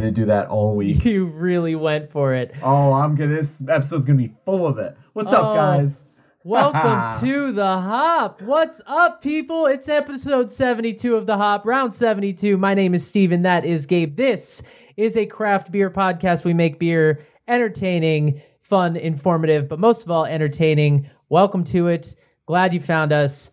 been 0.00 0.14
to 0.14 0.20
do 0.20 0.26
that 0.26 0.46
all 0.48 0.74
week. 0.76 1.04
You 1.04 1.26
really 1.26 1.74
went 1.74 2.10
for 2.10 2.34
it. 2.34 2.54
Oh, 2.62 2.92
I'm 2.92 3.14
gonna. 3.14 3.34
This 3.36 3.62
episode's 3.68 4.06
gonna 4.06 4.18
be 4.18 4.32
full 4.44 4.66
of 4.66 4.78
it. 4.78 4.96
What's 5.12 5.32
up, 5.32 5.44
Oh. 5.44 5.54
guys? 5.54 6.04
Welcome 6.44 7.20
to 7.28 7.52
the 7.52 7.80
Hop. 7.80 8.40
What's 8.42 8.80
up, 8.86 9.22
people? 9.22 9.66
It's 9.66 9.88
episode 9.88 10.50
72 10.50 11.14
of 11.14 11.26
the 11.26 11.36
Hop, 11.36 11.66
round 11.66 11.94
72. 11.94 12.56
My 12.56 12.74
name 12.74 12.94
is 12.94 13.06
Stephen. 13.06 13.42
That 13.42 13.64
is 13.64 13.86
Gabe. 13.86 14.16
This 14.16 14.62
is 14.96 15.16
a 15.16 15.26
craft 15.26 15.70
beer 15.72 15.90
podcast. 15.90 16.44
We 16.44 16.54
make 16.54 16.78
beer 16.78 17.26
entertaining, 17.46 18.40
fun, 18.60 18.96
informative, 18.96 19.68
but 19.68 19.78
most 19.78 20.04
of 20.04 20.10
all, 20.10 20.24
entertaining. 20.24 21.10
Welcome 21.28 21.64
to 21.64 21.88
it. 21.88 22.14
Glad 22.46 22.72
you 22.72 22.80
found 22.80 23.12
us. 23.12 23.50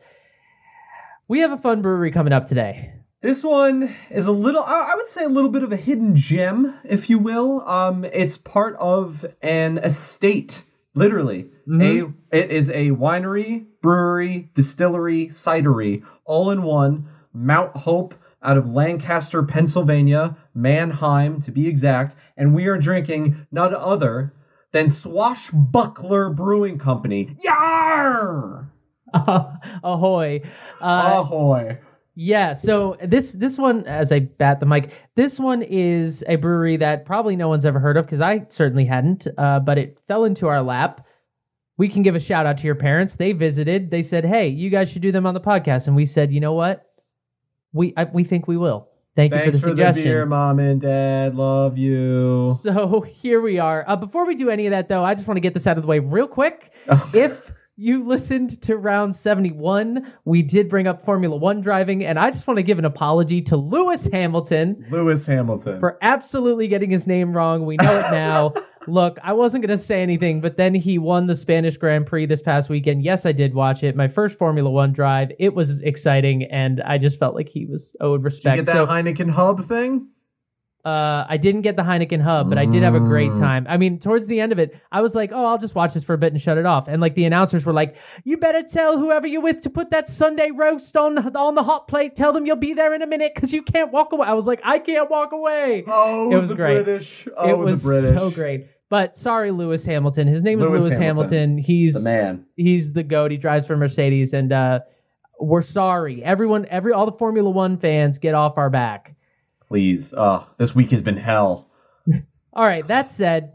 We 1.27 1.39
have 1.39 1.51
a 1.51 1.57
fun 1.57 1.81
brewery 1.81 2.11
coming 2.11 2.33
up 2.33 2.45
today. 2.45 2.93
This 3.25 3.43
one 3.43 3.95
is 4.11 4.27
a 4.27 4.31
little, 4.31 4.63
I 4.63 4.93
would 4.95 5.07
say, 5.07 5.23
a 5.23 5.29
little 5.29 5.49
bit 5.49 5.63
of 5.63 5.71
a 5.71 5.77
hidden 5.77 6.15
gem, 6.15 6.75
if 6.83 7.09
you 7.09 7.17
will. 7.17 7.67
Um, 7.67 8.05
it's 8.13 8.37
part 8.37 8.75
of 8.75 9.25
an 9.41 9.79
estate, 9.79 10.63
literally. 10.93 11.49
A 11.81 12.13
it 12.31 12.51
is 12.51 12.69
a 12.69 12.91
winery, 12.91 13.65
brewery, 13.81 14.51
distillery, 14.53 15.25
cidery, 15.25 16.05
all 16.23 16.51
in 16.51 16.61
one. 16.61 17.09
Mount 17.33 17.75
Hope 17.77 18.13
out 18.43 18.59
of 18.59 18.69
Lancaster, 18.69 19.41
Pennsylvania, 19.41 20.37
Manheim 20.53 21.41
to 21.41 21.51
be 21.51 21.67
exact, 21.67 22.15
and 22.37 22.53
we 22.53 22.67
are 22.67 22.77
drinking 22.77 23.47
none 23.49 23.73
other 23.73 24.35
than 24.71 24.87
Swashbuckler 24.87 26.29
Brewing 26.29 26.77
Company. 26.77 27.35
Yar! 27.41 28.69
Ahoy. 29.83 30.43
Uh, 30.79 31.23
Ahoy! 31.23 31.79
Yeah, 32.17 32.53
so 32.53 32.95
this 33.03 33.33
this 33.33 33.57
one, 33.57 33.85
as 33.87 34.11
I 34.11 34.19
bat 34.19 34.61
the 34.61 34.65
mic, 34.65 34.93
this 35.15 35.37
one 35.37 35.61
is 35.61 36.23
a 36.27 36.37
brewery 36.37 36.77
that 36.77 37.05
probably 37.05 37.35
no 37.35 37.49
one's 37.49 37.65
ever 37.65 37.79
heard 37.79 37.97
of 37.97 38.05
because 38.05 38.21
I 38.21 38.45
certainly 38.47 38.85
hadn't. 38.85 39.27
Uh, 39.37 39.59
but 39.59 39.77
it 39.77 39.99
fell 40.07 40.23
into 40.23 40.47
our 40.47 40.61
lap. 40.61 41.05
We 41.77 41.89
can 41.89 42.03
give 42.03 42.15
a 42.15 42.19
shout 42.21 42.45
out 42.45 42.57
to 42.59 42.65
your 42.65 42.75
parents. 42.75 43.15
They 43.15 43.33
visited. 43.33 43.91
They 43.91 44.01
said, 44.01 44.23
"Hey, 44.23 44.47
you 44.47 44.69
guys 44.69 44.89
should 44.89 45.01
do 45.01 45.11
them 45.11 45.25
on 45.25 45.33
the 45.33 45.41
podcast," 45.41 45.87
and 45.87 45.95
we 45.95 46.05
said, 46.05 46.31
"You 46.31 46.39
know 46.39 46.53
what? 46.53 46.89
We 47.73 47.93
I, 47.97 48.05
we 48.05 48.23
think 48.23 48.47
we 48.47 48.55
will." 48.55 48.87
Thank 49.17 49.33
you 49.33 49.39
Thanks 49.39 49.57
for 49.57 49.61
for 49.61 49.69
the 49.69 49.75
the 49.75 49.81
suggestion. 49.81 50.03
beer, 50.03 50.25
mom 50.25 50.59
and 50.59 50.79
dad. 50.79 51.35
Love 51.35 51.77
you. 51.77 52.49
So 52.61 53.01
here 53.07 53.41
we 53.41 53.59
are. 53.59 53.83
Uh, 53.87 53.97
before 53.97 54.25
we 54.25 54.35
do 54.35 54.49
any 54.49 54.67
of 54.67 54.71
that, 54.71 54.87
though, 54.87 55.03
I 55.03 55.15
just 55.15 55.27
want 55.27 55.35
to 55.37 55.41
get 55.41 55.53
this 55.53 55.67
out 55.67 55.77
of 55.77 55.83
the 55.83 55.87
way 55.87 55.99
real 55.99 56.27
quick. 56.27 56.71
if 57.13 57.51
you 57.77 58.05
listened 58.05 58.61
to 58.63 58.77
round 58.77 59.15
71, 59.15 60.13
we 60.23 60.41
did 60.43 60.69
bring 60.69 60.87
up 60.87 61.03
Formula 61.03 61.35
One 61.35 61.61
driving, 61.61 62.05
and 62.05 62.17
I 62.17 62.31
just 62.31 62.47
want 62.47 62.57
to 62.57 62.63
give 62.63 62.79
an 62.79 62.85
apology 62.85 63.41
to 63.43 63.57
Lewis 63.57 64.07
Hamilton 64.11 64.85
Lewis 64.89 65.25
Hamilton. 65.25 65.79
for 65.79 65.97
absolutely 66.01 66.67
getting 66.67 66.89
his 66.89 67.05
name 67.07 67.33
wrong. 67.33 67.65
We 67.65 67.77
know 67.77 67.99
it 67.99 68.11
now. 68.11 68.53
Look, 68.87 69.17
I 69.23 69.33
wasn't 69.33 69.65
going 69.65 69.75
to 69.75 69.83
say 69.83 70.03
anything, 70.03 70.41
but 70.41 70.57
then 70.57 70.75
he 70.75 70.99
won 70.99 71.25
the 71.25 71.35
Spanish 71.35 71.75
Grand 71.77 72.05
Prix 72.05 72.27
this 72.27 72.41
past 72.43 72.69
weekend. 72.69 73.03
Yes, 73.03 73.25
I 73.25 73.31
did 73.31 73.55
watch 73.55 73.83
it. 73.83 73.95
My 73.95 74.07
first 74.07 74.37
Formula 74.37 74.69
One 74.69 74.93
drive. 74.93 75.31
It 75.39 75.55
was 75.55 75.81
exciting, 75.81 76.43
and 76.43 76.81
I 76.81 76.99
just 76.99 77.17
felt 77.19 77.33
like 77.33 77.49
he 77.49 77.65
was 77.65 77.95
owed 77.99 78.19
Did 78.21 78.25
respect. 78.25 78.57
you 78.57 78.63
get 78.63 78.73
that 78.73 78.73
So- 78.73 78.87
Heineken 78.87 79.31
hub 79.31 79.63
thing? 79.65 80.09
Uh, 80.85 81.25
I 81.27 81.37
didn't 81.37 81.61
get 81.61 81.75
the 81.75 81.81
Heineken 81.81 82.21
Hub, 82.21 82.47
but 82.47 82.59
I 82.59 82.65
did 82.65 82.83
have 82.83 82.93
a 82.93 82.99
great 82.99 83.31
Mm. 83.31 83.39
time. 83.39 83.65
I 83.67 83.77
mean, 83.77 83.97
towards 83.97 84.27
the 84.27 84.39
end 84.39 84.51
of 84.51 84.59
it, 84.59 84.79
I 84.91 85.01
was 85.01 85.15
like, 85.15 85.31
"Oh, 85.33 85.45
I'll 85.45 85.57
just 85.57 85.73
watch 85.73 85.95
this 85.95 86.03
for 86.03 86.13
a 86.13 86.17
bit 86.19 86.31
and 86.31 86.39
shut 86.39 86.59
it 86.59 86.65
off." 86.67 86.87
And 86.87 87.01
like 87.01 87.15
the 87.15 87.25
announcers 87.25 87.65
were 87.65 87.73
like, 87.73 87.95
"You 88.23 88.37
better 88.37 88.61
tell 88.61 88.99
whoever 88.99 89.25
you're 89.25 89.41
with 89.41 89.61
to 89.63 89.69
put 89.71 89.89
that 89.89 90.07
Sunday 90.07 90.51
roast 90.55 90.95
on 90.95 91.17
on 91.35 91.55
the 91.55 91.63
hot 91.63 91.87
plate. 91.87 92.15
Tell 92.15 92.31
them 92.33 92.45
you'll 92.45 92.55
be 92.57 92.73
there 92.73 92.93
in 92.93 93.01
a 93.01 93.07
minute 93.07 93.31
because 93.33 93.51
you 93.51 93.63
can't 93.63 93.91
walk 93.91 94.13
away." 94.13 94.27
I 94.27 94.33
was 94.33 94.45
like, 94.45 94.61
"I 94.63 94.77
can't 94.77 95.09
walk 95.09 95.31
away." 95.31 95.83
Oh, 95.87 96.31
It 96.31 96.39
was 96.39 96.49
the 96.49 96.55
great. 96.55 96.83
British. 96.83 97.27
Oh, 97.35 97.49
it 97.49 97.57
was 97.57 97.81
the 97.81 97.87
British. 97.87 98.09
so 98.17 98.29
great. 98.29 98.67
But 98.87 99.17
sorry, 99.17 99.49
Lewis 99.49 99.83
Hamilton. 99.87 100.27
His 100.27 100.43
name 100.43 100.59
is 100.61 100.67
Lewis 100.67 100.83
Lewis 100.83 100.97
Hamilton. 100.97 101.33
Hamilton. 101.39 101.57
He's 101.57 102.03
The 102.03 102.07
man. 102.09 102.45
he's 102.55 102.93
the 102.93 103.01
goat. 103.01 103.31
He 103.31 103.37
drives 103.37 103.65
for 103.65 103.75
Mercedes, 103.75 104.33
and 104.35 104.53
uh, 104.53 104.81
we're 105.39 105.63
sorry. 105.63 106.23
Everyone, 106.23 106.67
every 106.69 106.93
all 106.93 107.07
the 107.07 107.11
Formula 107.11 107.49
One 107.49 107.77
fans, 107.79 108.19
get 108.19 108.35
off 108.35 108.59
our 108.59 108.69
back. 108.69 109.14
Please. 109.75 110.13
Oh, 110.15 110.47
this 110.55 110.73
week 110.73 110.91
has 110.91 111.01
been 111.01 111.17
hell. 111.17 111.67
All 112.53 112.65
right, 112.65 112.87
that 112.87 113.11
said, 113.11 113.51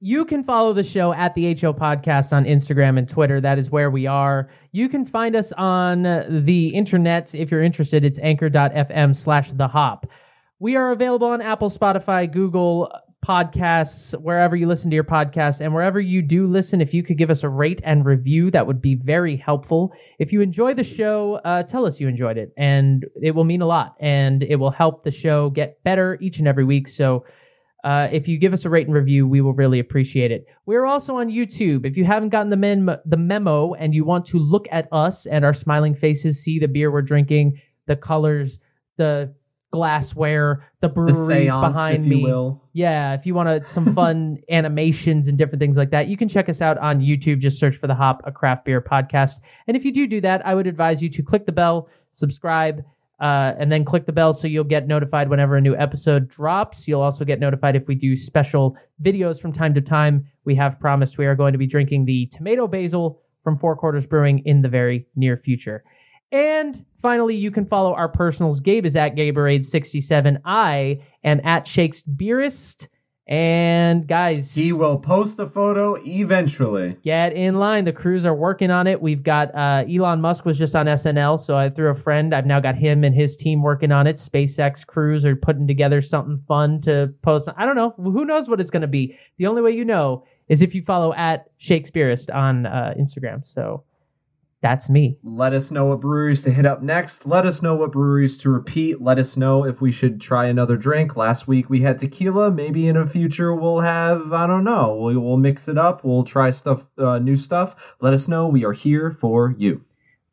you 0.00 0.24
can 0.24 0.42
follow 0.42 0.72
the 0.72 0.82
show 0.82 1.12
at 1.12 1.36
the 1.36 1.54
HO 1.54 1.72
Podcast 1.72 2.32
on 2.32 2.44
Instagram 2.44 2.98
and 2.98 3.08
Twitter. 3.08 3.40
That 3.40 3.60
is 3.60 3.70
where 3.70 3.92
we 3.92 4.08
are. 4.08 4.50
You 4.72 4.88
can 4.88 5.04
find 5.04 5.36
us 5.36 5.52
on 5.52 6.02
the 6.02 6.74
internet 6.74 7.32
if 7.32 7.52
you're 7.52 7.62
interested. 7.62 8.04
It's 8.04 8.18
anchor.fm 8.18 9.14
slash 9.14 9.52
the 9.52 9.68
hop. 9.68 10.10
We 10.58 10.74
are 10.74 10.90
available 10.90 11.28
on 11.28 11.42
Apple, 11.42 11.70
Spotify, 11.70 12.28
Google 12.28 12.92
podcasts, 13.28 14.18
wherever 14.18 14.56
you 14.56 14.66
listen 14.66 14.90
to 14.90 14.94
your 14.94 15.04
podcasts, 15.04 15.60
and 15.60 15.74
wherever 15.74 16.00
you 16.00 16.22
do 16.22 16.46
listen, 16.46 16.80
if 16.80 16.94
you 16.94 17.02
could 17.02 17.18
give 17.18 17.28
us 17.28 17.42
a 17.42 17.48
rate 17.48 17.80
and 17.84 18.06
review, 18.06 18.50
that 18.50 18.66
would 18.66 18.80
be 18.80 18.94
very 18.94 19.36
helpful. 19.36 19.92
If 20.18 20.32
you 20.32 20.40
enjoy 20.40 20.72
the 20.72 20.84
show, 20.84 21.34
uh, 21.44 21.62
tell 21.64 21.84
us 21.84 22.00
you 22.00 22.08
enjoyed 22.08 22.38
it, 22.38 22.52
and 22.56 23.04
it 23.20 23.32
will 23.32 23.44
mean 23.44 23.60
a 23.60 23.66
lot, 23.66 23.96
and 24.00 24.42
it 24.42 24.56
will 24.56 24.70
help 24.70 25.04
the 25.04 25.10
show 25.10 25.50
get 25.50 25.82
better 25.84 26.16
each 26.22 26.38
and 26.38 26.48
every 26.48 26.64
week. 26.64 26.88
So, 26.88 27.26
uh, 27.84 28.08
if 28.10 28.26
you 28.26 28.38
give 28.38 28.52
us 28.52 28.64
a 28.64 28.70
rate 28.70 28.86
and 28.86 28.94
review, 28.94 29.28
we 29.28 29.40
will 29.40 29.52
really 29.52 29.78
appreciate 29.78 30.32
it. 30.32 30.46
We're 30.66 30.86
also 30.86 31.16
on 31.18 31.28
YouTube. 31.28 31.86
If 31.86 31.96
you 31.96 32.04
haven't 32.04 32.30
gotten 32.30 32.50
the, 32.50 32.56
mem- 32.56 32.98
the 33.04 33.16
memo 33.16 33.74
and 33.74 33.94
you 33.94 34.04
want 34.04 34.26
to 34.26 34.38
look 34.38 34.66
at 34.72 34.88
us 34.90 35.26
and 35.26 35.44
our 35.44 35.52
smiling 35.52 35.94
faces, 35.94 36.42
see 36.42 36.58
the 36.58 36.66
beer 36.66 36.90
we're 36.90 37.02
drinking, 37.02 37.60
the 37.86 37.94
colors, 37.94 38.58
the 38.96 39.32
glassware, 39.70 40.68
the 40.80 40.88
The 40.88 40.94
breweries 40.94 41.52
seance, 41.52 41.56
behind 41.56 42.04
me. 42.06 42.22
will. 42.22 42.62
Yeah, 42.72 43.14
if 43.14 43.26
you 43.26 43.34
want 43.34 43.48
to, 43.48 43.68
some 43.70 43.92
fun 43.94 44.38
animations 44.50 45.28
and 45.28 45.36
different 45.36 45.60
things 45.60 45.76
like 45.76 45.90
that, 45.90 46.08
you 46.08 46.16
can 46.16 46.28
check 46.28 46.48
us 46.48 46.60
out 46.60 46.78
on 46.78 47.00
YouTube. 47.00 47.38
Just 47.40 47.58
search 47.58 47.76
for 47.76 47.86
the 47.86 47.94
Hop, 47.94 48.22
a 48.24 48.32
craft 48.32 48.64
beer 48.64 48.80
podcast. 48.80 49.40
And 49.66 49.76
if 49.76 49.84
you 49.84 49.92
do 49.92 50.06
do 50.06 50.20
that, 50.22 50.46
I 50.46 50.54
would 50.54 50.66
advise 50.66 51.02
you 51.02 51.08
to 51.10 51.22
click 51.22 51.46
the 51.46 51.52
bell, 51.52 51.88
subscribe, 52.12 52.84
uh, 53.20 53.52
and 53.58 53.70
then 53.72 53.84
click 53.84 54.06
the 54.06 54.12
bell 54.12 54.32
so 54.32 54.46
you'll 54.46 54.62
get 54.64 54.86
notified 54.86 55.28
whenever 55.28 55.56
a 55.56 55.60
new 55.60 55.74
episode 55.76 56.28
drops. 56.28 56.86
You'll 56.86 57.02
also 57.02 57.24
get 57.24 57.40
notified 57.40 57.74
if 57.74 57.88
we 57.88 57.94
do 57.96 58.14
special 58.14 58.76
videos 59.02 59.40
from 59.40 59.52
time 59.52 59.74
to 59.74 59.80
time. 59.80 60.26
We 60.44 60.54
have 60.54 60.78
promised 60.78 61.18
we 61.18 61.26
are 61.26 61.34
going 61.34 61.52
to 61.52 61.58
be 61.58 61.66
drinking 61.66 62.04
the 62.04 62.26
tomato 62.26 62.68
basil 62.68 63.20
from 63.42 63.56
Four 63.56 63.76
Quarters 63.76 64.06
Brewing 64.06 64.40
in 64.46 64.62
the 64.62 64.68
very 64.68 65.06
near 65.16 65.36
future. 65.36 65.82
And 66.30 66.84
finally, 66.94 67.36
you 67.36 67.50
can 67.50 67.64
follow 67.64 67.94
our 67.94 68.08
personals. 68.08 68.60
Gabe 68.60 68.84
is 68.84 68.96
at 68.96 69.14
Gaberade67. 69.16 70.40
I 70.44 71.00
am 71.24 71.40
at 71.44 71.64
Shakespeareist. 71.64 72.88
And 73.30 74.08
guys, 74.08 74.54
He 74.54 74.72
will 74.72 74.98
post 74.98 75.38
a 75.38 75.44
photo 75.44 75.96
eventually. 76.02 76.96
get 77.04 77.34
in 77.34 77.56
line. 77.56 77.84
The 77.84 77.92
crews 77.92 78.24
are 78.24 78.34
working 78.34 78.70
on 78.70 78.86
it. 78.86 79.02
We've 79.02 79.22
got 79.22 79.54
uh, 79.54 79.84
Elon 79.86 80.22
Musk 80.22 80.46
was 80.46 80.58
just 80.58 80.74
on 80.74 80.86
SNL, 80.86 81.38
so 81.38 81.54
I 81.54 81.68
threw 81.68 81.90
a 81.90 81.94
friend. 81.94 82.34
I've 82.34 82.46
now 82.46 82.58
got 82.58 82.76
him 82.76 83.04
and 83.04 83.14
his 83.14 83.36
team 83.36 83.60
working 83.62 83.92
on 83.92 84.06
it. 84.06 84.16
SpaceX 84.16 84.86
crews 84.86 85.26
are 85.26 85.36
putting 85.36 85.66
together 85.66 86.00
something 86.00 86.38
fun 86.48 86.80
to 86.82 87.12
post. 87.20 87.50
I 87.54 87.66
don't 87.66 87.76
know. 87.76 87.90
Who 87.98 88.24
knows 88.24 88.48
what 88.48 88.62
it's 88.62 88.70
going 88.70 88.80
to 88.80 88.86
be? 88.88 89.18
The 89.36 89.46
only 89.46 89.60
way 89.60 89.72
you 89.72 89.84
know 89.84 90.24
is 90.48 90.62
if 90.62 90.74
you 90.74 90.80
follow 90.80 91.12
at 91.12 91.50
Shakespeareist 91.60 92.34
on 92.34 92.64
uh, 92.64 92.94
Instagram. 92.98 93.44
So 93.44 93.84
that's 94.60 94.90
me. 94.90 95.18
Let 95.22 95.52
us 95.52 95.70
know 95.70 95.86
what 95.86 96.00
breweries 96.00 96.42
to 96.42 96.50
hit 96.50 96.66
up 96.66 96.82
next. 96.82 97.26
Let 97.26 97.46
us 97.46 97.62
know 97.62 97.76
what 97.76 97.92
breweries 97.92 98.38
to 98.38 98.50
repeat. 98.50 99.00
Let 99.00 99.18
us 99.18 99.36
know 99.36 99.64
if 99.64 99.80
we 99.80 99.92
should 99.92 100.20
try 100.20 100.46
another 100.46 100.76
drink. 100.76 101.16
Last 101.16 101.46
week 101.46 101.70
we 101.70 101.82
had 101.82 101.98
tequila. 101.98 102.50
Maybe 102.50 102.88
in 102.88 102.96
the 102.96 103.06
future 103.06 103.54
we'll 103.54 103.80
have, 103.80 104.32
I 104.32 104.48
don't 104.48 104.64
know, 104.64 104.96
we'll, 104.96 105.20
we'll 105.20 105.36
mix 105.36 105.68
it 105.68 105.78
up. 105.78 106.02
We'll 106.02 106.24
try 106.24 106.50
stuff, 106.50 106.88
uh, 106.98 107.20
new 107.20 107.36
stuff. 107.36 107.94
Let 108.00 108.14
us 108.14 108.26
know. 108.26 108.48
We 108.48 108.64
are 108.64 108.72
here 108.72 109.12
for 109.12 109.54
you. 109.56 109.84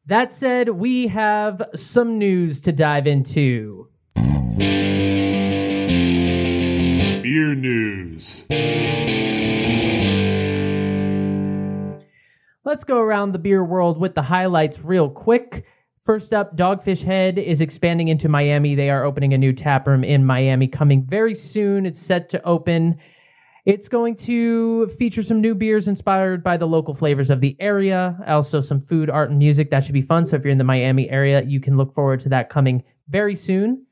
That 0.07 0.31
said, 0.31 0.69
we 0.69 1.07
have 1.07 1.61
some 1.75 2.17
news 2.17 2.61
to 2.61 2.71
dive 2.71 3.07
into. 3.07 3.89
Beer 7.23 7.55
news. 7.55 8.47
Let's 12.65 12.83
go 12.83 12.99
around 12.99 13.31
the 13.31 13.37
beer 13.37 13.63
world 13.63 13.99
with 13.99 14.15
the 14.15 14.23
highlights 14.23 14.83
real 14.83 15.07
quick. 15.07 15.65
First 16.01 16.33
up, 16.33 16.57
Dogfish 16.57 17.03
Head 17.03 17.37
is 17.37 17.61
expanding 17.61 18.07
into 18.07 18.27
Miami. 18.27 18.73
They 18.73 18.89
are 18.89 19.03
opening 19.03 19.35
a 19.35 19.37
new 19.37 19.53
tap 19.53 19.87
room 19.87 20.03
in 20.03 20.25
Miami 20.25 20.67
coming 20.67 21.05
very 21.05 21.35
soon. 21.35 21.85
It's 21.85 21.99
set 21.99 22.27
to 22.29 22.43
open. 22.43 22.97
It's 23.65 23.87
going 23.87 24.15
to 24.15 24.87
feature 24.87 25.21
some 25.21 25.41
new 25.41 25.53
beers 25.53 25.87
inspired 25.87 26.43
by 26.43 26.57
the 26.57 26.65
local 26.65 26.95
flavors 26.95 27.29
of 27.29 27.39
the 27.39 27.55
area. 27.59 28.17
Also, 28.25 28.61
some 28.61 28.81
food, 28.81 29.11
art, 29.11 29.29
and 29.29 29.37
music. 29.37 29.69
That 29.69 29.83
should 29.83 29.93
be 29.93 30.01
fun. 30.01 30.25
So, 30.25 30.35
if 30.35 30.43
you're 30.43 30.51
in 30.51 30.57
the 30.57 30.63
Miami 30.63 31.07
area, 31.07 31.43
you 31.43 31.59
can 31.59 31.77
look 31.77 31.93
forward 31.93 32.21
to 32.21 32.29
that 32.29 32.49
coming 32.49 32.83
very 33.07 33.35
soon. 33.35 33.85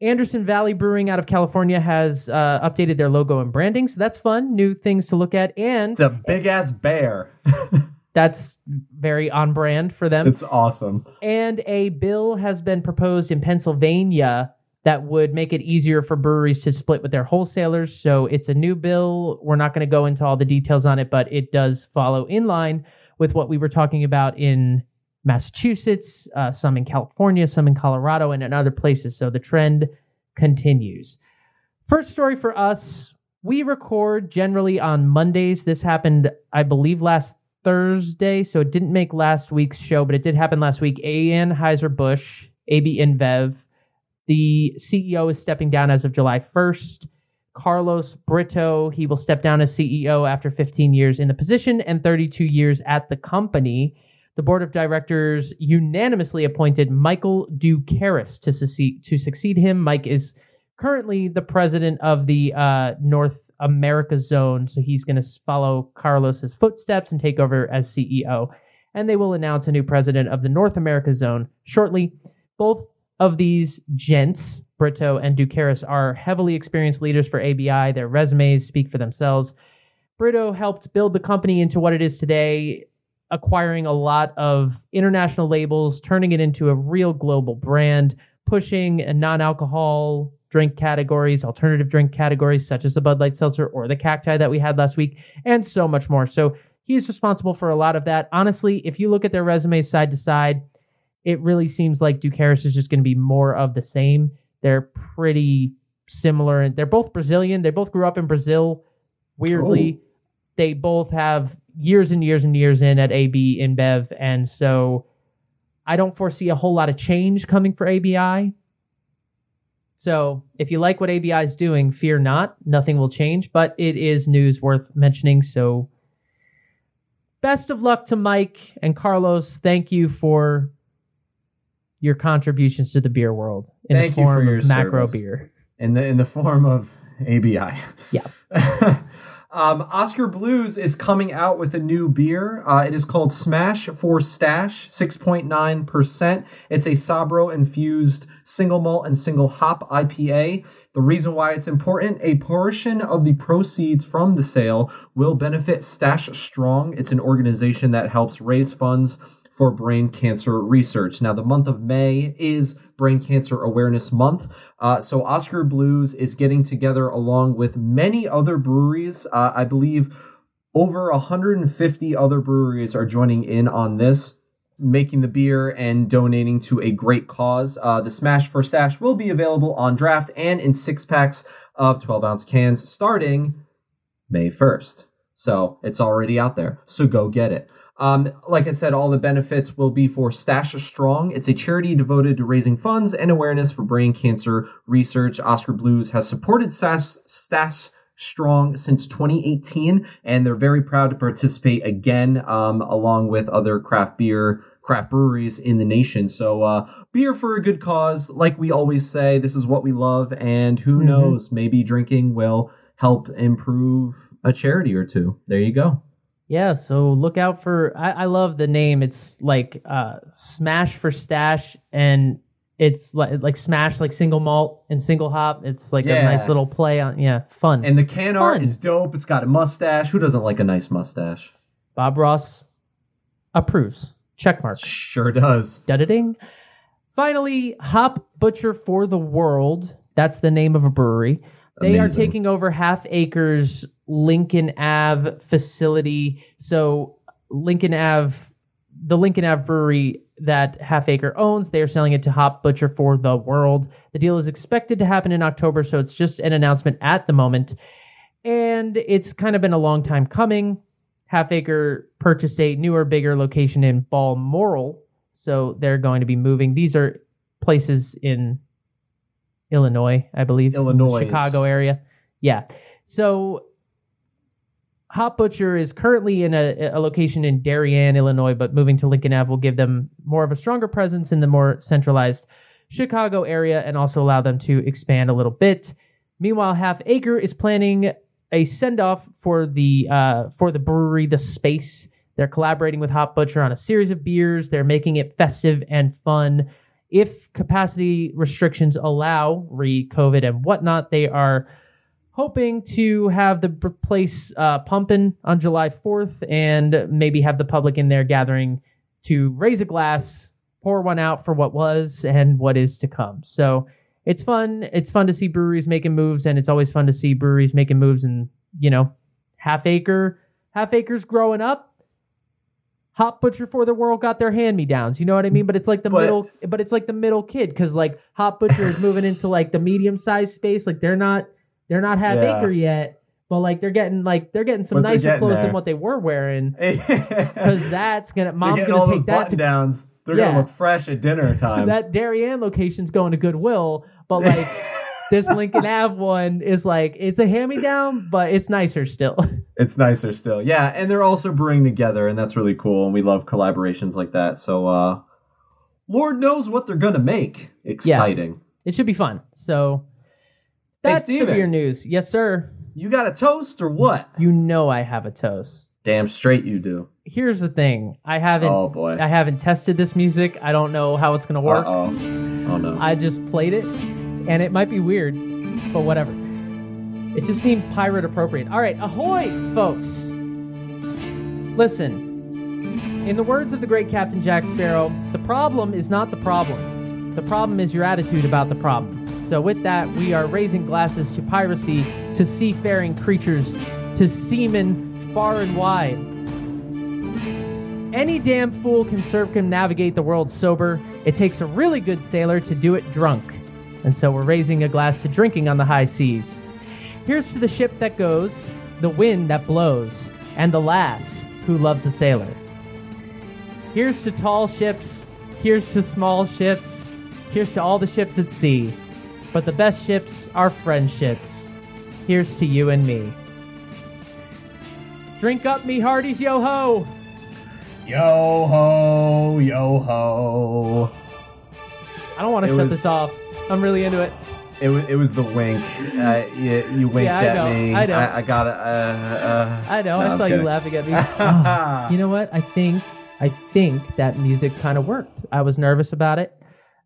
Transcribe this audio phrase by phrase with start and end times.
[0.00, 3.86] Anderson Valley Brewing out of California has uh, updated their logo and branding.
[3.86, 4.56] So, that's fun.
[4.56, 5.56] New things to look at.
[5.56, 7.38] And It's a big ass bear.
[8.12, 10.26] that's very on brand for them.
[10.26, 11.04] It's awesome.
[11.22, 14.54] and a bill has been proposed in Pennsylvania
[14.84, 17.94] that would make it easier for breweries to split with their wholesalers.
[17.94, 19.38] So it's a new bill.
[19.42, 22.24] We're not going to go into all the details on it, but it does follow
[22.26, 22.86] in line
[23.18, 24.82] with what we were talking about in
[25.22, 29.18] Massachusetts, uh, some in California, some in Colorado, and in other places.
[29.18, 29.86] So the trend
[30.34, 31.18] continues.
[31.84, 35.64] First story for us we record generally on Mondays.
[35.64, 40.22] This happened, I believe, last Thursday, so it didn't make last week's show, but it
[40.22, 41.00] did happen last week.
[41.02, 41.28] A.
[41.30, 43.64] Anheuser-Busch, AB InBev,
[44.26, 47.08] the CEO is stepping down as of July 1st.
[47.52, 52.02] Carlos Brito, he will step down as CEO after 15 years in the position and
[52.04, 53.96] 32 years at the company.
[54.36, 59.80] The board of directors unanimously appointed Michael Doukeris to succeed, to succeed him.
[59.82, 60.34] Mike is
[60.80, 66.54] currently the president of the uh, North America zone, so he's going to follow Carlos's
[66.54, 68.48] footsteps and take over as CEO.
[68.94, 72.12] And they will announce a new president of the North America zone shortly.
[72.56, 72.86] Both
[73.20, 77.92] of these gents, Brito and Doukeris, are heavily experienced leaders for ABI.
[77.92, 79.54] Their resumes speak for themselves.
[80.18, 82.86] Brito helped build the company into what it is today,
[83.30, 88.16] acquiring a lot of international labels, turning it into a real global brand,
[88.46, 93.66] pushing a non alcohol drink categories, alternative drink categories such as the Bud Light Seltzer
[93.66, 96.26] or the Cacti that we had last week, and so much more.
[96.26, 98.28] So he's responsible for a lot of that.
[98.32, 100.62] Honestly, if you look at their resumes side to side,
[101.24, 104.32] it really seems like Doukeris is just going to be more of the same.
[104.62, 105.74] They're pretty
[106.08, 107.62] similar, and they're both Brazilian.
[107.62, 108.84] They both grew up in Brazil.
[109.36, 110.06] Weirdly, oh.
[110.56, 115.06] they both have years and years and years in at AB InBev, and so
[115.86, 118.54] I don't foresee a whole lot of change coming for ABI.
[120.00, 122.56] So if you like what ABI is doing, fear not.
[122.64, 125.42] Nothing will change, but it is news worth mentioning.
[125.42, 125.90] So
[127.42, 129.58] best of luck to Mike and Carlos.
[129.58, 130.70] Thank you for
[132.00, 135.52] your contributions to the beer world in Thank the form of macro beer.
[135.78, 137.78] In the in the form of ABI.
[138.10, 138.26] Yeah.
[139.52, 142.62] Um, Oskar Blues is coming out with a new beer.
[142.64, 146.46] Uh, it is called Smash for Stash, 6.9%.
[146.68, 150.64] It's a Sabro infused single malt and single hop IPA.
[150.92, 155.82] The reason why it's important, a portion of the proceeds from the sale will benefit
[155.82, 156.96] Stash Strong.
[156.96, 159.18] It's an organization that helps raise funds
[159.50, 161.20] for brain cancer research.
[161.20, 164.54] Now, the month of May is Brain Cancer Awareness Month.
[164.78, 169.26] Uh, so, Oskar Blues is getting together along with many other breweries.
[169.32, 170.14] Uh, I believe
[170.74, 174.36] over 150 other breweries are joining in on this
[174.78, 177.78] making the beer and donating to a great cause.
[177.82, 181.44] Uh, the Smash for Stash will be available on draft and in six packs
[181.74, 183.66] of 12 ounce cans starting
[184.28, 185.06] May 1st.
[185.34, 186.80] So it's already out there.
[186.86, 187.68] So go get it.
[188.00, 191.32] Um, like I said, all the benefits will be for Stash Strong.
[191.32, 195.38] It's a charity devoted to raising funds and awareness for brain cancer research.
[195.38, 201.86] Oskar Blues has supported Stash, Stash Strong since 2018, and they're very proud to participate
[201.86, 206.26] again, um, along with other craft beer craft breweries in the nation.
[206.26, 208.30] So, uh, beer for a good cause.
[208.30, 211.06] Like we always say, this is what we love, and who mm-hmm.
[211.06, 215.38] knows, maybe drinking will help improve a charity or two.
[215.46, 216.02] There you go.
[216.50, 217.96] Yeah, so look out for.
[217.96, 219.04] I, I love the name.
[219.04, 222.40] It's like uh, Smash for Stash, and
[222.76, 225.64] it's like like Smash like single malt and single hop.
[225.64, 226.16] It's like yeah.
[226.16, 227.20] a nice little play on.
[227.20, 227.84] Yeah, fun.
[227.84, 228.42] And the can fun.
[228.42, 229.14] art is dope.
[229.14, 230.10] It's got a mustache.
[230.10, 231.52] Who doesn't like a nice mustache?
[231.94, 232.64] Bob Ross
[233.54, 234.16] approves.
[234.36, 234.80] Check mark.
[234.80, 235.78] Sure does.
[235.86, 236.34] Da-da-ding.
[237.14, 239.94] Finally, Hop Butcher for the World.
[240.16, 241.42] That's the name of a brewery.
[241.80, 242.00] They Amazing.
[242.00, 246.44] are taking over Half Acres Lincoln Ave facility.
[246.56, 247.16] So
[247.48, 248.36] Lincoln Ave,
[249.06, 252.88] the Lincoln Ave brewery that Half Acre owns, they are selling it to Hop Butcher
[252.88, 253.86] for the world.
[254.12, 257.32] The deal is expected to happen in October, so it's just an announcement at the
[257.32, 257.76] moment.
[258.42, 260.82] And it's kind of been a long time coming.
[261.28, 266.74] Half Acre purchased a newer, bigger location in Balmoral, so they're going to be moving.
[266.74, 267.22] These are
[267.60, 268.58] places in
[269.70, 270.74] Illinois, I believe.
[270.74, 271.20] Illinois.
[271.20, 272.00] Chicago area.
[272.40, 272.66] Yeah.
[273.04, 273.66] So
[275.10, 279.32] Hop Butcher is currently in a, a, location in Darien, Illinois, but moving to Lincoln
[279.32, 282.46] Ave will give them more of a stronger presence in the more centralized
[282.88, 285.94] Chicago area and also allow them to expand a little bit.
[286.38, 288.12] Meanwhile, Half Acre is planning
[288.52, 292.08] a send off for the uh, for the brewery, the space.
[292.36, 294.70] They're collaborating with Hop Butcher on a series of beers.
[294.70, 296.70] They're making it festive and fun
[297.10, 301.66] if capacity restrictions allow, re COVID and whatnot, they are
[302.32, 307.98] hoping to have the place uh, pumping on July 4th and maybe have the public
[307.98, 308.80] in there gathering
[309.24, 313.42] to raise a glass, pour one out for what was and what is to come.
[313.42, 313.86] So
[314.24, 314.88] it's fun.
[314.92, 317.98] It's fun to see breweries making moves, and it's always fun to see breweries making
[317.98, 318.22] moves.
[318.24, 319.12] And you know,
[319.56, 320.38] half acre,
[320.70, 321.86] half acres growing up.
[323.14, 325.20] Hop Butcher for the World got their hand me downs.
[325.20, 325.66] You know what I mean?
[325.66, 328.60] But it's like the But- middle, but it's like the middle kid because like Hop
[328.60, 330.86] Butcher is moving into like the medium sized space.
[330.86, 331.46] Like they're not,
[331.90, 332.56] they're not half Yeah.
[332.58, 333.20] acre yet,
[333.50, 335.64] but like they're getting like they're getting some But nicer getting clothes there.
[335.64, 340.06] than what they were wearing because that's gonna mom's gonna take that to downs.
[340.24, 340.46] They're Yeah.
[340.46, 341.88] gonna look fresh at dinner time.
[341.88, 344.66] that Darien location's going to Goodwill, but like
[345.30, 349.36] this Lincoln Ave one is like it's a hand me down, but it's nicer still.
[349.76, 350.62] it's nicer still.
[350.62, 353.04] Yeah, and they're also brewing together, and that's really cool.
[353.06, 354.58] And we love collaborations like that.
[354.58, 355.20] So, uh,
[356.08, 357.70] Lord knows what they're gonna make.
[357.84, 358.60] Exciting.
[358.84, 359.40] it should be fun.
[359.54, 360.04] So
[361.02, 361.54] that's the Stephen.
[361.54, 362.06] beer news.
[362.06, 362.72] Yes, sir.
[362.94, 364.28] You got a toast or what?
[364.38, 366.00] You know I have a toast.
[366.02, 367.08] Damn straight you do.
[367.24, 368.18] Here's the thing.
[368.24, 369.16] I haven't Oh boy.
[369.20, 370.58] I haven't tested this music.
[370.60, 371.86] I don't know how it's gonna Uh work.
[371.86, 372.06] oh.
[372.06, 372.98] Oh no.
[373.00, 375.34] I just played it, and it might be weird,
[375.92, 376.32] but whatever.
[377.36, 378.68] It just seemed pirate appropriate.
[378.68, 380.32] All right, ahoy, folks!
[381.76, 386.36] Listen, in the words of the great Captain Jack Sparrow, the problem is not the
[386.38, 387.34] problem.
[387.36, 389.19] The problem is your attitude about the problem.
[389.50, 392.04] So, with that, we are raising glasses to piracy,
[392.34, 393.72] to seafaring creatures,
[394.14, 396.18] to seamen far and wide.
[398.14, 401.00] Any damn fool can circumnavigate the world sober.
[401.24, 403.42] It takes a really good sailor to do it drunk.
[404.04, 406.62] And so we're raising a glass to drinking on the high seas.
[407.26, 412.06] Here's to the ship that goes, the wind that blows, and the lass who loves
[412.06, 412.54] a sailor.
[413.94, 415.26] Here's to tall ships,
[415.60, 417.10] here's to small ships,
[417.50, 418.94] here's to all the ships at sea.
[419.52, 421.74] But the best ships are friendships.
[422.26, 423.32] Here's to you and me.
[425.38, 427.06] Drink up, me hearties, yo ho!
[428.06, 431.10] Yo ho, yo ho.
[432.38, 433.36] I don't want to It shut was- this off.
[433.70, 434.32] I'm really into it.
[434.80, 435.82] It was, it was the wink.
[436.16, 437.94] Uh, you, you winked Yeah, I at know, me.
[437.94, 438.18] I know.
[438.34, 438.72] I, got it.
[438.72, 440.20] Uh, uh, I know.
[440.20, 440.64] no, I I'm saw you kidding.
[440.66, 441.12] laughing at me.
[441.14, 442.48] Oh, you know what?
[442.54, 443.02] I think
[443.40, 445.44] I think that music kind of worked.
[445.52, 446.56] I was nervous about it.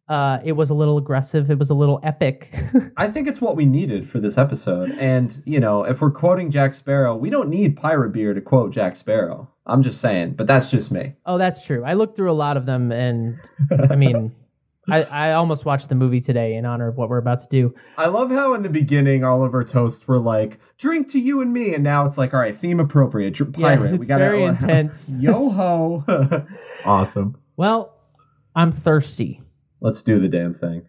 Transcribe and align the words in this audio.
Uh, 0.09 0.39
it 0.45 0.53
was 0.53 0.69
a 0.69 0.75
little 0.75 0.99
aggressive. 0.99 1.51
It 1.51 1.59
was 1.59 1.71
a 1.71 1.75
little 1.75 1.99
epic. 2.03 2.55
I 2.97 3.09
think 3.09 3.27
it's 3.27 3.41
what 3.41 3.57
we 3.57 3.65
needed 3.65 4.07
for 4.09 4.21
this 4.21 4.37
episode. 4.37 4.91
And, 5.01 5.43
you 5.47 5.59
know, 5.61 5.85
if 5.85 6.03
we're 6.03 6.11
quoting 6.11 6.51
Jack 6.51 6.75
Sparrow, 6.75 7.17
we 7.17 7.31
don't 7.31 7.49
need 7.49 7.77
pirate 7.77 8.11
beer 8.11 8.35
to 8.35 8.41
quote 8.43 8.73
Jack 8.73 8.97
Sparrow. 8.97 9.49
I'm 9.67 9.83
just 9.83 10.01
saying, 10.03 10.33
but 10.35 10.47
that's 10.47 10.71
just 10.71 10.91
me. 10.91 11.15
oh, 11.25 11.39
that's 11.39 11.65
true. 11.65 11.85
I 11.85 11.95
looked 11.95 12.17
through 12.17 12.31
a 12.31 12.35
lot 12.35 12.59
of 12.59 12.67
them, 12.67 12.93
and 12.93 13.39
I 13.91 13.97
mean, 13.97 14.35
I, 14.91 15.05
I 15.05 15.33
almost 15.33 15.65
watched 15.65 15.89
the 15.89 15.95
movie 15.95 16.21
today 16.21 16.55
in 16.57 16.67
honor 16.67 16.89
of 16.89 16.99
what 16.99 17.09
we're 17.09 17.17
about 17.17 17.41
to 17.41 17.47
do. 17.49 17.75
I 17.97 18.09
love 18.09 18.31
how 18.31 18.53
in 18.53 18.61
the 18.61 18.69
beginning 18.69 19.25
all 19.25 19.43
of 19.43 19.55
our 19.55 19.65
toasts 19.65 20.07
were 20.07 20.19
like, 20.19 20.61
drink 20.77 21.11
to 21.13 21.19
you 21.19 21.41
and 21.41 21.51
me. 21.55 21.75
And 21.75 21.83
now 21.83 22.05
it's 22.05 22.19
like, 22.19 22.35
all 22.35 22.41
right, 22.41 22.55
theme 22.55 22.79
appropriate, 22.79 23.33
dr- 23.33 23.57
Yeah, 23.57 23.77
pirate. 23.77 23.95
it's 23.95 24.09
very 24.09 24.45
intense. 24.45 25.11
Yo 25.19 25.49
ho. 25.49 26.05
awesome. 26.85 27.39
Well, 27.57 27.97
I'm 28.55 28.71
thirsty. 28.71 29.41
Let's 29.85 30.03
do 30.03 30.19
the 30.19 30.31
damn 30.31 30.55
thing. 30.55 30.89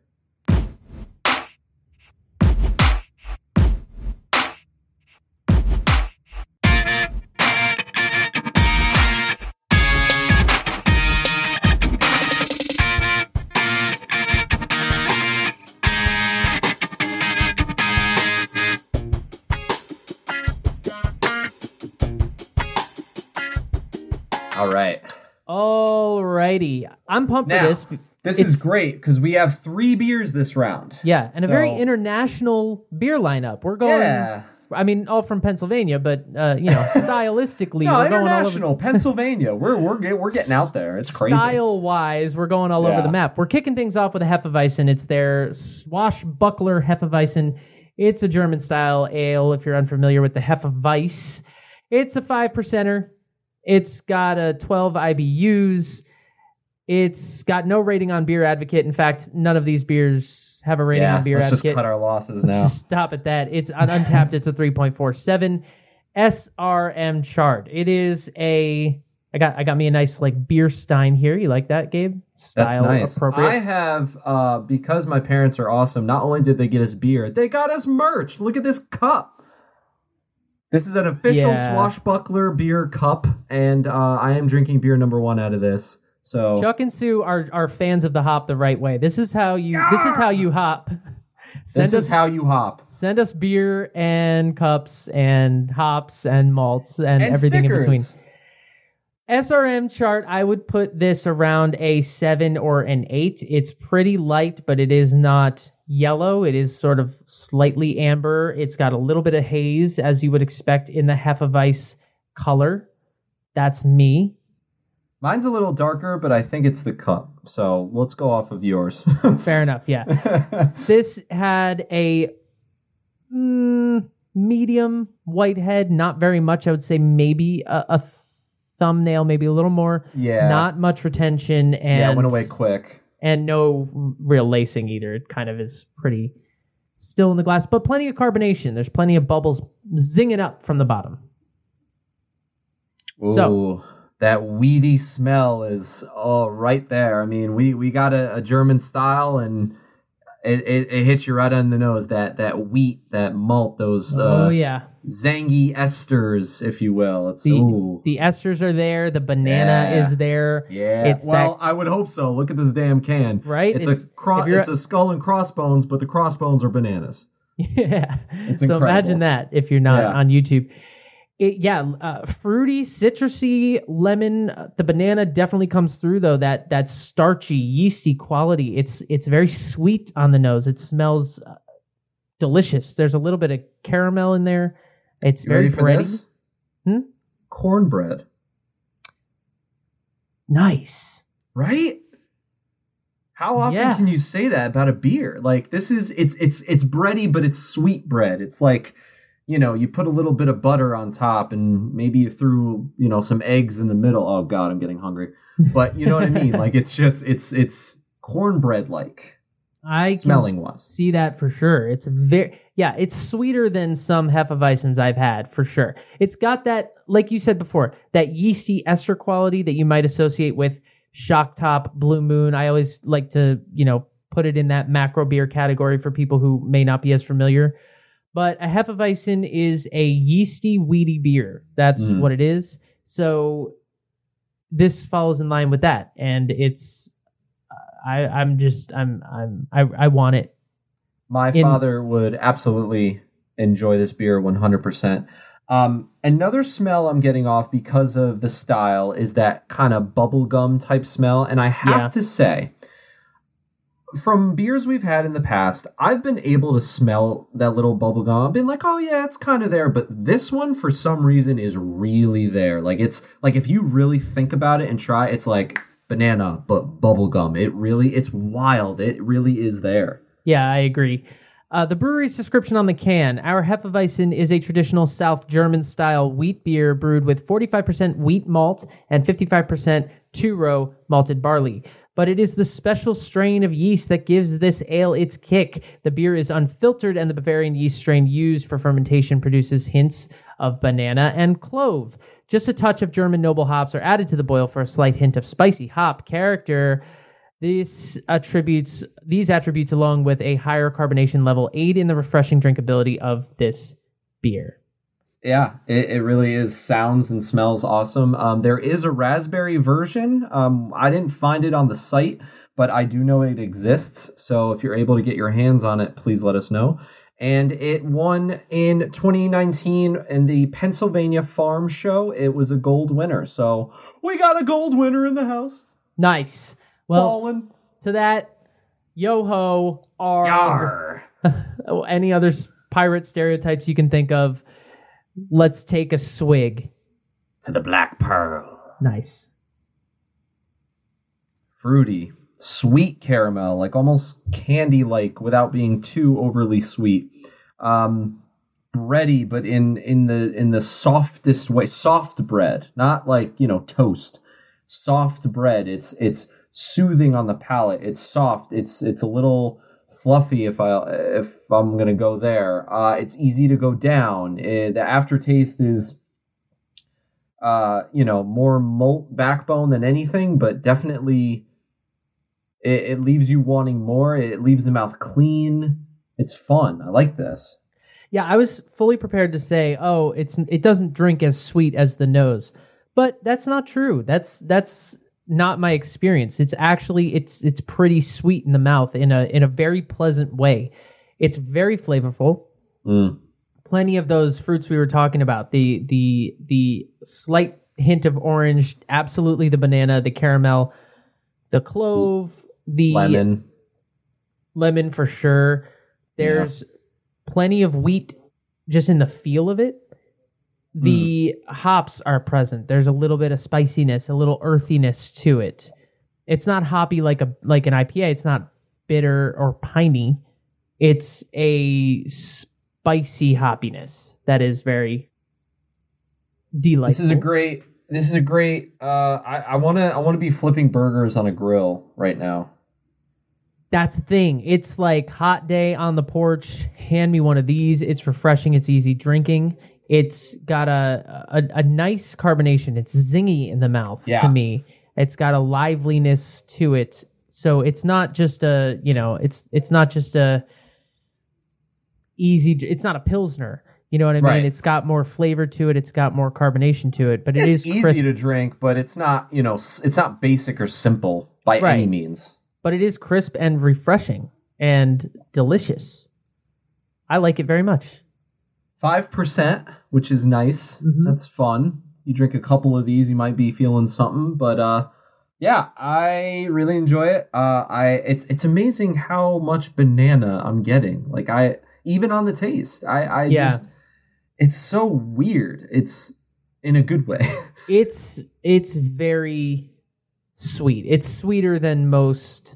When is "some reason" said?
260.92-261.60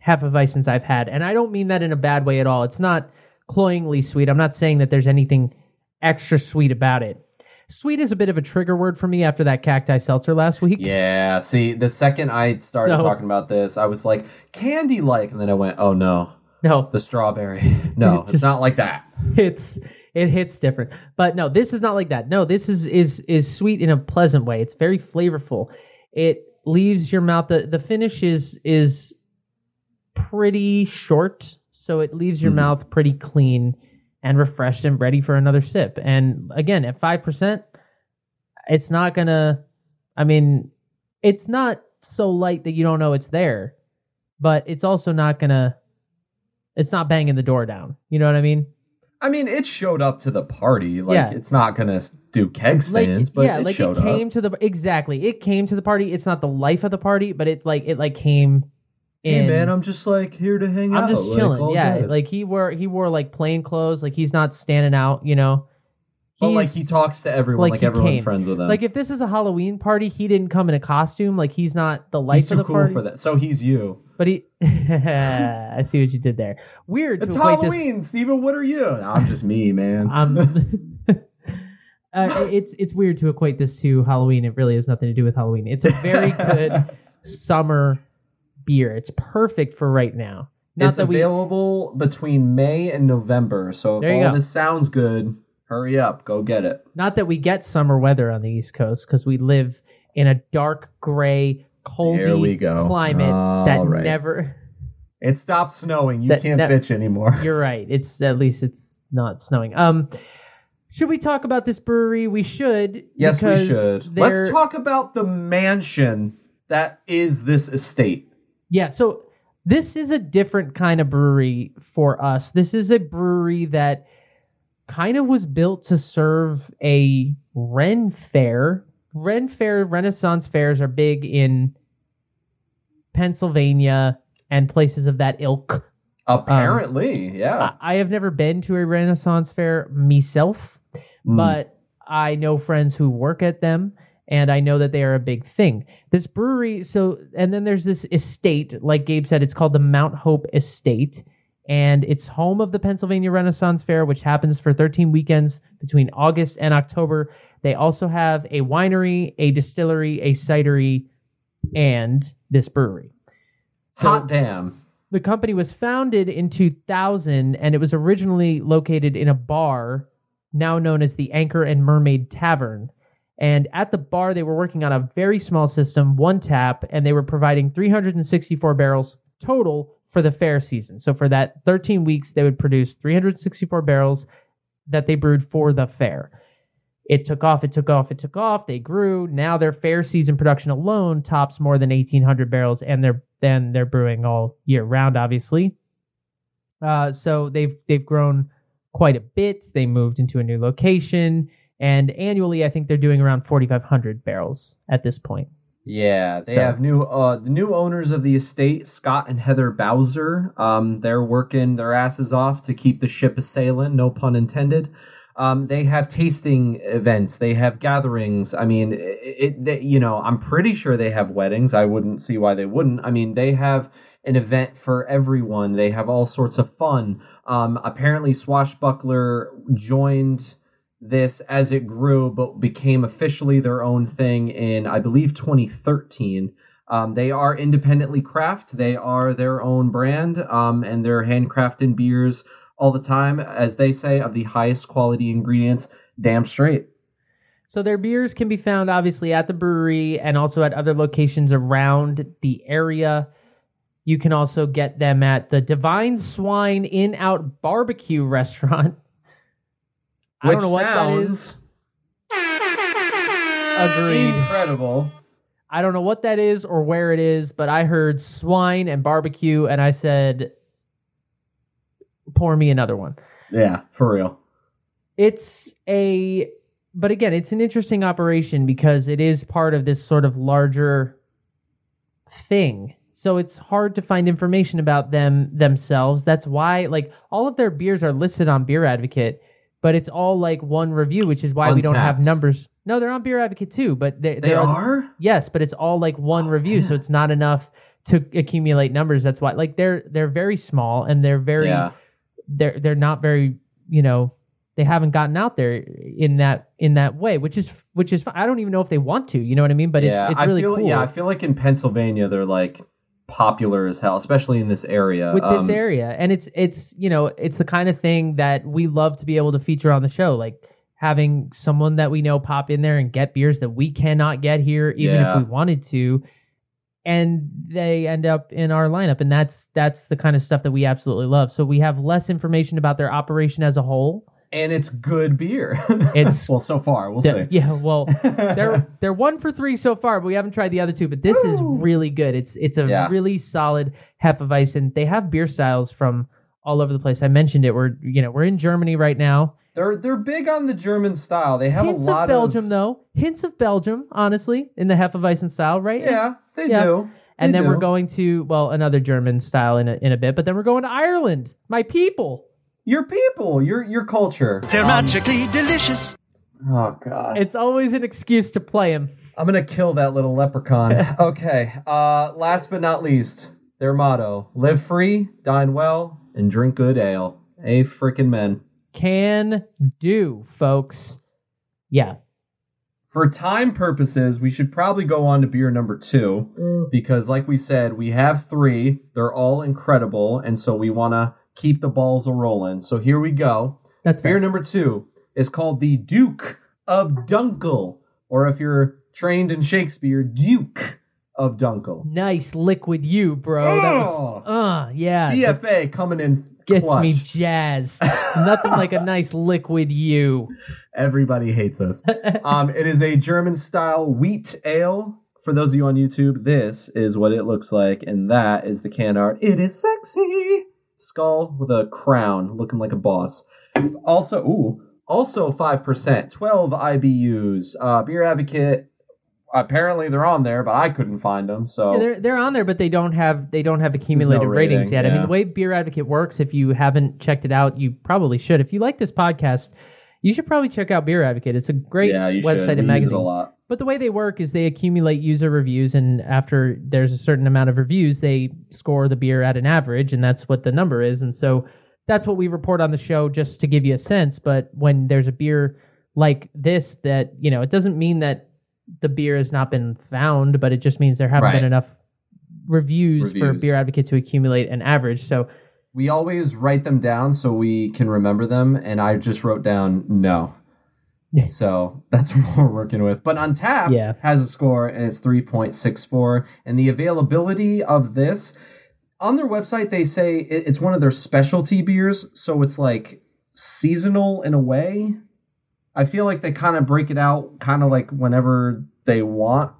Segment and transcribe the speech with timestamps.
[0.00, 2.46] half of Hefeweizens I've had, and I don't mean that in a bad way at
[2.46, 2.62] all.
[2.62, 3.10] It's not
[3.48, 4.28] cloyingly sweet.
[4.28, 5.52] I'm not saying that there's anything
[6.00, 7.24] extra sweet about it.
[7.70, 10.62] Sweet is a bit of a trigger word for me after that cacti seltzer last
[10.62, 10.78] week.
[10.80, 11.38] yeah.
[11.40, 15.40] See, the second I started So- talking about this, I was like candy like, and
[15.40, 16.32] then I went, oh no,
[16.62, 17.60] No, the strawberry.
[17.96, 19.04] No, It's it's just- not like that.
[19.36, 19.78] it's
[20.14, 20.92] it hits different.
[21.16, 22.28] But no, this is not like that.
[22.28, 24.62] No, this is is is sweet in a pleasant way.
[24.62, 25.68] It's very flavorful.
[26.12, 29.14] It leaves your mouth the the finish is is
[30.14, 31.56] pretty short,
[31.88, 32.56] so it leaves your Mhm.
[32.56, 33.74] mouth pretty clean
[34.22, 35.98] and refreshed and ready for another sip.
[36.02, 37.62] And again, at 5%,
[38.68, 39.60] it's not going to
[40.14, 40.70] I mean,
[41.22, 43.74] it's not so light that you don't know it's there,
[44.40, 45.76] but it's also not going to
[46.76, 47.96] it's not banging the door down.
[48.10, 48.66] You know what I mean?
[49.22, 51.00] I mean, it showed up to the party.
[51.02, 51.30] Like, Yeah.
[51.30, 52.00] it's not gonna
[52.32, 54.32] do keg stands, but yeah, it like showed it came up.
[54.34, 55.24] to the exactly.
[55.26, 56.12] It came to the party.
[56.12, 58.66] It's not the life of the party, but it like it like came.
[59.24, 61.04] In, Hey man, I'm just like here to hang out.
[61.04, 61.60] I'm just chilling.
[61.60, 64.02] all yeah, like he wore he wore like plain clothes.
[64.02, 65.26] Like he's not standing out.
[65.26, 65.66] You know.
[66.38, 68.24] but like he talks to everyone, like like, everyone's came.
[68.24, 68.68] friends with him.
[68.68, 71.36] Like if this is a Halloween party, he didn't come in a costume.
[71.36, 72.92] Like he's not the life he's of the cool party.
[72.92, 73.18] for that.
[73.18, 74.04] So he's you.
[74.18, 76.56] But he, I see what you did there.
[76.88, 77.74] Weird It's to equate this.
[77.74, 78.42] Halloween, Steven.
[78.42, 78.80] What are you?
[78.80, 80.10] No, I'm just me, man.
[80.18, 81.00] Um,
[82.12, 84.44] uh, it's it's weird to equate this to Halloween.
[84.44, 85.66] It really has nothing to do with Halloween.
[85.66, 86.90] It's a very good
[87.22, 87.98] summer
[88.68, 88.94] beer.
[88.94, 90.50] It's perfect for right now.
[90.76, 93.72] Not it's that we available between May and November.
[93.72, 94.34] So if all go.
[94.34, 96.86] this sounds good, hurry up, go get it.
[96.94, 99.82] not that we get summer weather on the East Coast because we live
[100.14, 104.04] in a dark gray, coldy climate All that right.
[104.04, 104.54] never.
[105.20, 106.22] It stopped snowing.
[106.22, 107.40] You That- can't that- bitch anymore.
[107.42, 107.86] You're right.
[107.88, 109.74] It's at least it's not snowing.
[109.74, 110.10] Um,
[110.90, 112.28] should we talk about this brewery?
[112.28, 113.04] We should.
[113.16, 114.16] Yes, we should.
[114.16, 116.36] Let's talk about the mansion
[116.68, 118.27] that is this estate.
[118.70, 119.24] Yeah, so
[119.64, 122.52] this is a different kind of brewery for us.
[122.52, 124.06] This is a brewery that
[124.86, 128.84] kind of was built to serve a Ren fair.
[129.14, 131.74] Ren fair, Renaissance fairs are big in
[133.12, 134.18] Pennsylvania
[134.50, 135.84] and places of that ilk.
[136.26, 137.72] Apparently, yeah.
[137.80, 140.78] I I have never been to a Renaissance fair myself,
[141.26, 141.36] Mm.
[141.36, 143.92] but I know friends who work at them
[144.28, 145.86] and I know that they are a big thing.
[146.10, 150.14] This brewery, so, and then there's this estate, like Gabe said, it's called the Mount
[150.14, 151.24] Hope Estate.
[151.68, 156.56] And it's home of the Pennsylvania Renaissance Faire, which happens for 13 weekends between August
[156.60, 157.30] and October.
[157.62, 161.06] They also have a winery, a distillery, a cidery,
[161.74, 163.10] and this brewery.
[163.98, 164.82] Hot damn.
[165.10, 170.08] The company was founded in 2000 and it was originally located in a bar
[170.52, 172.90] now known as the Anchor and Mermaid Tavern.
[173.38, 177.06] And at the bar, they were working on a very small system, one tap, and
[177.06, 180.98] they were providing 364 barrels total for the fair season.
[180.98, 184.26] So for that 13 weeks, they would produce 364 barrels
[184.88, 186.32] that they brewed for the fair.
[187.08, 188.66] It took off, it took off, it took off.
[188.66, 189.26] They grew.
[189.28, 193.86] Now their fair season production alone tops more than 1,800 barrels, and they're then they're
[193.86, 195.76] brewing all year round, obviously.
[196.82, 198.50] Uh, so they've they've grown
[198.92, 199.64] quite a bit.
[199.72, 201.48] They moved into a new location,
[201.80, 205.48] and annually, I think they're doing around 4,500 barrels at this point.
[205.84, 209.70] Yeah, they So- have new uh the new owners of the estate, Scott and Heather
[209.70, 210.52] Bowser.
[210.58, 214.90] Um, they're working their asses off to keep the ship a sailing, no pun intended.
[215.36, 218.52] Um, they have tasting events, they have gatherings.
[218.52, 221.72] I mean, it, it they, you know, I'm pretty sure they have weddings.
[221.72, 223.00] I wouldn't see why they wouldn't.
[223.04, 223.90] I mean, they have
[224.24, 225.72] an event for everyone.
[225.74, 227.22] They have all sorts of fun.
[227.46, 230.56] Um, apparently, Swashbuckler joined
[231.00, 236.52] this as it grew, but became officially their own thing in, I believe, 2013.
[236.88, 238.76] Um, they are independently craft.
[238.76, 242.44] They are their own brand, um, and they're handcrafting beers
[242.76, 245.88] all the time, as they say, of the highest quality ingredients.
[246.20, 246.86] Damn straight.
[247.66, 251.52] So their beers can be found obviously at the brewery and also at other locations
[251.52, 253.28] around the area.
[254.06, 258.94] You can also get them at the Divine Swine In Out Barbecue Restaurant.
[260.40, 261.56] I Which don't know what that is.
[263.78, 264.34] Agreed.
[264.34, 265.10] Incredible.
[265.70, 269.02] I don't know what that is or where it is, but I heard swine and
[269.02, 270.52] barbecue, and I said,
[272.34, 273.16] pour me another one.
[273.52, 274.38] Yeah, for real.
[275.16, 276.48] It's a,
[276.94, 281.18] but again, it's an interesting operation because it is part of this sort of larger
[282.30, 282.94] thing.
[283.12, 286.24] So it's hard to find information about them themselves.
[286.24, 289.42] That's why, like, all of their beers are listed on Beer Advocate,
[289.80, 292.24] but it's all like one review, which is why we don't have Untappd.
[292.24, 292.68] numbers.
[292.84, 295.10] No, they're on Beer Advocate too, but they, They they're are?
[295.18, 297.70] Yes, but it's all like one oh, review, so it's not enough
[298.06, 299.22] to accumulate numbers.
[299.22, 301.92] That's why, like, they're they're very small and they're very Yeah.
[302.48, 303.56] they're they're not very
[303.88, 304.32] you know
[304.76, 308.46] they haven't gotten out there in that in that way, which is which is I
[308.46, 309.38] don't even know if they want to.
[309.38, 309.90] You know what I mean?
[309.90, 310.88] But yeah, it's it's really I feel, cool.
[310.88, 312.80] Yeah, I feel like in Pennsylvania they're like
[313.38, 315.32] popular as hell, especially in this area.
[315.34, 318.66] with this Um, area and it's it's you know it's the kind of thing that
[318.66, 320.54] we love to be able to feature on the show like
[320.94, 324.60] having someone that we know pop in there and get beers that we cannot get
[324.60, 325.32] here even Yeah.
[325.32, 326.22] if we wanted to
[327.04, 330.72] and they end up in our lineup and that's that's the kind of stuff that
[330.72, 334.72] we absolutely love so we have less information about their operation as a whole and
[334.72, 335.78] it's good beer.
[336.14, 337.46] It's- well, so far we'll Yeah, see.
[337.50, 340.92] yeah well they're they're one for three so far, but we haven't tried the other
[340.92, 341.08] two.
[341.08, 342.34] But this is really good.
[342.34, 343.08] It's it's a Yeah.
[343.08, 344.94] really solid Hefeweizen.
[344.94, 346.28] They have beer styles from
[346.64, 347.22] all over the place.
[347.22, 347.74] I mentioned it.
[347.74, 349.54] We're you know we're in Germany right now.
[349.74, 351.56] They're they're big on the German style.
[351.58, 353.00] They have Hints a lot of Belgium though.
[353.14, 356.00] Hints of Belgium, honestly, in the Hefeweizen style, right?
[356.00, 356.84] Yeah, they Yeah.
[356.84, 357.10] do.
[357.40, 360.34] And They then we're going to well another German style in a, in a bit,
[360.34, 361.54] but then we're going to Ireland.
[361.68, 362.46] My people.
[362.88, 364.62] Your people, your your culture.
[364.70, 366.16] They're magically delicious.
[366.66, 367.36] Oh god.
[367.36, 369.10] It's always an excuse to play him.
[369.36, 370.94] I'm gonna kill that little leprechaun.
[371.20, 371.74] okay.
[371.86, 377.42] Uh last but not least, their motto: live free, dine well, and drink good ale.
[377.62, 378.62] A freaking men.
[378.94, 379.64] Can
[380.00, 381.18] do, folks.
[381.90, 382.16] Yeah.
[383.06, 387.56] For time purposes, we should probably go on to beer number two because, like we
[387.56, 389.00] said, we have three.
[389.14, 392.80] They're all incredible, and so we want to keep the balls a rolling.
[392.80, 393.78] So here we go.
[394.04, 399.60] That's Beer number two is called the Duke of Dunkel, or if you're trained in
[399.60, 401.00] Shakespeare, Duke
[401.34, 402.04] of Dunkel.
[402.06, 403.64] Nice liquid you, bro.
[403.82, 405.32] That was uh yeah.
[405.32, 407.02] BFA coming in gets clutch.
[407.02, 408.02] me jazzed.
[408.36, 410.48] Nothing like a nice liquid you.
[410.94, 412.02] Everybody hates us.
[412.44, 415.22] um, it is a German style wheat ale.
[415.42, 418.82] For those of you on YouTube, this is what it looks like, and that is
[418.82, 419.38] the can art.
[419.40, 420.66] It is sexy.
[421.18, 423.42] Skull with a crown, looking like a boss.
[424.04, 427.74] Also, ooh, also five percent, twelve IBUs.
[427.80, 428.86] Uh, Beer Advocate.
[429.52, 431.66] Apparently, they're on there, but I couldn't find them.
[431.66, 434.76] So Yeah, they're they're on there, but they don't have they don't have accumulated rating,
[434.76, 435.06] ratings yet.
[435.06, 438.38] I mean, the way Beer Advocate works, if you haven't checked it out, you probably
[438.38, 438.60] should.
[438.60, 439.70] If you like this podcast,
[440.22, 441.54] you should probably check out Beer Advocate.
[441.56, 442.68] It's a great yeah, website should.
[442.70, 443.16] and We magazine.
[443.16, 443.54] a lot.
[443.68, 447.46] But the way they work is they accumulate user reviews, and after there's a certain
[447.46, 451.02] amount of reviews, they score the beer at an average, and that's what the number
[451.02, 451.22] is.
[451.22, 451.66] And so
[452.06, 454.38] that's what we report on the show just to give you a sense.
[454.38, 455.76] But when there's a beer
[456.14, 458.48] like this, that, you know, it doesn't mean that
[459.02, 461.52] the beer has not been found, but it just means there haven't Right.
[461.56, 461.88] been enough
[462.66, 465.22] reviews, for Beer Advocate to accumulate an average.
[465.22, 465.48] So
[465.98, 470.04] We always write them down so we can remember them, and I just wrote down
[470.08, 470.54] no.
[471.46, 473.24] So that's what we're working with.
[473.24, 474.12] But Untappd Yeah.
[474.22, 476.46] has a score and it's 3.64.
[476.64, 478.56] And the availability of this
[479.18, 482.26] on their website, they say it's one of their specialty beers.
[482.32, 485.16] So it's like seasonal in a way.
[485.96, 489.74] I feel like they kind of break it out kind of like whenever they want.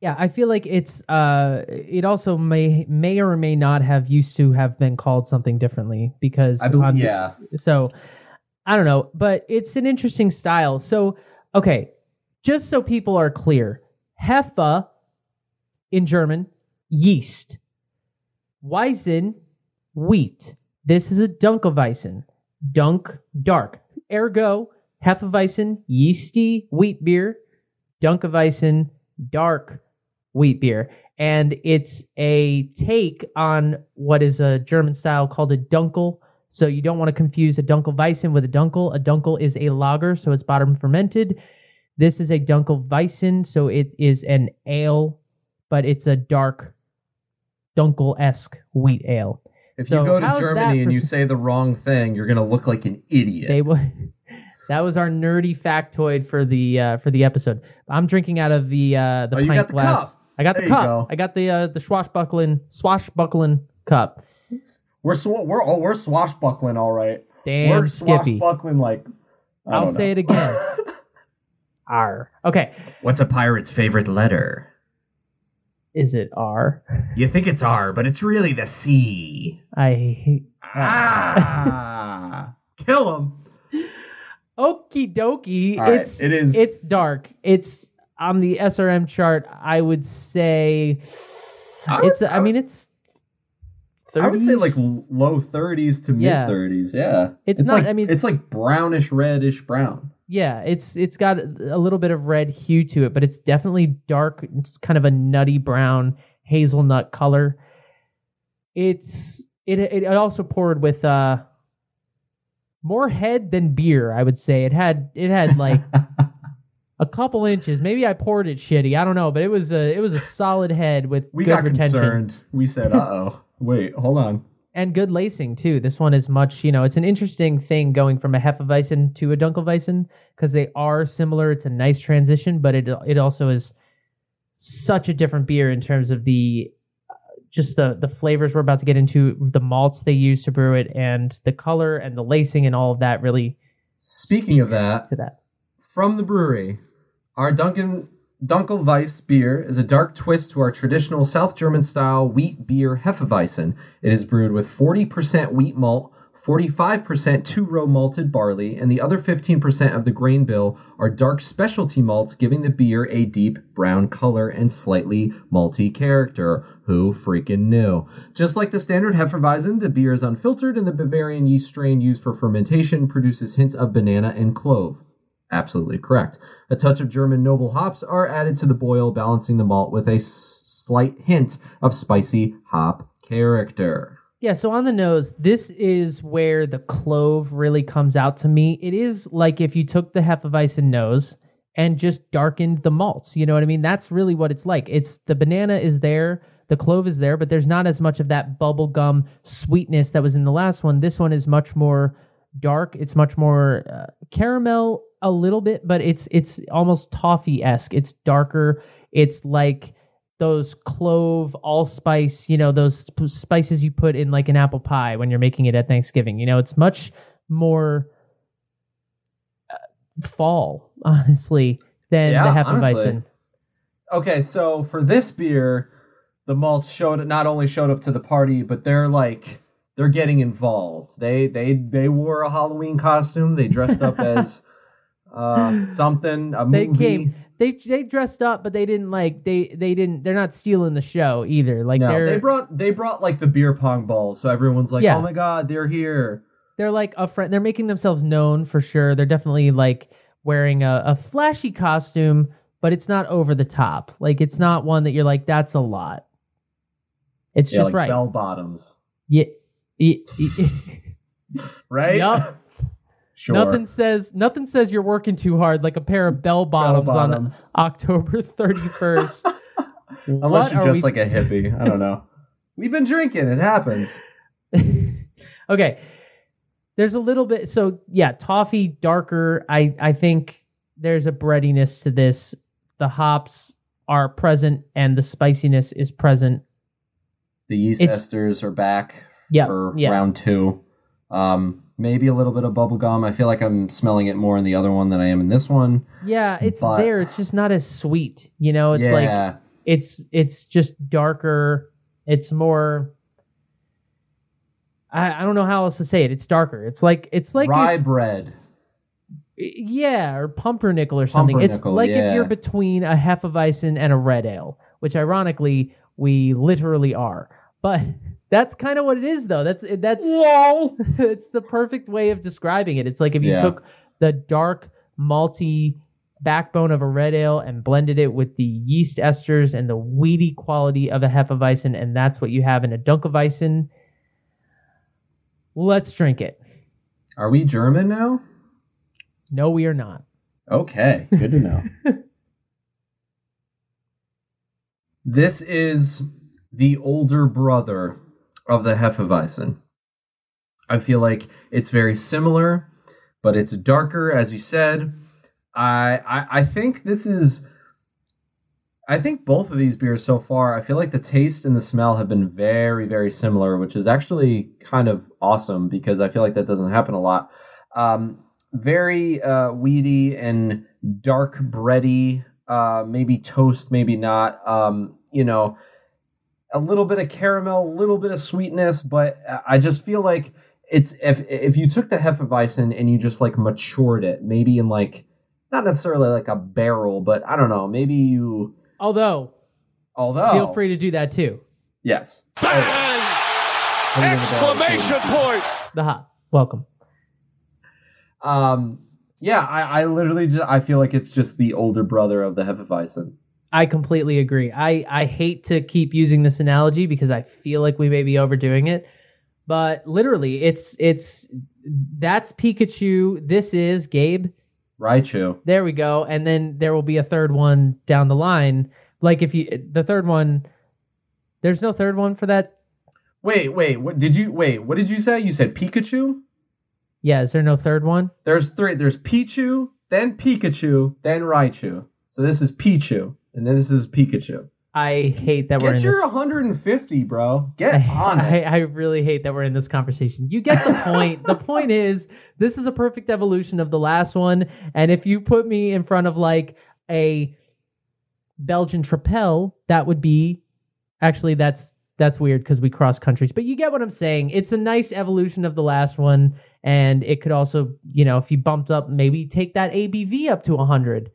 [0.00, 4.36] Yeah, I feel like it's uh it also may may or may not have used
[4.36, 7.32] to have been called something differently because I believe, yeah.
[7.56, 7.90] so
[8.64, 10.78] I don't know, but it's an interesting style.
[10.78, 11.16] So
[11.54, 11.90] okay,
[12.44, 13.82] just so people are clear,
[14.22, 14.86] Hefe
[15.90, 16.46] in German,
[16.88, 17.58] yeast.
[18.64, 19.34] Weizen,
[19.94, 20.54] wheat.
[20.84, 22.24] This is a Dunkelweizen.
[22.72, 23.80] Dunk, dark.
[24.12, 24.70] Ergo,
[25.04, 27.38] Hefeweizen, yeasty wheat beer.
[28.02, 28.90] Dunkelweizen,
[29.30, 29.82] dark
[30.32, 30.90] wheat beer.
[31.18, 36.18] And it's a take on what is a German style called a Dunkel.
[36.48, 38.94] So you don't want to confuse a Dunkelweizen with a Dunkel.
[38.94, 41.42] A Dunkel is a lager, so it's bottom fermented.
[41.96, 45.18] This is a Dunkelweizen, so it is an ale
[45.68, 46.74] but it's a dark
[47.76, 49.42] dunkel esque wheat ale.
[49.76, 52.66] If So you go to Germany and you say the wrong thing, you're gonna look
[52.66, 53.48] like an idiot.
[53.48, 53.78] They will.
[54.68, 57.62] that was our nerdy factoid for the uh, for the episode.
[57.88, 60.16] I'm drinking out of the uh, the Oh, pint the glass.
[60.38, 60.84] I got There the cup.
[60.84, 61.06] go.
[61.10, 64.24] I got the uh, the swashbuckling swashbuckling cup.
[65.02, 67.24] we're sw- we're oh we're swashbuckling all right.
[67.44, 68.38] Damn we're Skippy.
[68.38, 69.04] swashbuckling like.
[69.66, 70.10] I I'll don't say know.
[70.12, 70.56] it again.
[71.88, 72.30] R.
[72.44, 72.72] Okay.
[73.02, 74.74] What's a pirate's favorite letter?
[75.94, 76.82] Is it R?
[77.16, 79.62] You think it's R, but it's really the C.
[79.74, 80.44] I hate.
[80.62, 83.32] Ah, kill him.
[84.58, 85.78] Okie dokie.
[85.78, 87.30] All right, it's it is- It's dark.
[87.42, 87.87] It's
[88.18, 89.46] on the SRM chart.
[89.60, 90.98] I would say
[91.86, 92.22] I would- it's.
[92.22, 92.88] I, I mean, it's.
[94.14, 94.22] 30s?
[94.22, 96.46] I would say like low 30s to Yeah.
[96.46, 96.94] mid 30s.
[96.94, 100.12] Yeah, It's not- Like, I mean, it's, it's- like brownish reddish brown.
[100.26, 103.86] Yeah, it's it's got a little bit of red hue to it, but it's definitely
[104.06, 104.46] dark.
[104.58, 107.56] It's kind of a nutty brown hazelnut color.
[108.74, 111.38] It's it it also poured with uh
[112.82, 114.64] more head than beer, I would say.
[114.64, 115.80] It had it had like
[117.00, 117.80] a couple inches.
[117.80, 118.98] Maybe I poured it shitty.
[118.98, 121.50] I don't know, but it was a it was a solid head with We good
[121.50, 122.36] got retention concerned.
[122.52, 124.44] We said, "Uh oh, wait, hold on."
[124.78, 125.80] and good lacing too.
[125.80, 129.32] This one is much, you know, it's an interesting thing going from a Hefeweizen to
[129.32, 130.06] a Dunkelweizen
[130.36, 131.50] because they are similar.
[131.50, 133.74] It's a nice transition, but it it also is
[134.54, 136.70] such a different beer in terms of the
[137.10, 137.14] uh,
[137.50, 140.74] just the the flavors we're about to get into, the malts they use to brew
[140.74, 143.56] it, and the color and the lacing and all of that really.
[143.96, 145.40] Speaking of that, to that,
[145.80, 146.78] from the brewery,
[147.38, 148.08] our Duncan
[148.44, 153.76] Dunkelweiss beer is a dark twist to our traditional South German style wheat beer Hefeweizen.
[154.02, 159.20] It is brewed with 40% wheat malt, 45% two row malted barley, and the other
[159.20, 164.08] 15% of the grain bill are dark specialty malts, giving the beer a deep brown
[164.08, 166.66] color and slightly malty character.
[166.86, 168.08] Who freaking knew?
[168.34, 172.20] Just like the standard Hefeweizen, the beer is unfiltered, and the Bavarian yeast strain used
[172.20, 175.04] for fermentation produces hints of banana and clove.
[175.50, 176.38] Absolutely correct.
[176.70, 180.08] A touch of German noble hops are added to the boil, balancing the malt with
[180.08, 184.20] a slight hint of spicy hop character.
[184.40, 188.78] Yeah, so on the nose, this is where the clove really comes out to me.
[188.80, 191.36] It is like if you took the Hefeweizen nose
[191.74, 193.36] and just darkened the malts.
[193.36, 193.82] You know what I mean?
[193.82, 194.88] That's really what it's like.
[194.88, 198.28] It's the banana is there, the clove is there, but there's not as much of
[198.28, 201.00] that bubblegum sweetness that was in the last one.
[201.00, 202.16] This one is much more
[202.58, 202.94] dark.
[202.96, 207.94] It's much more uh, caramel a little bit, but it's it's almost toffee esque.
[207.94, 208.82] It's darker.
[209.12, 209.94] It's like
[210.38, 215.16] those clove allspice, you know, those sp- spices you put in like an apple pie
[215.16, 216.38] when you're making it at Thanksgiving.
[216.38, 217.10] You know, it's much
[217.48, 218.08] more
[219.70, 219.76] uh,
[220.26, 222.60] fall, honestly, than Yeah, the.
[222.60, 223.24] Hefeweizen.
[224.12, 225.90] Okay, so for this beer,
[226.46, 229.60] the malts showed not only showed up to the party, but they're like
[229.96, 231.18] they're getting involved.
[231.18, 233.56] They they they wore a Halloween costume.
[233.56, 234.62] They dressed up as
[235.32, 236.54] uh, something.
[236.54, 236.98] A They movie.
[237.04, 237.34] came.
[237.58, 240.22] They they dressed up, but they didn't like they they didn't.
[240.22, 241.84] They're not stealing the show either.
[241.84, 245.16] Like No, they're brought they brought like the beer pong balls, so everyone's like, Yeah.
[245.16, 246.44] "Oh my god, they're here!"
[246.76, 247.52] they're like a friend.
[247.52, 249.16] They're making themselves known for sure.
[249.16, 250.08] They're definitely like
[250.44, 252.48] wearing a, a flashy costume,
[252.80, 254.14] but it's not over the top.
[254.20, 256.26] Like it's not one that you're like that's a lot.
[257.56, 258.08] It's Yeah, just like right.
[258.08, 258.96] bell bottoms,
[259.28, 259.46] Yeah.
[261.90, 262.16] right?
[262.18, 262.56] Yup.
[263.38, 263.54] Sure.
[263.54, 267.46] Nothing says nothing says you're working too hard like a pair of bell bottoms, on
[267.84, 269.54] October 31st.
[270.26, 271.78] Unless you're just we- like a hippie.
[271.80, 272.24] I don't know.
[272.76, 273.48] We've been drinking.
[273.48, 274.20] It happens.
[275.70, 276.00] okay.
[276.96, 279.64] There's a little bit so yeah, toffee darker.
[279.68, 280.64] I I think
[280.96, 282.54] there's a breadiness to this.
[282.98, 283.76] The hops
[284.08, 286.62] are present and the spiciness is present.
[287.68, 290.10] The yeast It's- esters are back Yeah, for yeah.
[290.10, 290.82] round two.
[291.30, 293.24] Um, maybe a little bit of bubble gum.
[293.24, 295.48] I feel like I'm smelling it more in the other one than I am in
[295.48, 296.06] this one.
[296.24, 297.20] Yeah, it's But- there.
[297.20, 298.50] It's just not as sweet.
[298.58, 301.90] You know, it's like it's it's just darker.
[302.26, 303.12] It's more.
[305.10, 306.30] I, I don't know how else to say it.
[306.30, 306.86] It's darker.
[306.86, 308.52] It's like it's like rye bread.
[309.56, 311.60] yeah, or pumpernickel or something.
[311.60, 316.52] it's Pumpernickel, like if you're between a Hefeweizen and a red ale, which ironically we
[316.54, 317.48] literally are.
[317.80, 318.02] But
[318.50, 319.64] that's kind of what it is, though.
[319.64, 320.96] That's that's Whoa!
[321.18, 323.06] it's the perfect way of describing it.
[323.06, 323.62] It's like if you Yeah.
[323.62, 323.84] took
[324.20, 325.96] the dark malty
[326.40, 330.52] backbone of a red ale and blended it with the yeast esters and the weedy
[330.52, 333.88] quality of a Hefeweizen, and that's what you have in a Dunkelweizen.
[335.74, 336.60] Let's drink it.
[337.36, 338.40] Are we German now?
[339.50, 340.24] No, we are not.
[340.70, 341.82] Okay, good to know.
[345.24, 346.22] This is
[346.72, 348.18] the older brother
[348.68, 349.78] of the Hefeweizen.
[350.88, 352.88] I feel like it's very similar,
[353.42, 355.14] but it's darker, as you said.
[355.74, 357.66] I, I I think this is.
[359.10, 361.80] I think both of these beers so far, I feel like the taste and the
[361.80, 366.42] smell have been very, very similar, which is actually kind of awesome because I feel
[366.42, 367.50] like that doesn't happen a lot.
[367.96, 368.44] Um,
[368.74, 370.84] very uh, weedy and
[371.22, 374.66] dark bready, uh, maybe toast, maybe not.
[374.68, 375.78] Um, you know,
[376.72, 380.52] a little bit of caramel, a little bit of sweetness, but I just feel like
[380.90, 384.88] it's if if you took the Hefeweizen and you just like matured it, maybe in
[384.88, 385.24] like
[385.70, 388.74] not necessarily like a barrel, but I don't know, maybe you.
[389.00, 389.54] Although,
[390.16, 391.60] Although, feel free to do that too.
[392.02, 392.42] Yes.
[394.16, 395.62] Exclamation point!
[395.94, 396.30] The hot.
[396.50, 396.86] Welcome.
[398.42, 399.00] Um.
[399.40, 402.62] Yeah, I, I literally just I feel like it's just the older brother of the
[402.62, 403.34] Hefeweizen.
[403.72, 404.72] I completely agree.
[404.72, 408.38] I, I hate to keep using this analogy because I feel like we may be
[408.38, 409.06] overdoing it,
[409.66, 411.48] but literally, it's it's
[411.84, 413.46] that's Pikachu.
[413.46, 414.46] This is Gabe.
[415.00, 415.60] Raichu.
[415.64, 416.24] There we go.
[416.24, 418.90] And then there will be a third one down the line.
[419.20, 420.66] Like if you the third one,
[421.60, 422.78] there's no third one for that.
[423.42, 423.98] Wait, wait.
[423.98, 424.80] What did you wait?
[424.80, 425.40] What did you say?
[425.40, 426.40] You said Pikachu.
[427.22, 428.30] Yeah, is there no third one?
[428.44, 428.94] There's three.
[428.94, 432.06] There's Pichu, then Pikachu, then Raichu.
[432.30, 434.68] So this is Pichu, and then this is Pikachu.
[434.94, 436.32] I hate that we're Get in your this.
[436.32, 437.72] 150, bro.
[437.76, 438.64] Get on I, it.
[438.64, 440.48] I really hate that we're in this conversation.
[440.50, 441.44] You get the point.
[441.44, 442.26] the point is,
[442.56, 444.66] this is a perfect evolution of the last one.
[444.94, 446.76] And if you put me in front of like
[447.10, 447.56] a
[448.58, 450.62] Belgian Tripel, that would be
[451.20, 453.52] actually that's that's weird because we cross countries.
[453.52, 454.50] But you get what I'm saying.
[454.50, 458.50] It's a nice evolution of the last one, and it could also, you know, if
[458.50, 461.30] you bumped up, maybe take that ABV up to 100.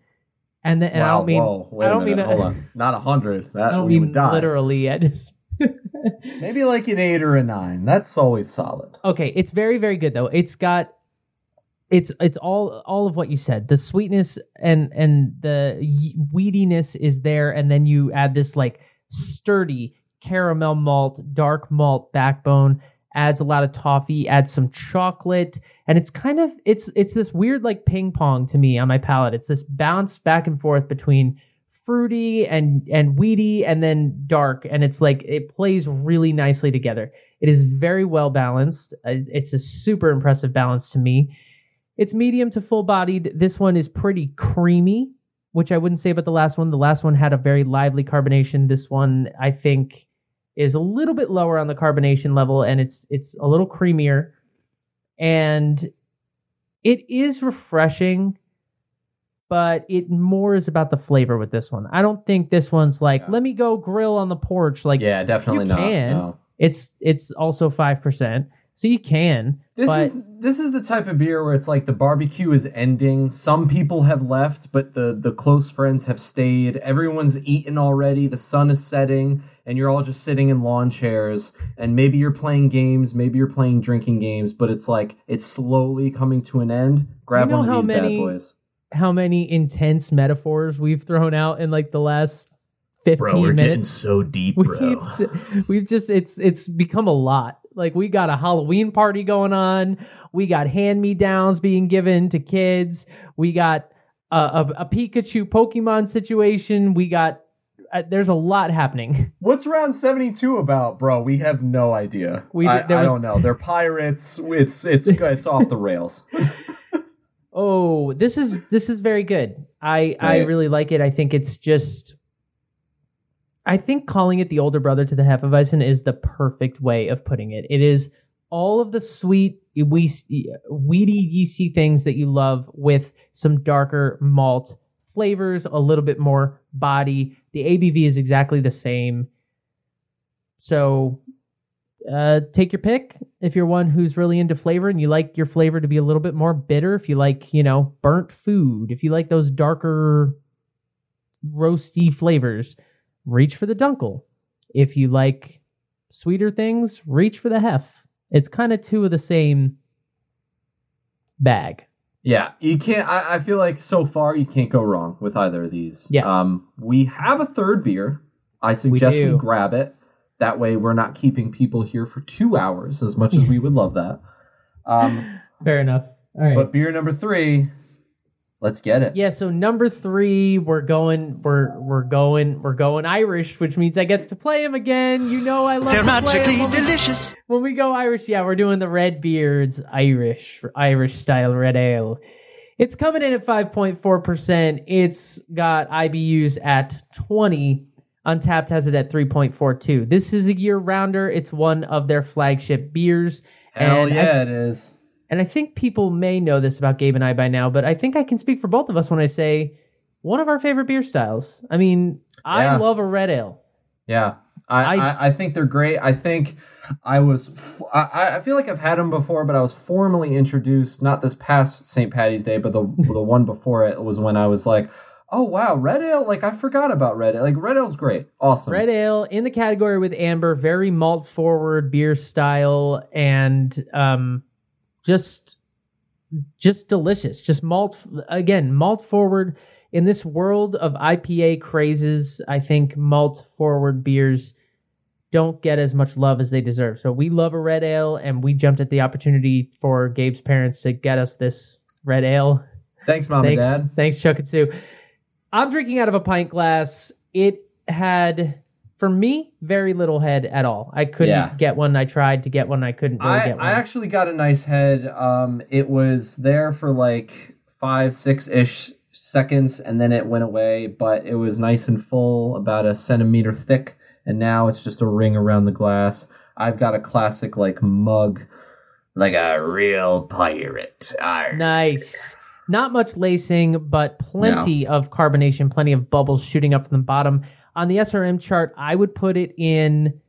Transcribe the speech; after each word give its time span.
And 0.64 0.82
then, 0.82 0.91
and 0.91 1.03
I 1.03 1.07
don't 1.09 1.26
mean, 1.26 1.41
whoa, 1.41 1.70
I 1.82 1.86
a 1.86 1.89
don't 1.89 2.05
mean, 2.05 2.18
Hold 2.20 2.41
on. 2.41 2.70
Not 2.76 2.93
100. 2.93 3.55
I 3.55 3.72
don't 3.72 3.86
we 3.86 3.93
mean 3.93 4.01
would 4.01 4.14
die. 4.14 4.32
literally. 4.32 4.89
I 4.89 4.97
just 4.97 5.34
Maybe 6.24 6.64
like 6.64 6.88
an 6.88 6.99
8 6.99 7.22
or 7.22 7.36
a 7.36 7.43
9. 7.43 7.86
That's 7.86 8.18
always 8.18 8.49
solid. 8.49 8.97
okay 9.05 9.32
it's 9.36 9.51
very 9.51 9.78
very 9.78 9.97
good 9.97 10.14
though 10.14 10.28
it's 10.28 10.55
got 10.55 10.93
it's 11.89 12.11
it's 12.20 12.38
all 12.38 12.82
all 12.86 13.07
of 13.07 13.16
what 13.16 13.30
you 13.30 13.38
said 13.38 13.68
the 13.68 13.78
sweetness 13.78 14.39
and 14.59 14.91
and 14.95 15.34
the 15.41 15.78
weediness 16.34 16.95
is 16.95 17.22
there 17.22 17.51
and 17.51 17.70
then 17.70 17.86
you 17.86 18.11
add 18.14 18.34
this 18.34 18.55
like 18.55 18.80
sturdy 19.09 19.93
caramel 20.22 20.74
malt 20.76 21.20
dark 21.34 21.70
malt 21.70 22.11
backbone 22.14 22.82
adds 23.16 23.39
a 23.39 23.43
lot 23.43 23.64
of 23.64 23.72
toffee 23.72 24.28
adds 24.28 24.51
some 24.51 24.70
chocolate 24.72 25.59
and 25.88 25.97
it's 25.97 26.09
kind 26.09 26.39
of 26.39 26.51
it's 26.66 26.89
it's 26.95 27.14
this 27.14 27.34
weird 27.34 27.64
like 27.64 27.86
ping 27.86 28.11
pong 28.11 28.45
to 28.47 28.57
me 28.57 28.78
on 28.78 28.88
my 28.88 28.97
palate. 28.97 29.34
It's 29.34 29.47
this 29.47 29.64
bounce 29.64 30.18
back 30.18 30.47
and 30.47 30.59
forth 30.59 30.88
between 30.88 31.39
fruity 31.70 32.47
and 32.47 32.88
and 32.91 33.18
weedy 33.18 33.66
and 33.66 33.84
then 33.84 34.24
dark 34.28 34.66
and 34.70 34.84
it's 34.84 35.01
like 35.01 35.24
it 35.24 35.55
plays 35.55 35.88
really 35.88 36.34
nicely 36.34 36.72
together. 36.72 37.11
It 37.41 37.49
is 37.49 37.64
very 37.78 38.05
well 38.05 38.30
balanced. 38.30 38.93
Uh, 39.05 39.26
it's 39.28 39.53
a 39.53 39.59
super 39.59 40.09
impressive 40.09 40.53
balance 40.53 40.89
to 40.91 40.99
me. 40.99 41.38
It's 41.97 42.14
medium 42.14 42.49
to 42.51 42.61
full 42.61 42.84
bodied. 42.84 43.34
This 43.36 43.59
one 43.59 43.78
is 43.78 43.88
pretty 43.89 44.28
creamy 44.36 45.11
which 45.51 45.72
i 45.72 45.78
wouldn't 45.78 45.99
say 45.99 46.09
about 46.09 46.26
the 46.26 46.32
last 46.32 46.57
one. 46.57 46.72
The 46.72 46.78
last 46.78 47.03
one 47.03 47.14
had 47.14 47.32
a 47.32 47.38
very 47.38 47.64
lively 47.64 48.03
carbonation. 48.03 48.68
This 48.68 48.89
one 48.89 49.30
i 49.39 49.51
think 49.51 50.07
is 50.56 50.76
a 50.76 50.80
little 50.80 51.14
bit 51.16 51.30
lower 51.32 51.58
on 51.58 51.68
the 51.68 51.76
carbonation 51.76 52.36
level 52.36 52.62
and 52.64 52.80
it's 52.80 53.08
it's 53.10 53.36
a 53.39 53.47
little 53.47 53.68
creamier 53.68 54.32
and 55.18 55.86
it 56.84 57.10
is 57.10 57.41
refreshing 57.41 58.38
but 59.49 59.86
it 59.88 60.10
more 60.10 60.56
is 60.56 60.68
about 60.68 60.89
the 60.89 60.97
flavor 60.97 61.38
with 61.38 61.51
this 61.51 61.72
one. 61.72 61.86
I 61.91 62.01
don't 62.01 62.26
think 62.26 62.49
this 62.49 62.72
one's 62.72 63.04
like, 63.04 63.22
Yeah. 63.22 63.30
let 63.30 63.43
me 63.43 63.54
go 63.54 63.78
grill 63.78 64.16
on 64.18 64.28
the 64.30 64.36
porch. 64.36 64.84
Like, 64.84 64.99
Yeah, 64.99 65.22
definitely 65.24 65.66
you 65.66 65.70
not. 65.70 65.78
can. 65.78 66.12
no. 66.12 66.38
it's 66.58 66.95
it's 66.99 67.30
also 67.32 67.70
five 67.70 68.01
percent, 68.01 68.49
so 68.76 68.88
you 68.88 69.00
can. 69.00 69.60
This 69.76 69.88
but 69.88 70.00
is 70.02 70.24
this 70.40 70.60
is 70.60 70.72
the 70.72 70.82
type 70.82 71.08
of 71.08 71.18
beer 71.18 71.44
where 71.44 71.54
it's 71.54 71.68
like 71.68 71.86
the 71.86 71.94
barbecue 71.94 72.52
is 72.52 72.68
ending. 72.74 73.30
Some 73.30 73.68
people 73.68 74.04
have 74.04 74.22
left, 74.24 74.72
but 74.72 74.94
the 74.94 75.18
the 75.20 75.32
close 75.32 75.72
friends 75.72 76.06
have 76.06 76.20
stayed. 76.20 76.78
Everyone's 76.78 77.38
eaten 77.46 77.78
already. 77.78 78.28
The 78.28 78.38
sun 78.38 78.70
is 78.70 78.86
setting, 78.86 79.44
and 79.66 79.78
you're 79.78 79.90
all 79.90 80.04
just 80.04 80.24
sitting 80.24 80.50
in 80.50 80.62
lawn 80.62 80.90
chairs. 80.90 81.54
And 81.78 81.96
maybe 81.96 82.18
you're 82.18 82.32
playing 82.32 82.70
games, 82.70 83.16
maybe 83.16 83.38
you're 83.38 83.50
playing 83.50 83.82
drinking 83.82 84.20
games, 84.20 84.54
but 84.54 84.70
it's 84.70 84.88
like 84.88 85.16
it's 85.28 85.46
slowly 85.46 86.12
coming 86.12 86.42
to 86.44 86.60
an 86.60 86.70
end. 86.70 87.08
Grab 87.26 87.50
know 87.50 87.60
one 87.60 87.70
of 87.70 87.76
these 87.78 87.88
many- 87.88 88.18
bad 88.18 88.24
boys. 88.24 88.56
how 88.92 89.12
many 89.12 89.50
intense 89.50 90.12
metaphors 90.12 90.80
we've 90.80 91.02
thrown 91.04 91.34
out 91.34 91.60
in 91.62 91.72
like 91.72 91.92
the 91.92 92.00
last 92.00 92.50
fifteen 93.04 93.56
minutes. 93.56 93.90
so 93.90 94.24
deep, 94.24 94.56
We've, 94.58 95.68
we've 95.68 95.88
just 95.88 96.10
it's 96.10 96.38
it's 96.38 96.68
become 96.68 97.08
a 97.08 97.14
lot. 97.14 97.60
Like 97.76 97.96
we 97.96 98.08
got 98.08 98.30
a 98.30 98.38
Halloween 98.38 98.92
party 98.92 99.24
going 99.24 99.54
on. 99.54 99.98
We 100.32 100.48
got 100.48 100.68
hand 100.68 101.02
me 101.02 101.14
downs 101.14 101.60
being 101.60 101.88
given 101.88 102.30
to 102.30 102.40
kids. 102.40 103.06
We 103.38 103.52
got 103.52 103.90
a, 104.32 104.36
a, 104.38 104.74
a 104.80 104.86
Pikachu 104.86 105.44
Pokemon 105.46 106.08
situation. 106.08 106.94
We 106.94 107.08
got 107.08 107.42
uh, 107.92 108.02
there's 108.10 108.30
a 108.30 108.34
lot 108.34 108.72
happening. 108.72 109.32
What's 109.40 109.68
round 109.68 109.94
seventy 109.96 110.32
two 110.32 110.58
about, 110.58 110.98
bro? 111.00 111.22
We 111.22 111.38
have 111.40 111.62
no 111.62 111.94
idea. 111.94 112.46
We- 112.54 112.68
I, 112.68 112.80
I 112.80 113.02
was- 113.04 113.12
don't 113.12 113.22
know. 113.22 113.40
They're 113.40 113.54
pirates. 113.54 114.40
It's 114.44 114.86
it's 114.86 115.08
it's 115.08 115.46
off 115.46 115.70
the 115.70 115.78
rails. 115.78 116.26
Oh, 117.56 118.14
this 118.14 118.38
is 118.38 118.64
this 118.70 118.90
is 118.90 119.00
very 119.02 119.24
good. 119.24 119.66
I 119.82 120.16
I 120.20 120.38
really 120.40 120.68
like 120.70 120.92
it. 120.92 121.02
I 121.02 121.10
think 121.12 121.34
it's 121.34 121.58
just 121.58 122.16
I 123.66 123.78
think 123.78 124.07
calling 124.07 124.39
it 124.39 124.49
the 124.49 124.59
older 124.59 124.80
brother 124.80 125.05
to 125.05 125.16
the 125.16 125.24
Hefeweizen 125.24 125.86
is 125.86 126.03
the 126.03 126.14
perfect 126.14 126.82
way 126.82 127.07
of 127.07 127.24
putting 127.24 127.51
it. 127.51 127.66
It 127.70 127.82
is 127.82 128.11
all 128.49 128.82
of 128.82 128.91
the 128.91 129.01
sweet, 129.01 129.61
we, 129.76 130.09
weedy, 130.70 131.14
yeasty 131.14 131.70
things 131.70 132.03
that 132.03 132.16
you 132.16 132.32
love 132.32 132.70
with 132.74 133.14
some 133.32 133.64
darker 133.64 134.18
malt 134.22 134.76
flavors, 135.14 135.66
a 135.66 135.80
little 135.80 136.03
bit 136.03 136.20
more 136.20 136.61
body. 136.74 137.38
The 137.53 137.64
ABV 137.64 138.05
is 138.05 138.18
exactly 138.18 138.59
the 138.59 138.72
same. 138.72 139.28
So 140.57 141.22
uh, 142.11 142.41
take 142.51 142.72
your 142.72 142.80
pick. 142.80 143.18
If 143.41 143.55
you're 143.55 143.66
one 143.66 143.89
who's 143.89 144.18
really 144.18 144.39
into 144.39 144.55
flavor 144.55 144.89
and 144.89 144.99
you 144.99 145.07
like 145.07 145.38
your 145.38 145.45
flavor 145.45 145.80
to 145.80 145.88
be 145.88 145.97
a 145.97 146.03
little 146.03 146.22
bit 146.22 146.34
more 146.34 146.53
bitter, 146.53 146.95
if 146.95 147.09
you 147.09 147.16
like, 147.16 147.53
you 147.53 147.64
know, 147.64 147.95
burnt 148.01 148.32
food, 148.32 148.91
if 148.91 149.03
you 149.03 149.11
like 149.11 149.30
those 149.30 149.51
darker, 149.51 150.36
roasty 151.45 152.14
flavors, 152.14 152.76
reach 153.26 153.56
for 153.56 153.66
the 153.66 153.76
Dunkel. 153.76 154.24
If 154.74 154.98
you 154.98 155.08
like 155.08 155.62
sweeter 156.12 156.52
things, 156.52 157.02
reach 157.06 157.40
for 157.40 157.50
the 157.50 157.60
Hef. 157.60 158.08
It's 158.32 158.48
kind 158.48 158.74
of 158.74 158.82
two 158.82 159.06
of 159.06 159.12
the 159.12 159.18
same 159.18 159.78
bag. 161.40 161.86
Yeah, 162.24 162.52
you 162.60 162.78
can't. 162.78 163.08
I, 163.08 163.36
I 163.36 163.40
feel 163.40 163.58
like 163.58 163.80
so 163.80 164.06
far 164.06 164.36
you 164.36 164.46
can't 164.46 164.70
go 164.70 164.82
wrong 164.82 165.18
with 165.20 165.36
either 165.36 165.66
of 165.66 165.72
these. 165.72 166.08
Yeah. 166.10 166.26
Um, 166.26 166.68
we 166.80 167.06
have 167.06 167.42
a 167.42 167.46
third 167.46 167.84
beer. 167.84 168.22
I 168.62 168.74
suggest 168.74 169.18
we, 169.18 169.26
do. 169.26 169.38
grab 169.38 169.74
it. 169.74 169.94
That 170.40 170.58
way, 170.58 170.78
we're 170.78 170.94
not 170.94 171.16
keeping 171.16 171.52
people 171.52 171.84
here 171.84 172.06
for 172.06 172.22
two 172.22 172.56
hours 172.56 173.04
as 173.04 173.18
much 173.18 173.36
as 173.36 173.46
we 173.46 173.60
would 173.60 173.74
love 173.74 173.94
that. 173.96 174.20
Um, 174.86 175.40
Fair 175.64 175.80
enough. 175.80 176.06
All 176.36 176.42
right. 176.42 176.56
but 176.56 176.74
beer 176.74 176.92
number 176.92 177.14
three. 177.14 177.70
Let's 178.64 178.80
get 178.80 179.03
it. 179.03 179.16
Yeah, 179.18 179.30
so 179.30 179.49
number 179.49 179.89
three, 179.89 180.57
we're 180.57 180.82
going, 180.82 181.41
we're 181.41 181.78
we're 181.80 182.03
going, 182.03 182.61
we're 182.61 182.74
going 182.76 183.05
Irish, 183.05 183.59
which 183.59 183.78
means 183.78 183.97
I 183.97 184.05
get 184.05 184.30
to 184.30 184.38
play 184.38 184.64
him 184.64 184.74
again. 184.74 185.30
You 185.30 185.41
know, 185.41 185.66
I 185.66 185.78
love 185.78 185.91
They're 185.91 185.99
to 185.99 186.05
magically 186.07 186.57
when 186.61 186.70
we- 186.70 186.76
delicious. 186.78 187.36
when 187.47 187.61
we 187.61 187.74
go 187.74 187.91
Irish, 187.91 188.30
yeah, 188.30 188.45
we're 188.45 188.55
doing 188.55 188.80
the 188.80 188.88
Red 188.88 189.20
Beards 189.20 189.82
Irish 189.91 190.64
Irish 190.78 191.14
style 191.16 191.53
red 191.53 191.76
ale. 191.76 192.20
It's 192.80 192.95
coming 192.95 193.22
in 193.22 193.34
at 193.34 193.45
5.4%. 193.45 194.84
It's 194.88 195.41
got 195.53 195.89
IBUs 195.89 196.57
at 196.64 197.03
20. 197.28 197.86
Untappd 198.26 198.70
has 198.70 198.88
it 198.88 198.95
at 198.95 199.11
3.42. 199.11 200.07
This 200.09 200.32
is 200.34 200.47
a 200.47 200.57
year 200.57 200.78
rounder. 200.78 201.30
It's 201.30 201.51
one 201.51 201.84
of 201.84 202.07
their 202.07 202.24
flagship 202.24 202.93
beers. 202.93 203.43
Hell 203.74 204.03
and 204.05 204.14
I- 204.14 204.16
yeah, 204.16 204.41
it 204.43 204.47
is. 204.47 204.93
And 205.34 205.42
I 205.42 205.46
think 205.46 205.76
people 205.76 206.12
may 206.12 206.40
know 206.40 206.60
this 206.60 206.78
about 206.78 206.98
Gabe 207.00 207.16
and 207.16 207.24
I 207.24 207.34
by 207.34 207.48
now, 207.48 207.70
but 207.70 207.84
I 207.84 207.96
think 207.96 208.16
I 208.16 208.24
can 208.24 208.38
speak 208.38 208.60
for 208.60 208.68
both 208.68 208.88
of 208.88 208.96
us 208.98 209.10
when 209.10 209.20
I 209.20 209.26
say 209.26 209.78
one 210.22 210.40
of 210.40 210.48
our 210.48 210.60
favorite 210.60 210.86
beer 210.86 211.02
styles. 211.02 211.66
I 211.72 211.78
mean, 211.78 212.22
I 212.46 212.64
Yeah. 212.66 212.78
love 212.78 213.00
a 213.00 213.04
red 213.06 213.30
ale. 213.32 213.60
Yeah, 214.08 214.36
I, 214.70 214.98
I- 214.98 215.26
I, 215.28 215.32
think 215.32 215.54
they're 215.56 215.66
great. 215.66 215.98
I 215.98 216.14
think 216.14 216.58
I 217.04 217.20
was 217.20 217.50
f- 217.50 217.82
I, 217.94 218.36
I 218.38 218.40
feel 218.42 218.56
like 218.56 218.70
I've 218.70 218.80
had 218.80 219.00
them 219.00 219.10
before, 219.10 219.44
but 219.46 219.56
I 219.56 219.62
was 219.62 219.74
formally 219.74 220.36
introduced 220.36 221.02
not 221.02 221.22
this 221.22 221.36
past 221.36 221.88
St. 221.88 222.14
Patty's 222.14 222.44
Day, 222.44 222.58
but 222.58 222.72
the 222.74 222.82
the 222.98 223.22
one 223.24 223.44
before 223.46 223.88
it 223.88 224.04
was 224.04 224.20
when 224.20 224.38
I 224.38 224.48
was 224.48 224.66
like, 224.66 224.90
oh 225.32 225.44
wow, 225.44 225.76
red 225.76 226.02
ale. 226.02 226.26
Like 226.28 226.44
I 226.44 226.52
forgot 226.52 226.92
about 226.92 227.18
red 227.18 227.36
ale. 227.36 227.42
Like 227.44 227.56
red 227.58 227.76
ale's 227.78 227.96
great, 227.96 228.28
awesome. 228.40 228.72
Red 228.74 228.90
ale 228.90 229.24
in 229.24 229.44
the 229.46 229.52
category 229.52 229.98
with 229.98 230.14
amber, 230.14 230.54
very 230.54 230.92
malt 230.92 231.28
forward 231.28 231.90
beer 231.92 232.16
style, 232.16 233.08
and 233.14 233.74
um, 233.94 234.44
just 235.04 235.58
just 236.58 236.88
delicious. 236.88 237.41
Just 237.41 237.64
malt 237.64 238.06
again, 238.28 238.74
malt 238.74 239.04
forward. 239.04 239.58
In 239.91 240.06
this 240.06 240.26
world 240.26 240.76
of 240.76 240.93
IPA 240.93 241.62
crazes, 241.62 242.41
I 242.47 242.58
think 242.60 242.97
malt 242.97 243.45
forward 243.56 244.04
beers 244.04 244.56
don't 245.30 245.62
get 245.62 245.78
as 245.78 245.93
much 245.93 246.18
love 246.18 246.41
as 246.41 246.49
they 246.49 246.62
deserve. 246.62 246.99
So 246.99 247.12
we 247.12 247.30
love 247.30 247.54
a 247.54 247.60
red 247.60 247.84
ale, 247.84 248.16
and 248.16 248.43
we 248.43 248.54
jumped 248.54 248.80
at 248.80 248.89
the 248.89 249.01
opportunity 249.01 249.72
for 249.82 250.10
Gabe's 250.10 250.41
parents 250.41 250.82
to 250.82 250.93
get 250.93 251.20
us 251.20 251.36
this 251.38 251.86
red 252.04 252.24
ale. 252.24 252.64
Thanks, 253.06 253.30
mom 253.30 253.43
Thanks, 253.43 253.64
and 253.64 253.84
dad. 253.89 253.95
thanks, 253.95 254.22
Chuck 254.22 254.39
and 254.39 254.47
Sue. 254.47 254.72
I'm 255.51 255.70
drinking 255.70 255.99
out 255.99 256.08
of 256.08 256.16
a 256.16 256.20
pint 256.20 256.49
glass. 256.49 257.12
It 257.34 257.70
had, 257.88 258.62
for 259.04 259.10
me, 259.10 259.51
very 259.62 259.93
little 259.93 260.22
head 260.22 260.45
at 260.45 260.64
all. 260.64 260.89
I 260.93 261.04
couldn't 261.04 261.28
Yeah. 261.28 261.54
get 261.58 261.76
one. 261.76 261.93
I 261.97 262.06
tried 262.06 262.43
to 262.43 262.49
get 262.49 262.70
one. 262.70 262.86
I 262.86 262.93
couldn't 262.93 263.18
really 263.22 263.34
I, 263.34 263.45
get 263.47 263.58
one. 263.58 263.66
I 263.66 263.72
actually 263.72 264.08
got 264.08 264.30
a 264.30 264.34
nice 264.34 264.64
head. 264.64 265.06
Um, 265.10 265.62
it 265.70 265.89
was 265.89 266.38
there 266.38 266.72
for 266.72 266.89
like 266.89 267.34
five, 267.66 268.14
six 268.14 268.47
ish 268.47 268.91
seconds, 269.12 269.82
and 269.82 269.99
then 269.99 270.14
it 270.14 270.26
went 270.26 270.45
away. 270.45 270.88
But 270.88 271.26
it 271.26 271.36
was 271.36 271.60
nice 271.60 271.89
and 271.89 272.01
full, 272.01 272.56
about 272.56 272.86
a 272.86 272.95
centimeter 272.95 273.51
thick, 273.51 273.97
and 274.26 274.39
now 274.39 274.70
it's 274.70 274.86
just 274.86 275.01
a 275.01 275.06
ring 275.06 275.36
around 275.36 275.66
the 275.66 275.74
glass. 275.74 276.26
I've 276.56 276.80
got 276.80 276.95
a 276.95 276.99
classic 276.99 277.58
like 277.58 277.82
mug, 277.84 278.45
like 279.16 279.34
a 279.34 279.62
real 279.62 280.28
pirate. 280.28 281.12
Arr. 281.20 281.58
nice. 281.58 282.38
Not 282.70 282.93
much 282.93 283.18
lacing, 283.18 283.89
but 283.89 284.18
plenty 284.18 284.88
of 284.88 285.10
carbonation, 285.10 285.70
plenty 285.70 285.91
of 285.91 286.10
bubbles 286.10 286.45
shooting 286.45 286.74
up 286.74 286.88
from 286.88 286.99
the 286.99 287.04
bottom. 287.04 287.43
On 287.76 287.88
the 287.88 287.98
SRM 287.98 288.40
chart, 288.40 288.74
I 288.78 288.96
would 288.96 289.16
put 289.16 289.36
it 289.38 289.54
in 289.58 290.20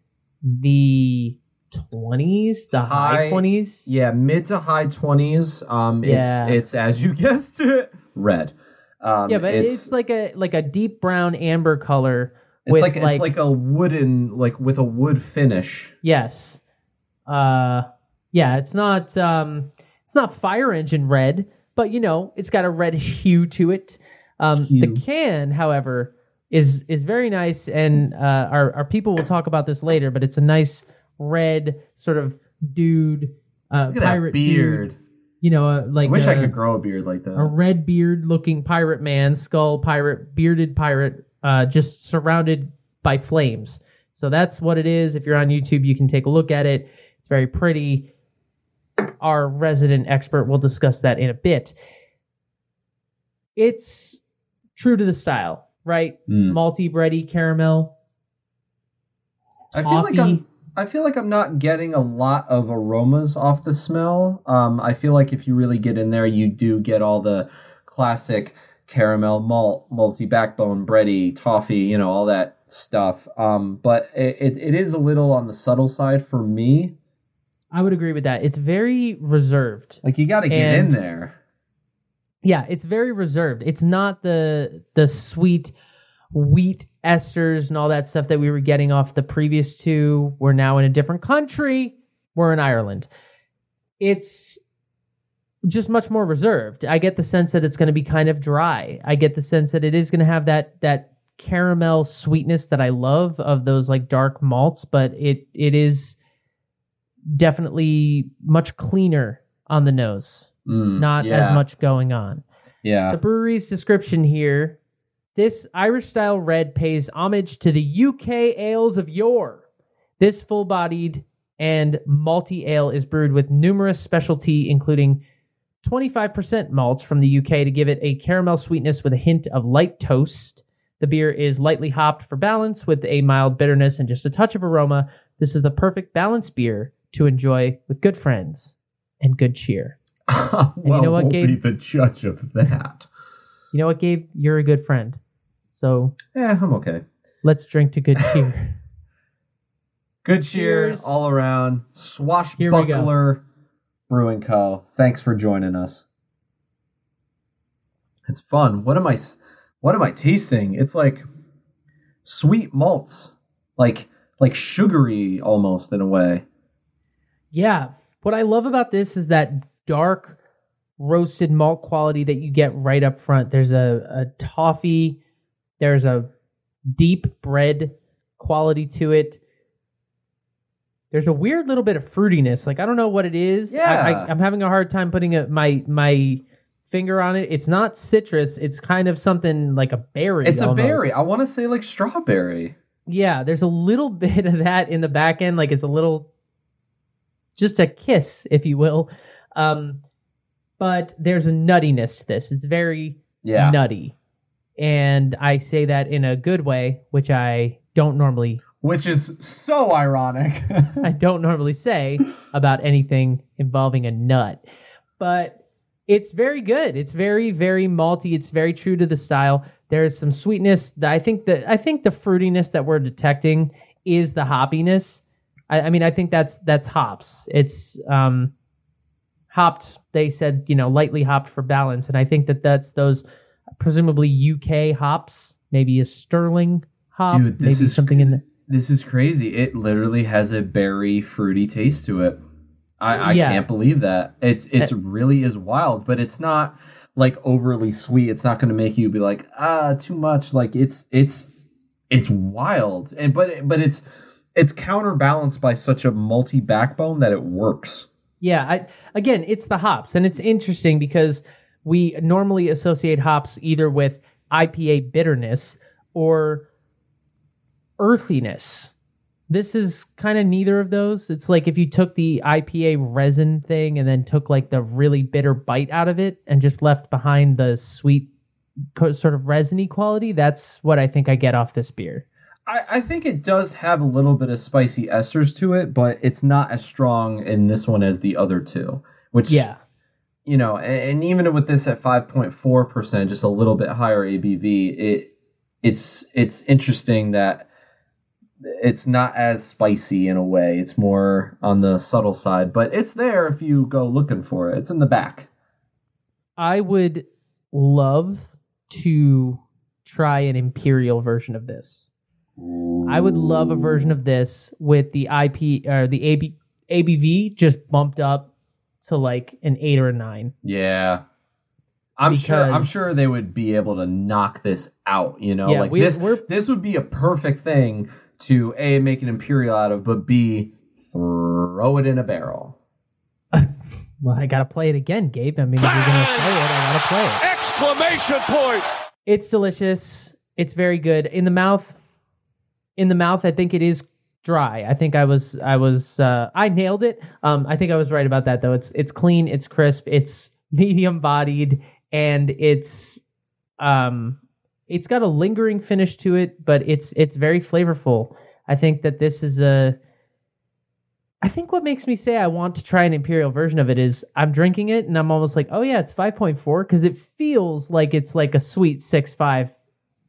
the 0.42 1.36
20s, 1.72 2.70
the 2.70 2.80
high, 2.80 3.24
High- 3.24 3.30
20s. 3.30 3.84
Yeah, 3.88 4.12
mid 4.12 4.46
to 4.46 4.58
high 4.58 4.86
twenties. 4.86 5.62
Um, 5.68 6.04
Yeah. 6.04 6.46
it's 6.46 6.52
it's 6.52 6.74
as 6.74 7.02
you 7.02 7.14
guessed 7.24 7.60
it, 7.60 7.92
red. 8.14 8.52
Um, 9.00 9.28
Yeah, 9.30 9.38
but 9.38 9.54
it's, 9.54 9.72
it's 9.72 9.92
like 9.92 10.08
a 10.10 10.32
like 10.34 10.54
a 10.54 10.62
deep 10.62 11.00
brown 11.00 11.34
amber 11.34 11.76
color. 11.76 12.34
it's 12.64 12.72
with 12.72 12.82
like, 12.82 12.96
it's 12.96 13.18
like 13.18 13.36
a 13.36 13.50
wooden 13.50 14.36
like 14.38 14.58
with 14.60 14.78
a 14.78 14.84
wood 14.84 15.20
finish. 15.22 15.92
Yes. 16.02 16.60
Uh 17.26 17.82
yeah, 18.32 18.56
it's 18.56 18.74
not 18.74 19.16
um 19.18 19.70
it's 20.02 20.14
not 20.14 20.32
fire 20.32 20.72
engine 20.72 21.08
red, 21.08 21.46
but 21.74 21.90
you 21.90 22.00
know, 22.00 22.32
it's 22.36 22.50
got 22.50 22.64
a 22.64 22.70
reddish 22.70 23.22
hue 23.22 23.46
to 23.46 23.70
it. 23.72 23.98
Um 24.38 24.66
the 24.70 24.88
can, 25.04 25.50
however, 25.50 26.14
is 26.54 26.84
is 26.88 27.02
very 27.04 27.30
nice 27.30 27.68
and 27.68 28.14
uh 28.14 28.48
our 28.56 28.72
our 28.76 28.84
people 28.84 29.14
will 29.16 29.24
talk 29.24 29.46
about 29.46 29.66
this 29.66 29.82
later, 29.82 30.10
but 30.10 30.22
it's 30.22 30.38
a 30.38 30.40
nice 30.40 30.84
red 31.18 31.82
sort 31.96 32.16
of 32.16 32.38
dude 32.72 33.34
uh 33.70 33.86
Look 33.88 33.96
at 33.96 34.02
pirate 34.02 34.30
that 34.30 34.32
beard. 34.34 34.88
dude, 34.90 34.98
you 35.40 35.50
know, 35.50 35.66
uh, 35.68 35.82
like 35.88 36.08
I 36.08 36.12
wish 36.12 36.26
I 36.26 36.32
a- 36.34 36.40
could 36.40 36.52
grow 36.52 36.76
a 36.76 36.78
beard 36.78 37.04
like 37.04 37.24
that. 37.24 37.34
a 37.34 37.42
red 37.44 37.84
beard 37.84 38.26
looking 38.26 38.62
pirate 38.62 39.00
man, 39.02 39.34
skull 39.34 39.78
pirate, 39.80 40.34
bearded 40.34 40.76
pirate, 40.76 41.24
uh, 41.42 41.66
just 41.66 42.06
surrounded 42.06 42.70
by 43.02 43.18
flames. 43.18 43.80
So 44.12 44.30
that's 44.30 44.60
what 44.60 44.78
it 44.78 44.86
is. 44.86 45.16
If 45.16 45.26
you're 45.26 45.36
on 45.36 45.48
YouTube, 45.48 45.84
you 45.84 45.96
can 45.96 46.06
take 46.06 46.26
a 46.26 46.30
look 46.30 46.50
at 46.52 46.66
it. 46.66 46.88
It's 47.18 47.28
very 47.28 47.48
pretty. 47.48 48.12
Our 49.20 49.48
resident 49.48 50.06
expert 50.08 50.44
will 50.44 50.58
discuss 50.58 51.00
that 51.00 51.18
in 51.18 51.28
a 51.30 51.34
bit. 51.34 51.74
It's 53.56 54.20
true 54.76 54.96
to 54.96 55.04
the 55.04 55.12
style, 55.12 55.63
right? 55.84 56.18
Mm. 56.28 56.52
Malty, 56.52 56.90
bready, 56.92 57.28
caramel. 57.28 57.96
I 59.74 59.82
feel 59.82 60.02
like. 60.02 60.18
I'm. 60.18 60.46
I 60.76 60.86
feel 60.86 61.04
like 61.04 61.16
I'm 61.16 61.28
not 61.28 61.60
getting 61.60 61.94
a 61.94 62.00
lot 62.00 62.46
of 62.48 62.68
aromas 62.68 63.36
off 63.36 63.62
the 63.62 63.74
smell. 63.74 64.42
Um, 64.44 64.80
I 64.80 64.92
feel 64.92 65.12
like 65.12 65.32
if 65.32 65.46
you 65.46 65.54
really 65.54 65.78
get 65.78 65.96
in 65.96 66.10
there, 66.10 66.26
you 66.26 66.48
do 66.48 66.80
get 66.80 67.00
all 67.00 67.20
the 67.22 67.48
classic 67.86 68.56
caramel, 68.88 69.38
malt, 69.38 69.88
malty 69.90 70.28
backbone, 70.28 70.84
bready, 70.84 71.34
toffee, 71.34 71.78
you 71.78 71.96
know, 71.96 72.10
all 72.10 72.26
that 72.26 72.58
stuff. 72.66 73.28
Um, 73.38 73.76
but 73.76 74.10
it, 74.16 74.36
it, 74.40 74.56
it 74.56 74.74
is 74.74 74.92
a 74.92 74.98
little 74.98 75.30
on 75.30 75.46
the 75.46 75.54
subtle 75.54 75.86
side 75.86 76.26
for 76.26 76.42
me. 76.42 76.96
I 77.70 77.80
would 77.82 77.92
agree 77.92 78.12
with 78.12 78.24
that. 78.24 78.44
It's 78.44 78.56
very 78.58 79.14
reserved. 79.20 80.00
Like 80.02 80.18
you 80.18 80.26
got 80.26 80.40
to 80.40 80.48
get 80.48 80.68
And- 80.74 80.88
in 80.88 80.90
there. 81.00 81.40
Yeah, 82.44 82.66
it's 82.68 82.84
very 82.84 83.12
reserved. 83.12 83.62
It's 83.64 83.82
not 83.82 84.22
the 84.22 84.84
the 84.94 85.08
sweet 85.08 85.72
wheat 86.32 86.86
esters 87.02 87.68
and 87.68 87.78
all 87.78 87.88
that 87.88 88.06
stuff 88.06 88.28
that 88.28 88.38
we 88.38 88.50
were 88.50 88.60
getting 88.60 88.92
off 88.92 89.14
the 89.14 89.22
previous 89.22 89.78
two. 89.78 90.36
We're 90.38 90.52
now 90.52 90.78
in 90.78 90.84
a 90.84 90.90
different 90.90 91.22
country. 91.22 91.94
We're 92.34 92.52
in 92.52 92.58
Ireland. 92.58 93.06
It's 93.98 94.58
just 95.66 95.88
much 95.88 96.10
more 96.10 96.26
reserved. 96.26 96.84
I 96.84 96.98
get 96.98 97.16
the 97.16 97.22
sense 97.22 97.52
that 97.52 97.64
it's 97.64 97.76
going 97.76 97.86
to 97.86 97.92
be 97.92 98.02
kind 98.02 98.28
of 98.28 98.40
dry. 98.40 99.00
I 99.04 99.14
get 99.14 99.34
the 99.34 99.42
sense 99.42 99.72
that 99.72 99.84
it 99.84 99.94
is 99.94 100.10
going 100.10 100.20
to 100.20 100.26
have 100.26 100.44
that 100.46 100.80
that 100.82 101.14
caramel 101.38 102.04
sweetness 102.04 102.66
that 102.66 102.80
I 102.80 102.90
love 102.90 103.40
of 103.40 103.64
those 103.64 103.88
like 103.88 104.08
dark 104.08 104.42
malts, 104.42 104.84
but 104.84 105.14
it 105.14 105.46
it 105.54 105.74
is 105.74 106.16
definitely 107.36 108.30
much 108.44 108.76
cleaner 108.76 109.40
on 109.68 109.84
the 109.84 109.92
nose. 109.92 110.50
Mm, 110.66 111.00
Not 111.00 111.24
yeah, 111.24 111.48
as 111.48 111.54
much 111.54 111.78
going 111.78 112.12
on. 112.12 112.44
Yeah. 112.82 113.12
The 113.12 113.18
brewery's 113.18 113.68
description 113.68 114.24
here 114.24 114.80
this 115.36 115.66
Irish 115.74 116.06
style 116.06 116.38
red 116.38 116.76
pays 116.76 117.10
homage 117.10 117.58
to 117.58 117.72
the 117.72 118.04
UK 118.06 118.28
ales 118.56 118.98
of 118.98 119.08
yore. 119.08 119.68
This 120.20 120.44
full 120.44 120.64
bodied 120.64 121.24
and 121.58 121.98
malty 122.08 122.68
ale 122.68 122.90
is 122.90 123.04
brewed 123.04 123.32
with 123.32 123.50
numerous 123.50 123.98
specialty, 123.98 124.70
including 124.70 125.24
25% 125.88 126.70
malts 126.70 127.02
from 127.02 127.18
the 127.18 127.38
UK 127.38 127.48
to 127.64 127.70
give 127.70 127.88
it 127.88 127.98
a 128.00 128.14
caramel 128.16 128.56
sweetness 128.56 129.02
with 129.02 129.12
a 129.12 129.18
hint 129.18 129.48
of 129.48 129.64
light 129.64 129.98
toast. 129.98 130.62
The 131.00 131.08
beer 131.08 131.30
is 131.30 131.58
lightly 131.58 131.90
hopped 131.90 132.22
for 132.22 132.36
balance 132.36 132.86
with 132.86 133.04
a 133.04 133.20
mild 133.22 133.58
bitterness 133.58 133.98
and 133.98 134.08
just 134.08 134.24
a 134.24 134.30
touch 134.30 134.54
of 134.54 134.62
aroma. 134.62 135.10
This 135.40 135.56
is 135.56 135.62
the 135.62 135.70
perfect 135.70 136.14
balanced 136.14 136.54
beer 136.54 136.92
to 137.12 137.26
enjoy 137.26 137.78
with 137.88 138.00
good 138.00 138.16
friends 138.16 138.78
and 139.20 139.36
good 139.36 139.56
cheer. 139.56 139.98
well, 140.28 140.74
know 141.02 141.10
what, 141.10 141.24
we'll 141.24 141.30
Gabe? 141.30 141.46
be 141.48 141.54
the 141.56 141.72
judge 141.72 142.24
of 142.24 142.52
that. 142.52 143.06
You 143.72 143.78
know 143.80 143.86
what, 143.86 143.98
Gabe? 143.98 144.28
You're 144.34 144.58
a 144.58 144.62
good 144.62 144.84
friend. 144.84 145.18
So 145.72 146.14
Yeah, 146.34 146.58
I'm 146.62 146.72
okay. 146.74 147.02
let's 147.42 147.66
drink 147.66 147.92
to 147.92 148.00
good 148.00 148.18
cheer. 148.32 148.80
Good 150.24 150.42
cheer 150.42 150.86
Cheers. 150.86 151.02
all 151.04 151.28
around. 151.28 151.72
Here 151.72 151.82
we 151.84 151.86
go. 151.86 151.94
Swashbuckler 152.00 153.44
Brewing 154.08 154.40
Co. 154.40 154.84
Thanks 154.92 155.20
for 155.20 155.34
joining 155.34 155.76
us. 155.76 156.06
It's 158.26 158.40
fun. 158.40 158.84
What 158.84 158.96
am 158.96 159.06
I? 159.06 159.18
what 159.80 159.94
am 159.94 160.00
I 160.02 160.10
tasting? 160.12 160.74
It's 160.76 160.94
like 160.94 161.18
sweet 162.22 162.72
malts. 162.72 163.32
Like 163.76 164.08
like 164.40 164.54
sugary 164.54 165.42
almost 165.42 165.92
in 165.92 166.00
a 166.00 166.06
way. 166.06 166.46
yeah. 167.50 167.88
What 168.22 168.32
I 168.34 168.40
love 168.40 168.64
about 168.64 168.90
this 168.90 169.18
is 169.18 169.28
that 169.28 169.52
dark 169.86 170.38
roasted 170.98 171.50
malt 171.50 171.82
quality 171.82 172.24
that 172.24 172.34
you 172.34 172.50
get 172.50 172.74
right 172.74 173.02
up 173.02 173.18
front. 173.18 173.50
There's 173.50 173.72
a, 173.72 174.06
a 174.10 174.24
toffee, 174.38 175.22
there's 175.78 176.04
a 176.04 176.30
deep 176.94 177.40
bread 177.40 177.94
quality 178.38 178.86
to 178.86 179.12
it. 179.12 179.38
There's 181.10 181.28
a 181.28 181.32
weird 181.32 181.68
little 181.68 181.84
bit 181.84 181.96
of 181.96 182.04
fruitiness. 182.04 182.66
Like 182.66 182.80
I 182.80 182.86
don't 182.86 182.96
know 182.96 183.08
what 183.08 183.24
it 183.24 183.34
is. 183.34 183.74
Yeah. 183.74 184.02
I, 184.02 184.30
I'm 184.30 184.38
having 184.38 184.62
a 184.62 184.68
hard 184.68 184.90
time 184.90 185.10
putting 185.10 185.36
a, 185.36 185.46
my 185.46 185.84
my 185.86 186.40
finger 186.86 187.20
on 187.20 187.36
it. 187.36 187.48
It's 187.50 187.68
not 187.68 187.96
citrus. 187.96 188.58
It's 188.58 188.80
kind 188.80 189.08
of 189.08 189.18
something 189.18 189.74
like 189.74 189.92
a 189.92 189.96
berry. 189.96 190.46
It's 190.46 190.60
a 190.60 190.74
berry. 190.74 191.12
I 191.12 191.20
want 191.20 191.40
to 191.40 191.46
say 191.46 191.66
like 191.66 191.82
strawberry. 191.82 192.76
Yeah, 193.06 193.42
there's 193.42 193.62
a 193.62 193.66
little 193.66 194.10
bit 194.26 194.46
of 194.46 194.58
that 194.58 194.88
in 194.88 195.00
the 195.00 195.08
back 195.08 195.42
end. 195.42 195.56
Like 195.56 195.72
it's 195.72 195.82
a 195.82 195.88
little, 195.88 196.32
just 197.56 197.80
a 197.80 197.86
kiss, 197.86 198.46
if 198.50 198.66
you 198.66 198.76
will. 198.78 199.10
Um, 199.54 200.02
but 200.78 201.14
there's 201.18 201.46
a 201.46 201.52
nuttiness 201.52 202.20
to 202.20 202.26
this. 202.26 202.50
It's 202.52 202.64
very 202.64 203.16
Yeah. 203.42 203.70
nutty. 203.70 204.16
And 204.78 205.36
I 205.40 205.58
say 205.58 205.84
that 205.84 206.08
in 206.08 206.24
a 206.24 206.36
good 206.36 206.62
way, 206.62 207.02
which 207.10 207.30
I 207.30 207.78
don't 207.94 208.18
normally 208.18 208.60
Which 208.80 209.06
is 209.06 209.36
so 209.40 209.94
ironic. 209.94 210.62
I 211.02 211.12
don't 211.12 211.40
normally 211.40 211.72
say 211.72 212.18
about 212.52 212.84
anything 212.84 213.42
involving 213.56 214.04
a 214.04 214.10
nut. 214.10 214.62
But 215.18 215.68
it's 216.06 216.32
very 216.32 216.60
good. 216.60 216.96
It's 216.96 217.12
very, 217.12 217.50
very 217.50 217.86
malty. 217.88 218.34
It's 218.34 218.50
very 218.50 218.74
true 218.74 218.96
to 218.96 219.06
the 219.06 219.16
style. 219.16 219.64
There's 219.88 220.18
some 220.18 220.30
sweetness. 220.30 220.90
That 220.98 221.12
I 221.12 221.18
think 221.18 221.46
that 221.46 221.66
I 221.66 221.76
think 221.78 222.02
the 222.02 222.10
fruitiness 222.10 222.72
that 222.72 222.84
we're 222.84 222.98
detecting 222.98 223.70
is 224.04 224.34
the 224.34 224.42
hoppiness. 224.44 225.22
I, 225.70 225.82
I 225.82 225.90
mean, 225.90 226.02
I 226.02 226.10
think 226.10 226.30
that's 226.30 226.58
that's 226.58 226.86
hops. 226.88 227.48
It's 227.52 227.98
um, 228.10 228.52
hopped. 229.54 229.98
They 230.12 230.30
said 230.30 230.64
you 230.66 230.74
know 230.74 230.88
lightly 230.88 231.22
hopped 231.22 231.48
for 231.48 231.62
balance, 231.62 232.08
and 232.08 232.18
I 232.18 232.24
think 232.24 232.46
that 232.46 232.62
that's 232.62 232.92
those 232.92 233.24
presumably 233.78 234.28
UK 234.28 234.96
hops, 234.96 235.54
maybe 235.70 236.00
a 236.00 236.04
Sterling 236.04 236.84
hop, 237.10 237.40
Dude, 237.40 237.58
this 237.58 237.78
maybe 237.78 237.84
is 237.86 237.94
something 237.94 238.20
in 238.20 238.30
the 238.30 238.42
this 238.66 238.90
is 238.90 239.04
crazy. 239.04 239.54
It 239.56 239.74
literally 239.74 240.24
has 240.24 240.50
a 240.52 240.62
berry 240.62 241.20
fruity 241.20 241.66
taste 241.66 242.06
to 242.06 242.22
it. 242.22 242.38
I, 243.00 243.16
I 243.16 243.32
Yeah. 243.32 243.48
can't 243.52 243.66
believe 243.66 244.00
that. 244.00 244.36
It's 244.40 244.66
it's 244.66 244.92
really 244.92 245.42
is 245.42 245.56
wild, 245.58 246.06
but 246.06 246.18
it's 246.18 246.40
not 246.40 246.78
like 247.14 247.36
overly 247.44 247.92
sweet. 247.92 248.30
It's 248.30 248.42
not 248.44 248.58
going 248.58 248.70
to 248.70 248.74
make 248.74 248.96
you 248.98 249.08
be 249.10 249.18
like 249.18 249.46
ah 249.58 249.94
too 249.98 250.16
much. 250.16 250.54
Like 250.54 250.74
it's 250.74 251.06
it's 251.10 251.50
it's 252.10 252.30
wild, 252.30 253.12
and 253.16 253.34
but 253.34 253.68
but 253.68 253.80
it's 253.80 254.02
it's 254.56 254.72
counterbalanced 254.72 255.60
by 255.60 255.74
such 255.74 256.04
a 256.04 256.12
malty 256.12 256.64
backbone 256.64 257.20
that 257.20 257.32
it 257.32 257.42
works. 257.42 258.08
Yeah, 258.44 258.66
I, 258.68 258.86
again, 259.14 259.42
it's 259.48 259.68
the 259.68 259.78
hops, 259.78 260.14
and 260.14 260.26
it's 260.26 260.38
interesting 260.38 260.98
because 260.98 261.42
we 261.82 262.14
normally 262.20 262.68
associate 262.68 263.18
hops 263.18 263.58
either 263.62 263.88
with 263.88 264.20
IPA 264.52 265.12
bitterness 265.12 265.78
or 266.12 266.68
earthiness. 267.98 268.92
This 269.48 269.74
is 269.74 270.04
kind 270.16 270.36
of 270.36 270.44
neither 270.44 270.78
of 270.78 270.90
those. 270.90 271.30
It's 271.30 271.48
like 271.48 271.66
if 271.66 271.78
you 271.78 271.88
took 271.88 272.16
the 272.16 272.42
IPA 272.44 272.98
resin 273.00 273.62
thing 273.62 273.98
and 273.98 274.06
then 274.06 274.26
took 274.26 274.50
like 274.50 274.68
the 274.68 274.82
really 274.82 275.22
bitter 275.22 275.54
bite 275.54 275.90
out 275.90 276.08
of 276.08 276.18
it 276.18 276.42
and 276.46 276.60
just 276.60 276.82
left 276.82 277.08
behind 277.08 277.56
the 277.56 277.78
sweet 277.78 278.28
co- 278.94 279.12
sort 279.12 279.32
of 279.32 279.48
resiny 279.48 279.86
quality. 279.86 280.32
That's 280.32 280.84
what 280.84 280.98
I 280.98 281.06
think 281.06 281.30
I 281.30 281.36
get 281.36 281.54
off 281.54 281.72
this 281.72 281.90
beer. 281.90 282.26
I, 282.66 282.80
I 282.88 283.00
think 283.00 283.26
it 283.26 283.42
does 283.42 283.74
have 283.74 284.00
a 284.00 284.06
little 284.06 284.34
bit 284.34 284.48
of 284.48 284.58
spicy 284.58 285.06
esters 285.06 285.56
to 285.58 285.74
it, 285.74 285.92
but 285.92 286.18
it's 286.22 286.42
not 286.42 286.70
as 286.70 286.84
strong 286.84 287.44
in 287.44 287.66
this 287.66 287.86
one 287.86 288.02
as 288.02 288.20
the 288.20 288.36
other 288.36 288.60
two. 288.60 289.02
Which 289.32 289.50
Yeah. 289.50 289.76
you 290.44 290.56
know, 290.56 290.76
and, 290.76 291.10
and 291.10 291.24
even 291.24 291.52
with 291.52 291.66
this 291.66 291.86
at 291.86 291.98
five 291.98 292.28
point 292.28 292.52
four 292.52 292.84
percent, 292.84 293.30
just 293.30 293.42
a 293.42 293.48
little 293.48 293.74
bit 293.74 293.90
higher 293.90 294.24
ABV, 294.24 294.98
it 294.98 295.28
it's 295.82 296.26
it's 296.32 296.62
interesting 296.62 297.32
that 297.32 297.68
it's 298.82 299.06
not 299.06 299.36
as 299.36 299.66
spicy 299.66 300.28
in 300.28 300.36
a 300.36 300.44
way. 300.44 300.78
It's 300.78 300.96
more 300.96 301.58
on 301.62 301.80
the 301.82 301.98
subtle 301.98 302.32
side, 302.32 302.72
but 302.72 302.94
it's 302.94 303.12
there 303.12 303.46
if 303.46 303.60
you 303.60 303.84
go 303.86 304.06
looking 304.06 304.42
for 304.42 304.70
it. 304.70 304.78
It's 304.78 304.90
in 304.90 305.00
the 305.00 305.06
back. 305.06 305.48
I 306.56 306.80
would 306.80 307.26
love 307.72 308.56
to 308.90 309.58
try 310.04 310.40
an 310.40 310.56
imperial 310.56 311.20
version 311.20 311.56
of 311.56 311.66
this. 311.66 312.12
I 312.58 313.20
would 313.20 313.36
love 313.36 313.70
a 313.70 313.76
version 313.76 314.10
of 314.12 314.24
this 314.24 314.72
with 314.78 315.12
the 315.12 315.24
IP 315.26 315.86
or 315.88 316.06
the 316.06 316.22
AB, 316.22 316.56
ABV 316.90 317.54
just 317.56 317.88
bumped 317.88 318.20
up 318.20 318.54
to 319.08 319.16
like 319.16 319.58
an 319.62 319.76
eight 319.80 319.98
or 319.98 320.08
a 320.08 320.12
nine. 320.12 320.54
Yeah. 320.62 321.22
I'm 322.16 322.36
sure. 322.36 322.70
I'm 322.72 322.84
sure 322.84 323.12
they 323.12 323.26
would 323.26 323.52
be 323.54 323.74
able 323.74 323.96
to 323.96 324.06
knock 324.06 324.62
this 324.62 324.88
out. 325.04 325.42
You 325.42 325.56
know, 325.56 325.70
Yeah, 325.72 325.80
like 325.80 325.90
we- 325.90 326.00
this. 326.00 326.16
we're- 326.16 326.40
This 326.48 326.68
would 326.68 326.80
be 326.80 326.94
a 326.94 327.00
perfect 327.02 327.58
thing 327.60 328.08
to 328.40 328.72
a 328.78 329.00
make 329.00 329.20
an 329.22 329.28
imperial 329.28 329.74
out 329.76 329.90
of, 329.90 330.04
but 330.04 330.24
b 330.26 330.74
throw 331.12 331.96
it 331.98 332.06
in 332.06 332.18
a 332.18 332.24
barrel. 332.24 332.78
Well, 334.22 334.36
I 334.38 334.46
gotta 334.46 334.64
play 334.64 334.88
it 334.88 334.94
again, 334.94 335.28
Gabe. 335.28 335.58
I 335.58 335.66
mean, 335.66 335.74
if 335.74 335.82
you're 335.82 335.90
gonna 335.90 336.24
play 336.24 336.52
it, 336.52 336.70
I 336.70 336.92
gotta 336.92 337.08
play 337.08 337.26
it. 337.26 337.52
Exclamation 337.52 338.40
point! 338.46 338.84
It's 339.26 339.50
delicious. 339.50 340.34
It's 340.56 340.72
very 340.72 340.96
good 340.98 341.26
in 341.26 341.44
the 341.44 341.50
mouth. 341.50 341.94
In 342.96 343.08
the 343.08 343.14
mouth, 343.14 343.44
I 343.44 343.50
think 343.50 343.74
it 343.74 343.82
is 343.82 344.04
dry. 344.42 344.84
I 344.84 344.94
think 344.94 345.14
I 345.14 345.24
was, 345.24 345.58
I 345.58 345.76
was, 345.76 346.20
uh, 346.20 346.50
I 346.54 346.68
nailed 346.68 347.02
it. 347.02 347.20
Um, 347.42 347.66
I 347.68 347.76
think 347.76 347.90
I 347.90 347.96
was 347.96 348.12
right 348.12 348.26
about 348.26 348.44
that 348.44 348.60
though. 348.62 348.72
It's, 348.72 348.92
it's 348.92 349.10
clean. 349.10 349.48
It's 349.48 349.68
crisp. 349.68 350.04
It's 350.06 350.52
medium 350.70 351.20
bodied, 351.20 351.82
and 352.12 352.50
it's, 352.50 353.20
um, 353.78 354.38
it's 354.88 355.06
got 355.06 355.22
a 355.22 355.26
lingering 355.26 355.80
finish 355.80 356.16
to 356.18 356.34
it, 356.36 356.64
but 356.64 356.86
it's, 356.88 357.12
it's 357.16 357.36
very 357.36 357.60
flavorful. 357.60 358.36
I 358.66 358.74
think 358.74 359.02
that 359.02 359.18
this 359.18 359.42
is 359.42 359.60
a. 359.60 359.98
I 361.42 361.48
think 361.48 361.72
what 361.72 361.84
makes 361.84 362.06
me 362.06 362.16
say 362.16 362.38
I 362.38 362.46
want 362.46 362.74
to 362.76 362.84
try 362.84 363.04
an 363.04 363.12
imperial 363.12 363.50
version 363.50 363.78
of 363.78 363.90
it 363.90 363.98
is 363.98 364.24
I'm 364.34 364.50
drinking 364.50 364.88
it 364.88 365.06
and 365.06 365.18
I'm 365.18 365.30
almost 365.30 365.56
like, 365.56 365.68
oh 365.70 365.82
yeah, 365.82 365.98
it's 365.98 366.12
5.4 366.12 366.86
because 366.86 367.04
it 367.04 367.18
feels 367.18 367.90
like 367.90 368.14
it's 368.14 368.34
like 368.34 368.54
a 368.54 368.60
sweet 368.60 369.02
six 369.02 369.34
five 369.34 369.70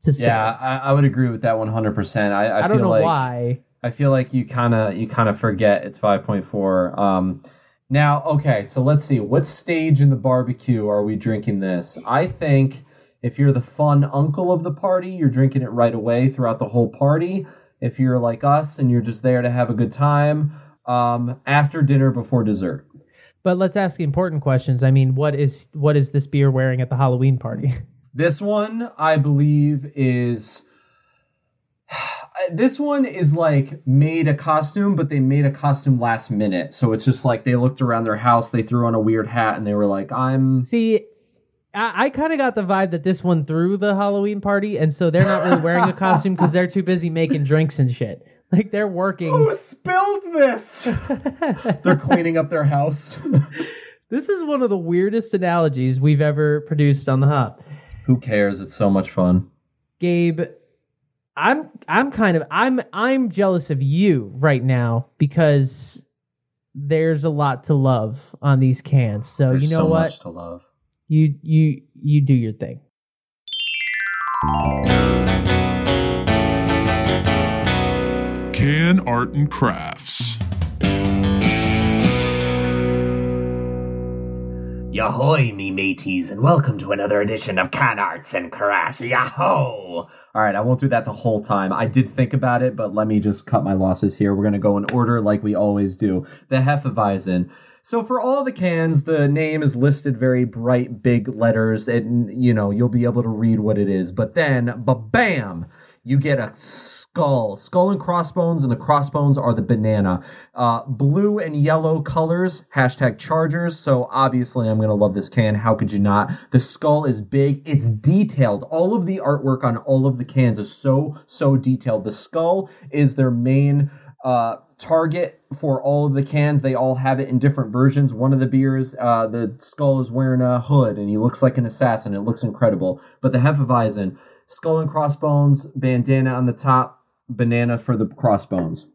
to 0.06 0.14
seven. 0.14 0.36
Yeah, 0.36 0.58
I, 0.60 0.78
I 0.90 0.94
would 0.94 1.06
agree 1.06 1.30
with 1.30 1.42
that 1.42 1.58
100. 1.58 1.94
percent 1.94 2.34
I, 2.34 2.46
I, 2.46 2.58
I, 2.58 2.62
feel 2.62 2.70
don't 2.70 2.82
know 2.82 2.90
like 2.90 3.04
why. 3.04 3.60
I 3.84 3.90
feel 3.92 4.10
like 4.10 4.34
you 4.34 4.46
kind 4.46 4.74
of 4.74 4.98
you 4.98 5.08
kind 5.08 5.30
of 5.30 5.40
forget 5.40 5.86
it's 5.86 6.00
5.4. 6.00 6.98
Um, 6.98 7.42
now, 7.90 8.24
okay, 8.24 8.64
so 8.64 8.82
let's 8.82 9.06
see. 9.06 9.20
What 9.20 9.46
stage 9.46 10.02
in 10.02 10.10
the 10.10 10.16
barbecue 10.16 10.88
are 10.88 11.04
we 11.04 11.16
drinking 11.16 11.60
this? 11.60 11.98
I 12.08 12.26
think 12.26 12.80
if 13.22 13.38
you're 13.38 13.52
the 13.52 13.62
fun 13.62 14.04
uncle 14.06 14.52
of 14.52 14.64
the 14.64 14.72
party, 14.72 15.12
you're 15.12 15.30
drinking 15.30 15.62
it 15.62 15.70
right 15.70 15.94
away 15.94 16.30
throughout 16.30 16.58
the 16.58 16.70
whole 16.70 16.90
party. 16.90 17.46
If 17.80 18.00
you're 18.00 18.18
like 18.18 18.44
us 18.44 18.80
and 18.80 18.90
you're 18.90 19.02
just 19.02 19.22
there 19.22 19.42
to 19.42 19.50
have 19.52 19.70
a 19.70 19.74
good 19.74 19.92
time, 19.92 20.60
um, 20.86 21.40
after 21.46 21.82
dinner 21.82 22.12
before 22.12 22.44
dessert. 22.44 22.88
But 23.44 23.58
let's 23.58 23.76
ask 23.76 24.00
important 24.00 24.42
questions. 24.42 24.82
I 24.84 24.90
mean, 24.90 25.14
what 25.14 25.36
is 25.36 25.70
what 25.74 25.96
is 25.96 26.12
this 26.12 26.26
beer 26.26 26.50
wearing 26.50 26.82
at 26.82 26.90
the 26.90 26.98
Halloween 26.98 27.38
party? 27.38 27.76
This 28.16 28.42
one, 28.42 28.92
I 28.98 29.18
believe, 29.18 29.92
is. 29.96 30.64
This 32.52 32.82
one 32.82 33.06
is 33.06 33.34
like 33.34 33.88
made 33.88 34.28
a 34.28 34.34
costume, 34.34 34.98
but 34.98 35.08
they 35.08 35.22
made 35.22 35.46
a 35.46 35.52
costume 35.52 36.02
last 36.02 36.30
minute. 36.30 36.74
So 36.74 36.92
it's 36.92 37.06
just 37.06 37.24
like 37.24 37.46
they 37.46 37.56
looked 37.56 37.82
around 37.82 38.04
their 38.04 38.18
house, 38.18 38.50
they 38.50 38.62
threw 38.62 38.86
on 38.86 38.94
a 38.94 39.00
weird 39.00 39.28
hat, 39.28 39.56
and 39.56 39.66
they 39.66 39.74
were 39.74 39.86
like, 39.86 40.12
I'm. 40.12 40.64
See, 40.66 41.06
I, 41.74 42.06
I 42.06 42.10
kind 42.10 42.34
of 42.34 42.38
got 42.38 42.54
the 42.54 42.62
vibe 42.62 42.92
that 42.92 43.04
this 43.04 43.24
one 43.24 43.46
threw 43.46 43.78
the 43.78 43.96
Halloween 43.96 44.42
party, 44.42 44.78
and 44.78 44.94
so 44.94 45.10
they're 45.10 45.24
not 45.24 45.46
really 45.46 45.62
wearing 45.62 45.90
a 45.90 45.94
costume 45.94 46.36
because 46.36 46.52
they're 46.52 46.68
too 46.68 46.84
busy 46.84 47.10
making 47.10 47.46
drinks 47.46 47.80
and 47.80 47.90
shit. 47.90 48.28
Like 48.52 48.70
they're 48.72 48.88
working. 48.88 49.30
Who 49.30 49.56
spilled 49.56 50.24
this? 50.34 50.84
They're 51.84 51.98
cleaning 51.98 52.38
up 52.38 52.50
their 52.52 52.66
house. 52.66 53.18
This 54.10 54.30
is 54.30 54.44
one 54.44 54.62
of 54.62 54.70
the 54.70 54.78
weirdest 54.78 55.34
analogies 55.34 56.00
we've 56.00 56.22
ever 56.22 56.62
produced 56.62 57.10
on 57.10 57.22
the 57.22 57.28
hop. 57.28 57.64
Who 58.06 58.20
cares? 58.20 58.60
It's 58.60 58.76
so 58.76 58.90
much 58.90 59.10
fun. 59.10 59.50
Gabe, 60.00 60.42
I'm 61.36 61.70
I'm 61.88 62.12
kind 62.12 62.38
of 62.38 62.44
I'm 62.52 62.82
I'm 62.94 63.30
jealous 63.30 63.70
of 63.70 63.82
you 63.82 64.32
right 64.36 64.64
now 64.64 65.08
because 65.18 66.06
there's 66.76 67.24
a 67.24 67.30
lot 67.30 67.64
to 67.66 67.74
love 67.74 68.36
on 68.42 68.60
these 68.60 68.82
cans. 68.82 69.28
So 69.28 69.50
There's 69.50 69.64
you 69.64 69.70
know 69.72 69.78
so 69.78 69.86
what? 69.86 70.02
much 70.02 70.20
to 70.20 70.30
love. 70.30 70.64
You 71.08 71.36
you 71.42 71.82
you 72.02 72.22
do 72.22 72.34
your 72.34 72.54
thing. 72.54 72.82
Can 78.54 79.00
Art 79.02 79.34
and 79.34 79.50
Crafts. 79.50 80.38
Yahoy, 84.96 85.54
me 85.54 85.72
mateys, 85.72 86.32
and 86.32 86.40
welcome 86.40 86.78
to 86.78 86.94
another 86.94 87.20
edition 87.20 87.60
of 87.60 87.70
Can 87.70 88.00
Arts 88.00 88.34
and 88.34 88.50
Crash. 88.50 89.02
Yahoo! 89.02 89.44
All 89.44 90.08
right, 90.34 90.56
I 90.56 90.62
won't 90.62 90.80
do 90.80 90.88
that 90.88 91.04
the 91.04 91.12
whole 91.12 91.44
time. 91.44 91.74
I 91.74 91.86
did 91.86 92.08
think 92.08 92.34
about 92.34 92.64
it, 92.64 92.78
but 92.78 92.96
let 92.96 93.06
me 93.06 93.20
just 93.20 93.46
cut 93.46 93.66
my 93.66 93.74
losses 93.74 94.16
here. 94.16 94.34
We're 94.34 94.44
going 94.44 94.54
to 94.54 94.58
go 94.60 94.78
in 94.78 94.90
order 94.94 95.20
like 95.20 95.44
we 95.44 95.54
always 95.54 95.98
do. 95.98 96.26
The 96.48 96.60
Hefeweizen. 96.60 97.52
So 97.82 98.04
for 98.04 98.22
all 98.22 98.46
the 98.46 98.54
cans, 98.54 99.04
the 99.04 99.28
name 99.28 99.62
is 99.62 99.76
listed 99.76 100.16
very 100.16 100.46
bright, 100.46 101.04
big 101.04 101.28
letters, 101.28 101.90
and, 101.90 102.42
you 102.42 102.54
know, 102.54 102.72
you'll 102.72 102.88
be 102.88 103.04
able 103.04 103.24
to 103.24 103.28
read 103.28 103.60
what 103.60 103.78
it 103.78 103.90
is. 103.90 104.14
But 104.14 104.34
then, 104.34 104.76
ba-bam! 104.78 105.66
You 106.08 106.20
get 106.20 106.38
a 106.38 106.52
skull, 106.56 107.56
skull 107.56 107.90
and 107.90 108.00
crossbones, 108.00 108.62
and 108.62 108.72
the 108.72 108.76
crossbones 108.78 109.40
are 109.40 109.56
the 109.56 109.64
banana. 109.64 110.24
Uh, 110.54 110.84
blue 110.86 111.40
and 111.40 111.62
yellow 111.62 112.00
colors, 112.00 112.64
hashtag 112.76 113.18
Chargers. 113.18 113.78
So 113.80 114.08
obviously, 114.12 114.70
I'm 114.70 114.80
gonna 114.80 114.94
love 114.94 115.16
this 115.16 115.30
can. 115.30 115.56
How 115.56 115.74
could 115.74 115.92
you 115.92 116.00
not? 116.00 116.32
The 116.52 116.60
skull 116.60 117.06
is 117.06 117.22
big. 117.22 117.68
It's 117.68 117.90
detailed. 117.90 118.64
All 118.70 118.94
of 118.94 119.08
the 119.08 119.18
artwork 119.18 119.64
on 119.64 119.78
all 119.78 120.06
of 120.06 120.20
the 120.20 120.26
cans 120.26 120.60
is 120.60 120.72
so 120.72 121.18
so 121.26 121.58
detailed. 121.58 122.04
The 122.04 122.12
skull 122.12 122.70
is 122.92 123.16
their 123.16 123.32
main 123.32 123.90
uh, 124.24 124.58
target 124.78 125.42
for 125.58 125.82
all 125.82 126.06
of 126.06 126.14
the 126.14 126.24
cans. 126.24 126.62
They 126.62 126.76
all 126.76 126.96
have 126.96 127.20
it 127.20 127.30
in 127.30 127.40
different 127.40 127.72
versions. 127.72 128.14
One 128.14 128.34
of 128.34 128.40
the 128.40 128.48
beers, 128.48 128.96
uh, 129.00 129.28
the 129.28 129.56
skull 129.60 130.00
is 130.00 130.12
wearing 130.12 130.42
a 130.42 130.60
hood 130.60 130.98
and 130.98 131.10
he 131.10 131.18
looks 131.18 131.42
like 131.42 131.58
an 131.58 131.66
assassin. 131.66 132.14
It 132.14 132.22
looks 132.22 132.44
incredible. 132.44 133.02
But 133.22 133.32
the 133.32 133.40
Hefeweizen, 133.40 134.18
skull 134.46 134.80
and 134.80 134.90
crossbones, 134.90 135.68
bandana 135.68 136.34
on 136.34 136.46
the 136.46 136.54
top, 136.54 137.04
banana 137.30 137.78
for 137.78 137.98
the 137.98 138.06
crossbones. 138.06 138.88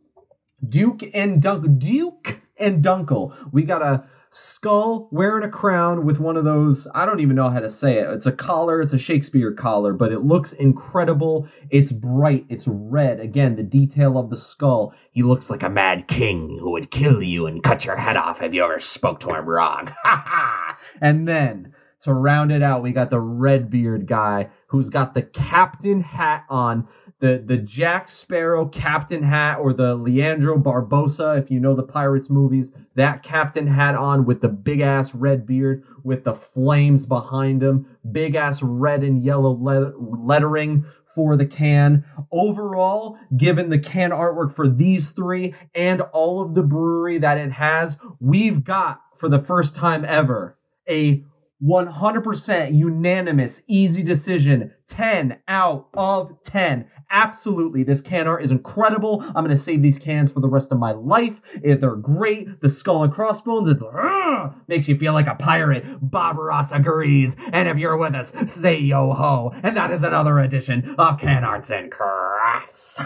Duke 0.66 1.02
and 1.14 1.40
Dunk, 1.40 1.78
Duke 1.78 2.42
and 2.58 2.84
Dunkel. 2.84 3.34
We 3.52 3.64
got 3.64 3.82
a 3.82 4.04
skull 4.32 5.08
wearing 5.10 5.42
a 5.42 5.48
crown 5.48 6.04
with 6.04 6.20
one 6.20 6.36
of 6.36 6.44
those. 6.44 6.86
I 6.94 7.04
don't 7.04 7.20
even 7.20 7.34
know 7.34 7.48
how 7.48 7.60
to 7.60 7.70
say 7.70 7.98
it. 7.98 8.08
It's 8.10 8.26
a 8.26 8.32
collar. 8.32 8.80
It's 8.80 8.92
a 8.92 8.98
Shakespeare 8.98 9.52
collar, 9.52 9.92
but 9.92 10.12
it 10.12 10.20
looks 10.20 10.52
incredible. 10.52 11.48
It's 11.70 11.92
bright. 11.92 12.46
It's 12.48 12.68
red. 12.68 13.18
Again, 13.18 13.56
the 13.56 13.62
detail 13.62 14.16
of 14.16 14.30
the 14.30 14.36
skull. 14.36 14.94
He 15.10 15.22
looks 15.22 15.50
like 15.50 15.62
a 15.62 15.70
mad 15.70 16.06
king 16.06 16.58
who 16.60 16.70
would 16.70 16.90
kill 16.90 17.22
you 17.22 17.46
and 17.46 17.62
cut 17.62 17.84
your 17.84 17.96
head 17.96 18.16
off 18.16 18.42
if 18.42 18.54
you 18.54 18.62
ever 18.62 18.80
spoke 18.80 19.20
to 19.20 19.34
him 19.34 19.46
wrong. 19.46 19.92
Ha 20.04 20.24
ha! 20.26 20.78
And 21.00 21.28
then 21.28 21.74
to 22.00 22.14
round 22.14 22.50
it 22.50 22.62
out, 22.62 22.82
we 22.82 22.92
got 22.92 23.10
the 23.10 23.20
red 23.20 23.70
beard 23.70 24.06
guy 24.06 24.48
who's 24.70 24.88
got 24.88 25.14
the 25.14 25.22
captain 25.22 26.00
hat 26.00 26.44
on, 26.48 26.86
the 27.18 27.42
the 27.44 27.56
Jack 27.56 28.08
Sparrow 28.08 28.66
captain 28.66 29.24
hat 29.24 29.58
or 29.58 29.72
the 29.72 29.94
Leandro 29.96 30.56
Barbosa, 30.58 31.38
if 31.38 31.50
you 31.50 31.60
know 31.60 31.74
the 31.74 31.82
Pirates 31.82 32.30
movies, 32.30 32.72
that 32.94 33.22
captain 33.22 33.66
hat 33.66 33.94
on 33.94 34.24
with 34.24 34.40
the 34.40 34.48
big 34.48 34.80
ass 34.80 35.14
red 35.14 35.44
beard 35.44 35.84
with 36.04 36.24
the 36.24 36.34
flames 36.34 37.04
behind 37.04 37.62
him, 37.62 37.86
big 38.10 38.34
ass 38.34 38.62
red 38.62 39.02
and 39.02 39.22
yellow 39.22 39.50
le- 39.50 39.92
lettering 39.98 40.84
for 41.04 41.36
the 41.36 41.46
can. 41.46 42.04
Overall, 42.30 43.18
given 43.36 43.70
the 43.70 43.78
can 43.78 44.10
artwork 44.10 44.52
for 44.52 44.68
these 44.68 45.10
three 45.10 45.52
and 45.74 46.00
all 46.12 46.40
of 46.40 46.54
the 46.54 46.62
brewery 46.62 47.18
that 47.18 47.38
it 47.38 47.52
has, 47.52 47.98
we've 48.20 48.62
got 48.62 49.00
for 49.16 49.28
the 49.28 49.40
first 49.40 49.74
time 49.74 50.04
ever 50.04 50.56
a 50.88 51.24
100% 51.62 52.74
unanimous, 52.74 53.62
easy 53.68 54.02
decision. 54.02 54.72
10 54.86 55.40
out 55.46 55.88
of 55.94 56.42
10. 56.42 56.86
Absolutely. 57.10 57.82
This 57.82 58.00
can 58.00 58.26
art 58.26 58.42
is 58.42 58.50
incredible. 58.50 59.22
I'm 59.22 59.44
going 59.44 59.50
to 59.50 59.56
save 59.56 59.82
these 59.82 59.98
cans 59.98 60.32
for 60.32 60.40
the 60.40 60.48
rest 60.48 60.72
of 60.72 60.78
my 60.78 60.92
life. 60.92 61.40
If 61.62 61.80
they're 61.80 61.96
great, 61.96 62.60
the 62.60 62.68
skull 62.68 63.04
and 63.04 63.12
crossbones, 63.12 63.68
it's 63.68 63.82
uh, 63.82 64.50
makes 64.68 64.88
you 64.88 64.96
feel 64.96 65.12
like 65.12 65.26
a 65.26 65.34
pirate. 65.34 65.84
Bob 66.00 66.38
Ross 66.38 66.72
agrees. 66.72 67.36
And 67.52 67.68
if 67.68 67.78
you're 67.78 67.96
with 67.96 68.14
us, 68.14 68.32
say 68.50 68.78
yo 68.78 69.12
ho. 69.12 69.52
And 69.62 69.76
that 69.76 69.90
is 69.90 70.02
another 70.02 70.38
edition 70.38 70.94
of 70.98 71.20
Can 71.20 71.44
Arts 71.44 71.70
and 71.70 71.90
Crafts. 71.90 73.00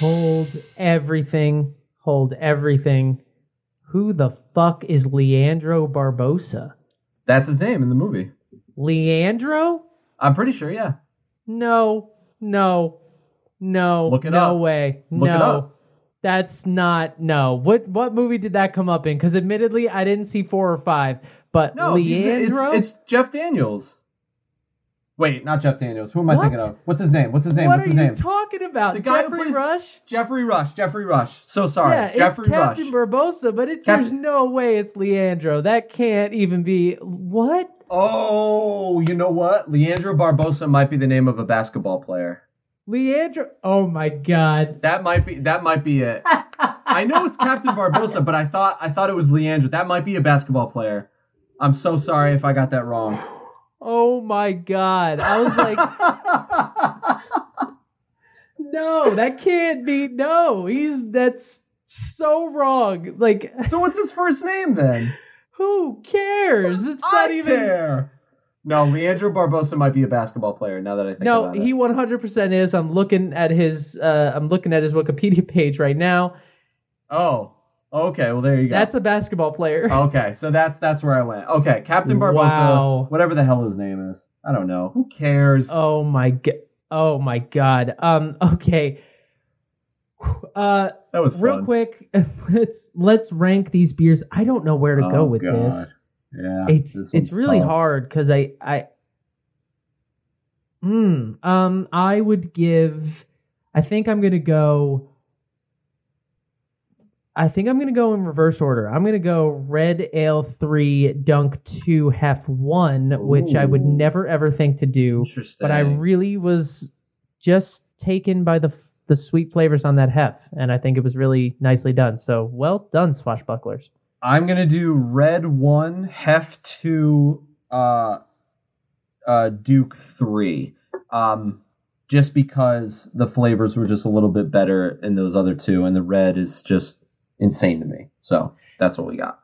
Hold 0.00 0.48
everything. 0.76 1.74
Hold 2.04 2.34
everything. 2.34 3.22
Who 3.88 4.12
the 4.12 4.28
fuck 4.28 4.84
is 4.84 5.06
Leandro 5.06 5.88
Barbosa? 5.88 6.74
That's 7.24 7.46
his 7.46 7.58
name 7.58 7.82
in 7.82 7.88
the 7.88 7.94
movie. 7.94 8.32
Leandro? 8.76 9.84
I'm 10.18 10.34
pretty 10.34 10.52
sure, 10.52 10.70
yeah. 10.70 10.94
No, 11.46 12.10
no, 12.42 13.00
no. 13.58 14.08
Look 14.08 14.26
it 14.26 14.32
no 14.32 14.54
up. 14.56 14.60
way. 14.60 15.04
Look 15.10 15.28
no. 15.28 15.34
it 15.34 15.40
up. 15.42 15.80
That's 16.20 16.66
not 16.66 17.20
no. 17.22 17.54
What 17.54 17.88
what 17.88 18.12
movie 18.12 18.36
did 18.36 18.52
that 18.52 18.74
come 18.74 18.90
up 18.90 19.06
in? 19.06 19.16
Because 19.16 19.34
admittedly, 19.34 19.88
I 19.88 20.04
didn't 20.04 20.26
see 20.26 20.42
four 20.42 20.70
or 20.70 20.78
five. 20.78 21.20
But 21.52 21.74
No, 21.74 21.94
he's- 21.94 22.26
Leandro, 22.26 22.72
it's, 22.72 22.90
it's 22.90 22.98
Jeff 23.08 23.30
Daniels. 23.30 23.98
Wait, 25.16 25.44
not 25.44 25.60
Jeff 25.60 25.78
Daniels. 25.78 26.12
Who 26.12 26.20
am 26.20 26.30
I 26.30 26.34
What? 26.34 26.42
thinking 26.50 26.60
of? 26.60 26.76
What's 26.86 27.00
his 27.00 27.10
name? 27.12 27.30
What's 27.30 27.44
his 27.44 27.54
name? 27.54 27.66
what 27.68 27.76
What's 27.78 27.86
are 27.86 27.90
his 27.90 27.94
you 28.00 28.04
name? 28.06 28.14
talking 28.14 28.62
about? 28.64 28.94
The 28.94 29.00
guy 29.00 29.18
who 29.22 29.28
Geoffrey 29.28 29.38
plays- 29.44 29.54
Rush. 29.54 30.00
Geoffrey 30.06 30.42
Rush. 30.44 30.72
Geoffrey 30.74 31.04
Rush. 31.04 31.44
So 31.46 31.68
sorry. 31.68 31.94
Yeah, 31.94 32.16
Geoffrey 32.16 32.42
it's 32.46 32.48
Captain 32.50 32.90
Rush. 32.90 33.08
Barbossa, 33.08 33.54
but 33.54 33.68
it's, 33.68 33.86
Cap- 33.86 34.00
there's 34.00 34.12
no 34.12 34.44
way 34.44 34.76
it's 34.76 34.96
Leandro. 34.96 35.60
That 35.60 35.88
can't 35.88 36.34
even 36.34 36.64
be 36.64 36.94
what? 36.96 37.70
oh, 37.90 38.98
you 39.00 39.14
know 39.14 39.30
what? 39.30 39.70
Leandro 39.70 40.14
Barbosa 40.14 40.68
might 40.68 40.90
be 40.90 40.96
the 40.96 41.06
name 41.06 41.28
of 41.28 41.38
a 41.38 41.44
basketball 41.44 42.00
player. 42.02 42.42
Leandro. 42.88 43.50
Oh 43.62 43.86
my 43.86 44.08
god. 44.08 44.82
That 44.82 45.02
might 45.04 45.24
be 45.24 45.36
that 45.36 45.62
might 45.62 45.84
be 45.84 46.02
it. 46.02 46.22
I 46.26 47.04
know 47.04 47.24
it's 47.24 47.36
Captain 47.36 47.72
Barbossa, 47.76 48.22
but 48.24 48.34
I 48.34 48.44
thought 48.46 48.78
I 48.80 48.88
thought 48.90 49.10
it 49.10 49.14
was 49.16 49.30
Leandro. 49.30 49.68
That 49.68 49.86
might 49.86 50.04
be 50.04 50.16
a 50.16 50.20
basketball 50.20 50.68
player. 50.68 51.08
I'm 51.60 51.72
so 51.72 51.96
sorry 51.96 52.34
if 52.34 52.44
I 52.44 52.52
got 52.52 52.70
that 52.70 52.84
wrong. 52.84 53.18
Oh 53.86 54.22
my 54.22 54.52
god. 54.52 55.20
I 55.20 55.42
was 55.42 55.54
like 55.58 55.78
No, 58.58 59.14
that 59.14 59.40
can't 59.40 59.84
be 59.84 60.08
no. 60.08 60.66
He's 60.66 61.10
that's 61.10 61.62
so 61.84 62.50
wrong. 62.52 63.14
Like 63.18 63.52
So 63.66 63.78
what's 63.78 63.98
his 63.98 64.12
first 64.12 64.44
name 64.44 64.74
then? 64.74 65.14
who 65.52 66.00
cares? 66.02 66.86
It's 66.86 67.02
not 67.02 67.30
I 67.30 67.34
even 67.34 67.56
care. 67.56 68.12
No, 68.64 68.86
Leandro 68.86 69.30
Barbosa 69.30 69.76
might 69.76 69.92
be 69.92 70.02
a 70.02 70.08
basketball 70.08 70.54
player. 70.54 70.80
Now 70.80 70.96
that 70.96 71.06
I 71.06 71.10
think 71.10 71.22
No, 71.22 71.44
about 71.44 71.56
it. 71.56 71.62
he 71.62 71.74
100% 71.74 72.52
is. 72.52 72.74
I'm 72.74 72.92
looking 72.92 73.32
at 73.34 73.50
his 73.50 73.98
uh 74.02 74.32
I'm 74.34 74.48
looking 74.48 74.72
at 74.72 74.82
his 74.82 74.94
Wikipedia 74.94 75.46
page 75.46 75.78
right 75.78 75.96
now. 75.96 76.34
Oh, 77.10 77.53
okay. 77.94 78.32
Well, 78.32 78.42
there 78.42 78.60
you 78.60 78.68
go. 78.68 78.74
That's 78.74 78.94
a 78.94 79.00
basketball 79.00 79.52
player. 79.52 79.88
okay. 79.92 80.32
So 80.34 80.50
that's 80.50 80.78
that's 80.78 81.02
where 81.02 81.14
I 81.14 81.22
went. 81.22 81.48
Okay, 81.48 81.82
Captain 81.84 82.18
Barbossa, 82.18 82.34
Wow. 82.58 83.06
whatever 83.08 83.34
the 83.34 83.44
hell 83.44 83.62
his 83.64 83.76
name 83.76 84.10
is. 84.10 84.26
I 84.44 84.52
don't 84.52 84.66
know. 84.66 84.90
Who 84.94 85.08
cares? 85.08 85.68
Oh 85.72 86.04
my 86.04 86.30
god. 86.30 86.54
Oh 86.90 87.18
my 87.18 87.38
god. 87.38 87.94
Um 87.98 88.36
okay. 88.42 89.00
Uh 90.54 90.90
that 91.12 91.22
was 91.22 91.40
real 91.40 91.56
fun. 91.56 91.64
quick, 91.64 92.08
let's 92.50 92.88
let's 92.94 93.30
rank 93.32 93.70
these 93.70 93.92
beers. 93.92 94.22
I 94.30 94.44
don't 94.44 94.64
know 94.64 94.76
where 94.76 94.96
to 94.96 95.02
go 95.02 95.20
Oh, 95.20 95.24
with 95.24 95.42
God. 95.42 95.52
this. 95.54 95.92
Yeah, 96.32 96.66
It's 96.68 96.92
this 96.94 97.14
it's 97.14 97.32
really 97.32 97.58
tough. 97.60 97.68
hard 97.68 98.10
cuz 98.10 98.30
I 98.30 98.52
I 98.60 98.86
Hmm, 100.82 101.32
um 101.42 101.88
I 101.92 102.20
would 102.20 102.52
give 102.52 103.24
I 103.74 103.80
think 103.80 104.06
I'm 104.08 104.20
going 104.20 104.32
to 104.32 104.38
go 104.38 105.08
I 107.36 107.48
think 107.48 107.68
I'm 107.68 107.76
going 107.76 107.92
to 107.92 107.94
go 107.94 108.14
in 108.14 108.24
reverse 108.24 108.60
order. 108.60 108.88
I'm 108.88 109.02
going 109.02 109.14
to 109.14 109.18
go 109.18 109.48
Red 109.48 110.08
Ale 110.12 110.44
3 110.44 111.14
Dunk 111.14 111.62
2 111.64 112.10
Hef 112.10 112.48
1, 112.48 113.26
which 113.26 113.56
I 113.56 113.64
would 113.64 113.84
never 113.84 114.26
ever 114.26 114.50
think 114.50 114.78
to 114.78 114.86
do. 114.86 115.24
Interesting. 115.26 115.64
but 115.64 115.72
I 115.72 115.80
really 115.80 116.36
was 116.36 116.92
just 117.40 117.82
taken 117.98 118.44
by 118.44 118.58
the 118.58 118.74
the 119.06 119.16
sweet 119.16 119.52
flavors 119.52 119.84
on 119.84 119.96
that 119.96 120.10
hef, 120.10 120.48
and 120.56 120.72
I 120.72 120.78
think 120.78 120.96
it 120.96 121.04
was 121.04 121.14
really 121.16 121.56
nicely 121.60 121.92
done. 121.92 122.16
So 122.16 122.48
well 122.50 122.88
done, 122.90 123.10
swashbucklers. 123.10 123.90
I'm 124.22 124.46
gonna 124.46 124.66
do 124.66 124.94
red 124.94 125.44
one, 125.44 126.04
hef 126.04 126.62
two, 126.62 127.46
uh, 127.70 128.20
uh, 129.26 129.50
Duke 129.50 129.94
three. 129.94 130.70
Um, 131.10 131.60
just 132.08 132.32
because 132.32 133.10
the 133.12 133.26
flavors 133.26 133.76
were 133.76 133.86
just 133.86 134.04
a 134.04 134.08
little 134.08 134.28
bit 134.30 134.50
better 134.50 134.98
in 135.02 135.16
those 135.16 135.36
other 135.36 135.54
two, 135.54 135.84
and 135.84 135.94
the 135.94 136.02
red 136.02 136.38
is 136.38 136.62
just 136.62 137.03
insane 137.38 137.80
to 137.80 137.86
me. 137.86 138.08
So 138.20 138.54
that's 138.78 138.98
what 138.98 139.06
we 139.06 139.16
got. 139.16 139.40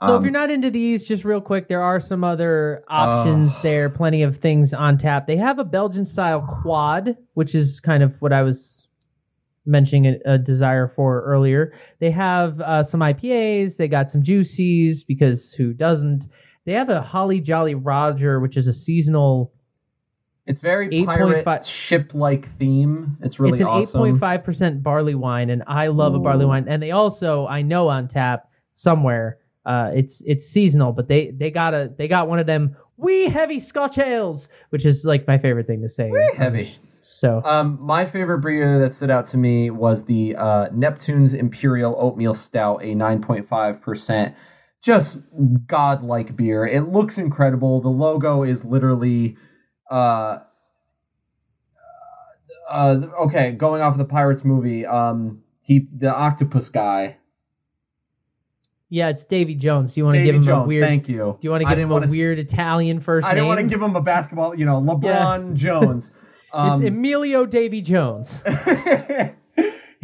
So 0.00 0.14
if 0.14 0.18
Um, 0.18 0.24
you're 0.24 0.32
not 0.32 0.50
into 0.50 0.70
these, 0.70 1.06
just 1.06 1.24
real 1.24 1.40
quick, 1.40 1.68
there 1.68 1.82
are 1.82 2.00
some 2.00 2.24
other 2.24 2.80
options 2.88 3.56
there. 3.62 3.88
Plenty 3.88 4.22
of 4.22 4.36
things 4.36 4.74
on 4.74 4.98
tap. 4.98 5.26
They 5.26 5.36
have 5.36 5.58
a 5.58 5.64
Belgian 5.64 6.04
style 6.04 6.42
quad, 6.42 7.16
which 7.34 7.54
is 7.54 7.80
kind 7.80 8.02
of 8.02 8.20
what 8.20 8.32
I 8.32 8.42
was 8.42 8.88
mentioning 9.64 10.06
a, 10.26 10.34
a 10.34 10.38
desire 10.38 10.88
for 10.88 11.22
earlier. 11.22 11.72
They 12.00 12.10
have 12.10 12.60
uh, 12.60 12.82
some 12.82 13.00
IPAs. 13.00 13.76
They 13.76 13.88
got 13.88 14.10
some 14.10 14.22
juicies 14.22 15.04
because 15.06 15.52
who 15.54 15.72
doesn't? 15.72 16.26
They 16.66 16.72
have 16.72 16.88
a 16.88 17.00
Holly 17.00 17.40
Jolly 17.40 17.74
Roger, 17.74 18.40
which 18.40 18.56
is 18.56 18.66
a 18.66 18.72
seasonal 18.72 19.52
It's 20.46 20.60
very 20.60 20.88
8.5 20.90 21.06
pirate 21.06 21.64
ship 21.64 22.12
like 22.14 22.44
theme. 22.44 23.16
It's 23.22 23.40
really 23.40 23.52
it's 23.52 23.60
an 23.60 23.66
awesome. 23.66 24.02
8.5% 24.02 24.82
barley 24.82 25.14
wine 25.14 25.50
and 25.50 25.62
i 25.66 25.86
love 25.86 26.14
a 26.14 26.18
barley 26.18 26.44
wine 26.44 26.66
and 26.68 26.82
they 26.82 26.90
also 26.90 27.46
i 27.46 27.62
know 27.62 27.88
on 27.88 28.08
tap 28.08 28.50
somewhere 28.72 29.38
uh 29.64 29.90
it's 29.94 30.22
it's 30.26 30.46
seasonal 30.46 30.92
but 30.92 31.08
they 31.08 31.30
they 31.30 31.50
got 31.50 31.72
a 31.72 31.92
they 31.96 32.08
got 32.08 32.28
one 32.28 32.38
of 32.38 32.46
them 32.46 32.76
wee 32.98 33.30
heavy 33.30 33.58
scotch 33.58 33.96
ales 33.98 34.48
which 34.68 34.84
is 34.84 35.04
like 35.04 35.26
my 35.26 35.38
favorite 35.38 35.66
thing 35.66 35.80
to 35.80 35.88
say 35.88 36.10
Wee 36.10 36.34
Heavy. 36.36 36.76
so 37.02 37.40
Um, 37.44 37.78
my 37.80 38.04
favorite 38.04 38.40
beer 38.40 38.78
that 38.78 38.92
stood 38.92 39.10
out 39.10 39.26
to 39.28 39.38
me 39.38 39.70
was 39.70 40.04
the 40.04 40.36
uh, 40.36 40.68
Neptune's 40.72 41.32
Imperial 41.34 41.94
Oatmeal 41.98 42.34
Stout, 42.34 42.82
a 42.82 42.94
9.5% 42.94 44.34
just 44.82 45.22
godlike 45.66 46.36
beer. 46.36 46.66
It 46.66 46.82
looks 46.82 47.16
incredible. 47.16 47.80
The 47.80 47.88
logo 47.88 48.42
is 48.42 48.64
literally 48.66 49.36
uh 49.90 50.38
uh 52.70 52.96
okay, 53.22 53.52
going 53.52 53.82
off 53.82 53.92
of 53.94 53.98
the 53.98 54.04
Pirates 54.04 54.44
movie, 54.44 54.86
um 54.86 55.42
he 55.62 55.88
the 55.96 56.14
octopus 56.14 56.70
guy. 56.70 57.18
Yeah, 58.90 59.08
it's 59.08 59.24
Davy 59.24 59.54
Jones. 59.56 59.94
Do 59.94 60.00
you 60.00 60.04
want 60.04 60.16
to 60.18 60.24
give 60.24 60.36
him 60.36 60.42
Jones, 60.42 60.64
a 60.64 60.68
weird? 60.68 60.84
thank 60.84 61.08
you. 61.08 61.36
Do 61.40 61.46
you 61.46 61.50
want 61.50 61.62
to 61.62 61.68
give 61.68 61.78
him 61.78 61.90
a 61.90 61.94
wanna 61.94 62.06
s- 62.06 62.12
weird 62.12 62.38
Italian 62.38 63.00
first 63.00 63.26
I 63.26 63.30
name? 63.30 63.36
didn't 63.36 63.48
want 63.48 63.60
to 63.60 63.66
give 63.66 63.82
him 63.82 63.96
a 63.96 64.00
basketball, 64.00 64.54
you 64.54 64.64
know, 64.64 64.80
LeBron 64.80 65.54
Jones. 65.54 66.10
It's 66.56 66.80
Um, 66.82 66.86
Emilio 66.86 67.46
Davy 67.46 67.80
Jones. 67.80 68.44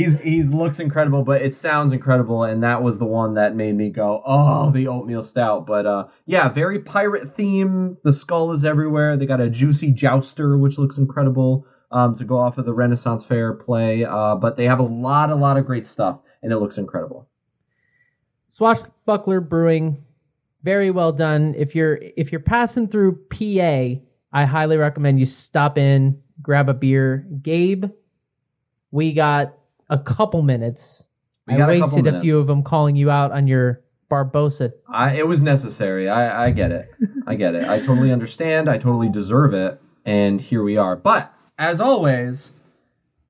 he's 0.01 0.20
he's 0.20 0.51
looks 0.51 0.80
incredible, 0.80 1.22
but 1.22 1.42
it 1.42 1.55
sounds 1.55 1.92
incredible, 1.92 2.42
and 2.42 2.62
that 2.62 2.82
was 2.82 2.98
the 2.98 3.07
one 3.07 3.34
that 3.34 3.55
made 3.55 3.74
me 3.74 3.90
go, 3.90 4.22
"Oh, 4.24 4.70
the 4.70 4.88
oatmeal 4.88 5.22
stout." 5.22 5.66
But 5.66 5.86
uh, 5.86 6.09
yeah, 6.26 6.48
very 6.48 6.78
pirate 6.78 7.28
theme. 7.28 7.98
The 8.03 8.12
skull 8.12 8.53
is 8.53 8.64
everywhere. 8.64 9.16
They 9.16 9.26
got 9.26 9.40
a 9.40 9.51
juicy 9.51 9.92
jouster, 9.92 10.57
which 10.57 10.78
looks 10.78 10.98
incredible. 10.98 11.66
Um, 11.92 12.14
to 12.14 12.24
go 12.24 12.38
off 12.38 12.57
of 12.57 12.66
the 12.66 12.72
Renaissance 12.72 13.26
Faire 13.26 13.53
play, 13.53 14.05
uh, 14.05 14.36
but 14.36 14.57
they 14.57 14.66
have 14.66 14.78
a 14.78 14.84
lot, 14.84 15.28
a 15.28 15.34
lot 15.34 15.57
of 15.57 15.66
great 15.66 15.84
stuff, 15.84 16.22
and 16.40 16.53
it 16.53 16.59
looks 16.59 16.78
incredible. 16.78 17.28
Swashbuckler 18.46 19.40
Brewing, 19.40 20.05
very 20.62 20.92
well 20.92 21.11
done. 21.11 21.53
If 21.59 21.74
you're 21.74 21.98
if 22.16 22.30
you're 22.30 22.40
passing 22.40 22.86
through 22.86 23.24
PA, 23.30 24.01
I 24.32 24.44
highly 24.44 24.76
recommend 24.76 25.18
you 25.18 25.26
stop 25.26 25.76
in, 25.76 26.22
grab 26.40 26.68
a 26.68 26.74
beer. 26.74 27.26
Gabe, 27.42 27.86
we 28.92 29.12
got 29.12 29.57
a 29.91 29.99
couple 29.99 30.41
minutes. 30.43 31.07
We 31.47 31.55
I 31.55 31.59
got 31.59 31.70
a 31.70 31.78
couple 31.80 31.97
wasted 31.99 32.14
a, 32.14 32.20
few 32.20 32.38
of 32.38 32.47
them 32.47 32.62
calling 32.62 32.97
you 32.97 33.11
out 33.11 33.32
on 33.32 33.47
your 33.47 33.82
Barbosa. 34.11 34.72
I, 34.88 35.16
it 35.16 35.26
was 35.26 35.43
necessary. 35.43 36.09
I, 36.09 36.47
I 36.47 36.51
get 36.51 36.70
it. 36.70 36.91
I 37.26 37.34
get 37.34 37.55
it. 37.55 37.68
I 37.68 37.80
totally 37.80 38.12
understand. 38.12 38.68
I 38.68 38.78
totally 38.78 39.09
deserve 39.09 39.53
it. 39.53 39.80
And 40.05 40.41
here 40.41 40.62
we 40.62 40.76
are. 40.76 40.97
But 40.97 41.34
as 41.59 41.80
always, 41.80 42.53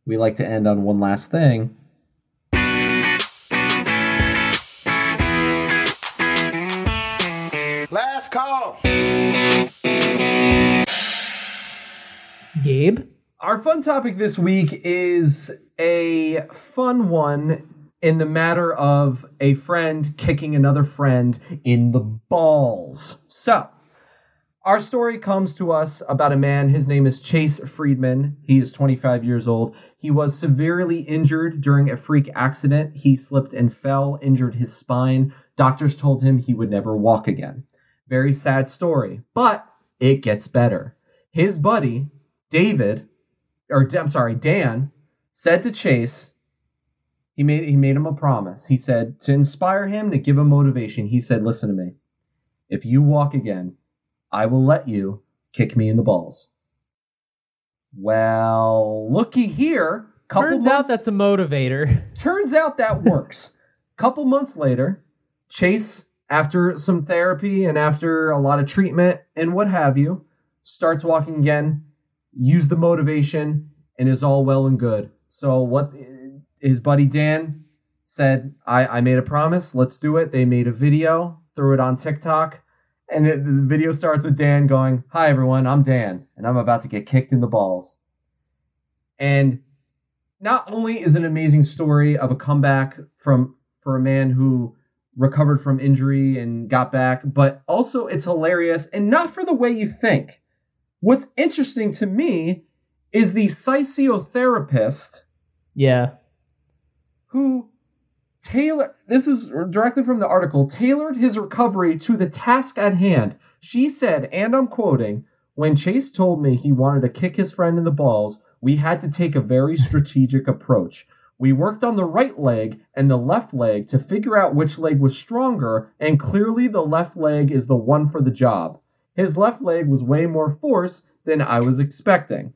we 0.06 0.16
like 0.16 0.36
to 0.36 0.46
end 0.46 0.68
on 0.68 0.84
one 0.84 1.00
last 1.00 1.30
thing. 1.30 1.76
Last 7.90 8.30
call. 8.30 8.78
Gabe, 12.62 13.09
Our 13.42 13.56
fun 13.56 13.80
topic 13.80 14.18
this 14.18 14.38
week 14.38 14.68
is 14.84 15.50
a 15.78 16.42
fun 16.52 17.08
one 17.08 17.88
in 18.02 18.18
the 18.18 18.26
matter 18.26 18.70
of 18.70 19.24
a 19.40 19.54
friend 19.54 20.14
kicking 20.18 20.54
another 20.54 20.84
friend 20.84 21.38
in 21.64 21.92
the 21.92 22.00
balls. 22.00 23.16
So, 23.28 23.70
our 24.62 24.78
story 24.78 25.16
comes 25.16 25.54
to 25.54 25.72
us 25.72 26.02
about 26.06 26.32
a 26.34 26.36
man. 26.36 26.68
His 26.68 26.86
name 26.86 27.06
is 27.06 27.22
Chase 27.22 27.60
Friedman. 27.60 28.36
He 28.42 28.58
is 28.58 28.72
25 28.72 29.24
years 29.24 29.48
old. 29.48 29.74
He 29.96 30.10
was 30.10 30.38
severely 30.38 31.00
injured 31.00 31.62
during 31.62 31.90
a 31.90 31.96
freak 31.96 32.28
accident. 32.34 32.98
He 32.98 33.16
slipped 33.16 33.54
and 33.54 33.72
fell, 33.72 34.18
injured 34.20 34.56
his 34.56 34.76
spine. 34.76 35.32
Doctors 35.56 35.94
told 35.94 36.22
him 36.22 36.36
he 36.36 36.52
would 36.52 36.68
never 36.68 36.94
walk 36.94 37.26
again. 37.26 37.64
Very 38.06 38.34
sad 38.34 38.68
story, 38.68 39.22
but 39.32 39.66
it 39.98 40.20
gets 40.20 40.46
better. 40.46 40.94
His 41.30 41.56
buddy, 41.56 42.08
David, 42.50 43.06
or 43.70 43.88
I'm 43.96 44.08
sorry, 44.08 44.34
Dan, 44.34 44.90
said 45.32 45.62
to 45.62 45.70
Chase, 45.70 46.32
he 47.34 47.42
made 47.42 47.68
he 47.68 47.76
made 47.76 47.96
him 47.96 48.06
a 48.06 48.12
promise. 48.12 48.66
He 48.66 48.76
said 48.76 49.20
to 49.20 49.32
inspire 49.32 49.86
him, 49.86 50.10
to 50.10 50.18
give 50.18 50.36
him 50.36 50.48
motivation. 50.48 51.06
He 51.06 51.20
said, 51.20 51.44
"Listen 51.44 51.70
to 51.70 51.74
me. 51.74 51.94
If 52.68 52.84
you 52.84 53.00
walk 53.00 53.32
again, 53.32 53.76
I 54.30 54.46
will 54.46 54.64
let 54.64 54.88
you 54.88 55.22
kick 55.52 55.76
me 55.76 55.88
in 55.88 55.96
the 55.96 56.02
balls." 56.02 56.48
Well, 57.96 59.10
looky 59.10 59.46
here. 59.46 60.06
Couple 60.28 60.50
turns 60.50 60.64
months, 60.64 60.78
out 60.78 60.88
that's 60.88 61.08
a 61.08 61.12
motivator. 61.12 62.14
turns 62.14 62.52
out 62.52 62.76
that 62.76 63.02
works. 63.02 63.52
Couple 63.96 64.24
months 64.24 64.56
later, 64.56 65.02
Chase, 65.48 66.06
after 66.28 66.78
some 66.78 67.04
therapy 67.04 67.64
and 67.64 67.76
after 67.76 68.30
a 68.30 68.38
lot 68.38 68.60
of 68.60 68.66
treatment 68.66 69.20
and 69.34 69.54
what 69.54 69.68
have 69.68 69.98
you, 69.98 70.24
starts 70.62 71.02
walking 71.04 71.38
again, 71.40 71.84
use 72.36 72.68
the 72.68 72.76
motivation, 72.76 73.70
and 73.98 74.08
is 74.08 74.22
all 74.22 74.44
well 74.44 74.66
and 74.66 74.78
good. 74.78 75.10
So 75.28 75.60
what 75.60 75.92
his 76.60 76.80
buddy 76.80 77.06
Dan 77.06 77.64
said, 78.04 78.54
I, 78.66 78.86
I 78.86 79.00
made 79.00 79.18
a 79.18 79.22
promise, 79.22 79.74
let's 79.74 79.98
do 79.98 80.16
it. 80.16 80.32
They 80.32 80.44
made 80.44 80.66
a 80.66 80.72
video, 80.72 81.40
threw 81.54 81.74
it 81.74 81.80
on 81.80 81.96
TikTok, 81.96 82.62
and 83.08 83.26
it, 83.26 83.44
the 83.44 83.62
video 83.62 83.92
starts 83.92 84.24
with 84.24 84.36
Dan 84.36 84.66
going, 84.66 85.04
Hi 85.10 85.28
everyone, 85.28 85.66
I'm 85.66 85.82
Dan, 85.82 86.26
and 86.36 86.46
I'm 86.46 86.56
about 86.56 86.82
to 86.82 86.88
get 86.88 87.06
kicked 87.06 87.32
in 87.32 87.40
the 87.40 87.46
balls. 87.46 87.96
And 89.18 89.60
not 90.40 90.64
only 90.72 91.02
is 91.02 91.14
it 91.14 91.20
an 91.20 91.26
amazing 91.26 91.64
story 91.64 92.16
of 92.16 92.30
a 92.30 92.36
comeback 92.36 92.98
from 93.16 93.54
for 93.78 93.96
a 93.96 94.00
man 94.00 94.30
who 94.30 94.76
recovered 95.16 95.60
from 95.60 95.78
injury 95.78 96.38
and 96.38 96.68
got 96.68 96.90
back, 96.90 97.22
but 97.24 97.62
also 97.66 98.06
it's 98.06 98.24
hilarious 98.24 98.86
and 98.86 99.08
not 99.08 99.30
for 99.30 99.44
the 99.44 99.54
way 99.54 99.70
you 99.70 99.88
think. 99.88 100.40
What's 101.00 101.26
interesting 101.36 101.92
to 101.92 102.06
me 102.06 102.64
is 103.12 103.32
the 103.32 103.46
psychotherapist. 103.46 105.22
Yeah. 105.74 106.12
who 107.28 107.68
tailor 108.42 108.96
this 109.06 109.26
is 109.26 109.50
directly 109.70 110.02
from 110.02 110.18
the 110.18 110.26
article 110.26 110.66
tailored 110.66 111.16
his 111.16 111.38
recovery 111.38 111.98
to 111.98 112.16
the 112.16 112.28
task 112.28 112.78
at 112.78 112.94
hand. 112.94 113.36
She 113.60 113.88
said, 113.88 114.24
and 114.32 114.54
I'm 114.54 114.66
quoting, 114.66 115.24
when 115.54 115.76
Chase 115.76 116.10
told 116.10 116.42
me 116.42 116.56
he 116.56 116.72
wanted 116.72 117.02
to 117.02 117.08
kick 117.08 117.36
his 117.36 117.52
friend 117.52 117.76
in 117.78 117.84
the 117.84 117.90
balls, 117.90 118.38
we 118.60 118.76
had 118.76 119.00
to 119.02 119.10
take 119.10 119.34
a 119.34 119.40
very 119.40 119.76
strategic 119.76 120.48
approach. 120.48 121.06
We 121.38 121.52
worked 121.52 121.84
on 121.84 121.96
the 121.96 122.04
right 122.04 122.38
leg 122.38 122.80
and 122.94 123.10
the 123.10 123.16
left 123.16 123.54
leg 123.54 123.86
to 123.88 123.98
figure 123.98 124.36
out 124.36 124.54
which 124.54 124.78
leg 124.78 125.00
was 125.00 125.16
stronger, 125.16 125.92
and 125.98 126.20
clearly 126.20 126.68
the 126.68 126.82
left 126.82 127.16
leg 127.16 127.50
is 127.50 127.66
the 127.66 127.76
one 127.76 128.08
for 128.08 128.20
the 128.20 128.30
job. 128.30 128.79
His 129.14 129.36
left 129.36 129.60
leg 129.62 129.88
was 129.88 130.02
way 130.02 130.26
more 130.26 130.50
force 130.50 131.02
than 131.24 131.40
I 131.42 131.60
was 131.60 131.78
expecting. 131.78 132.54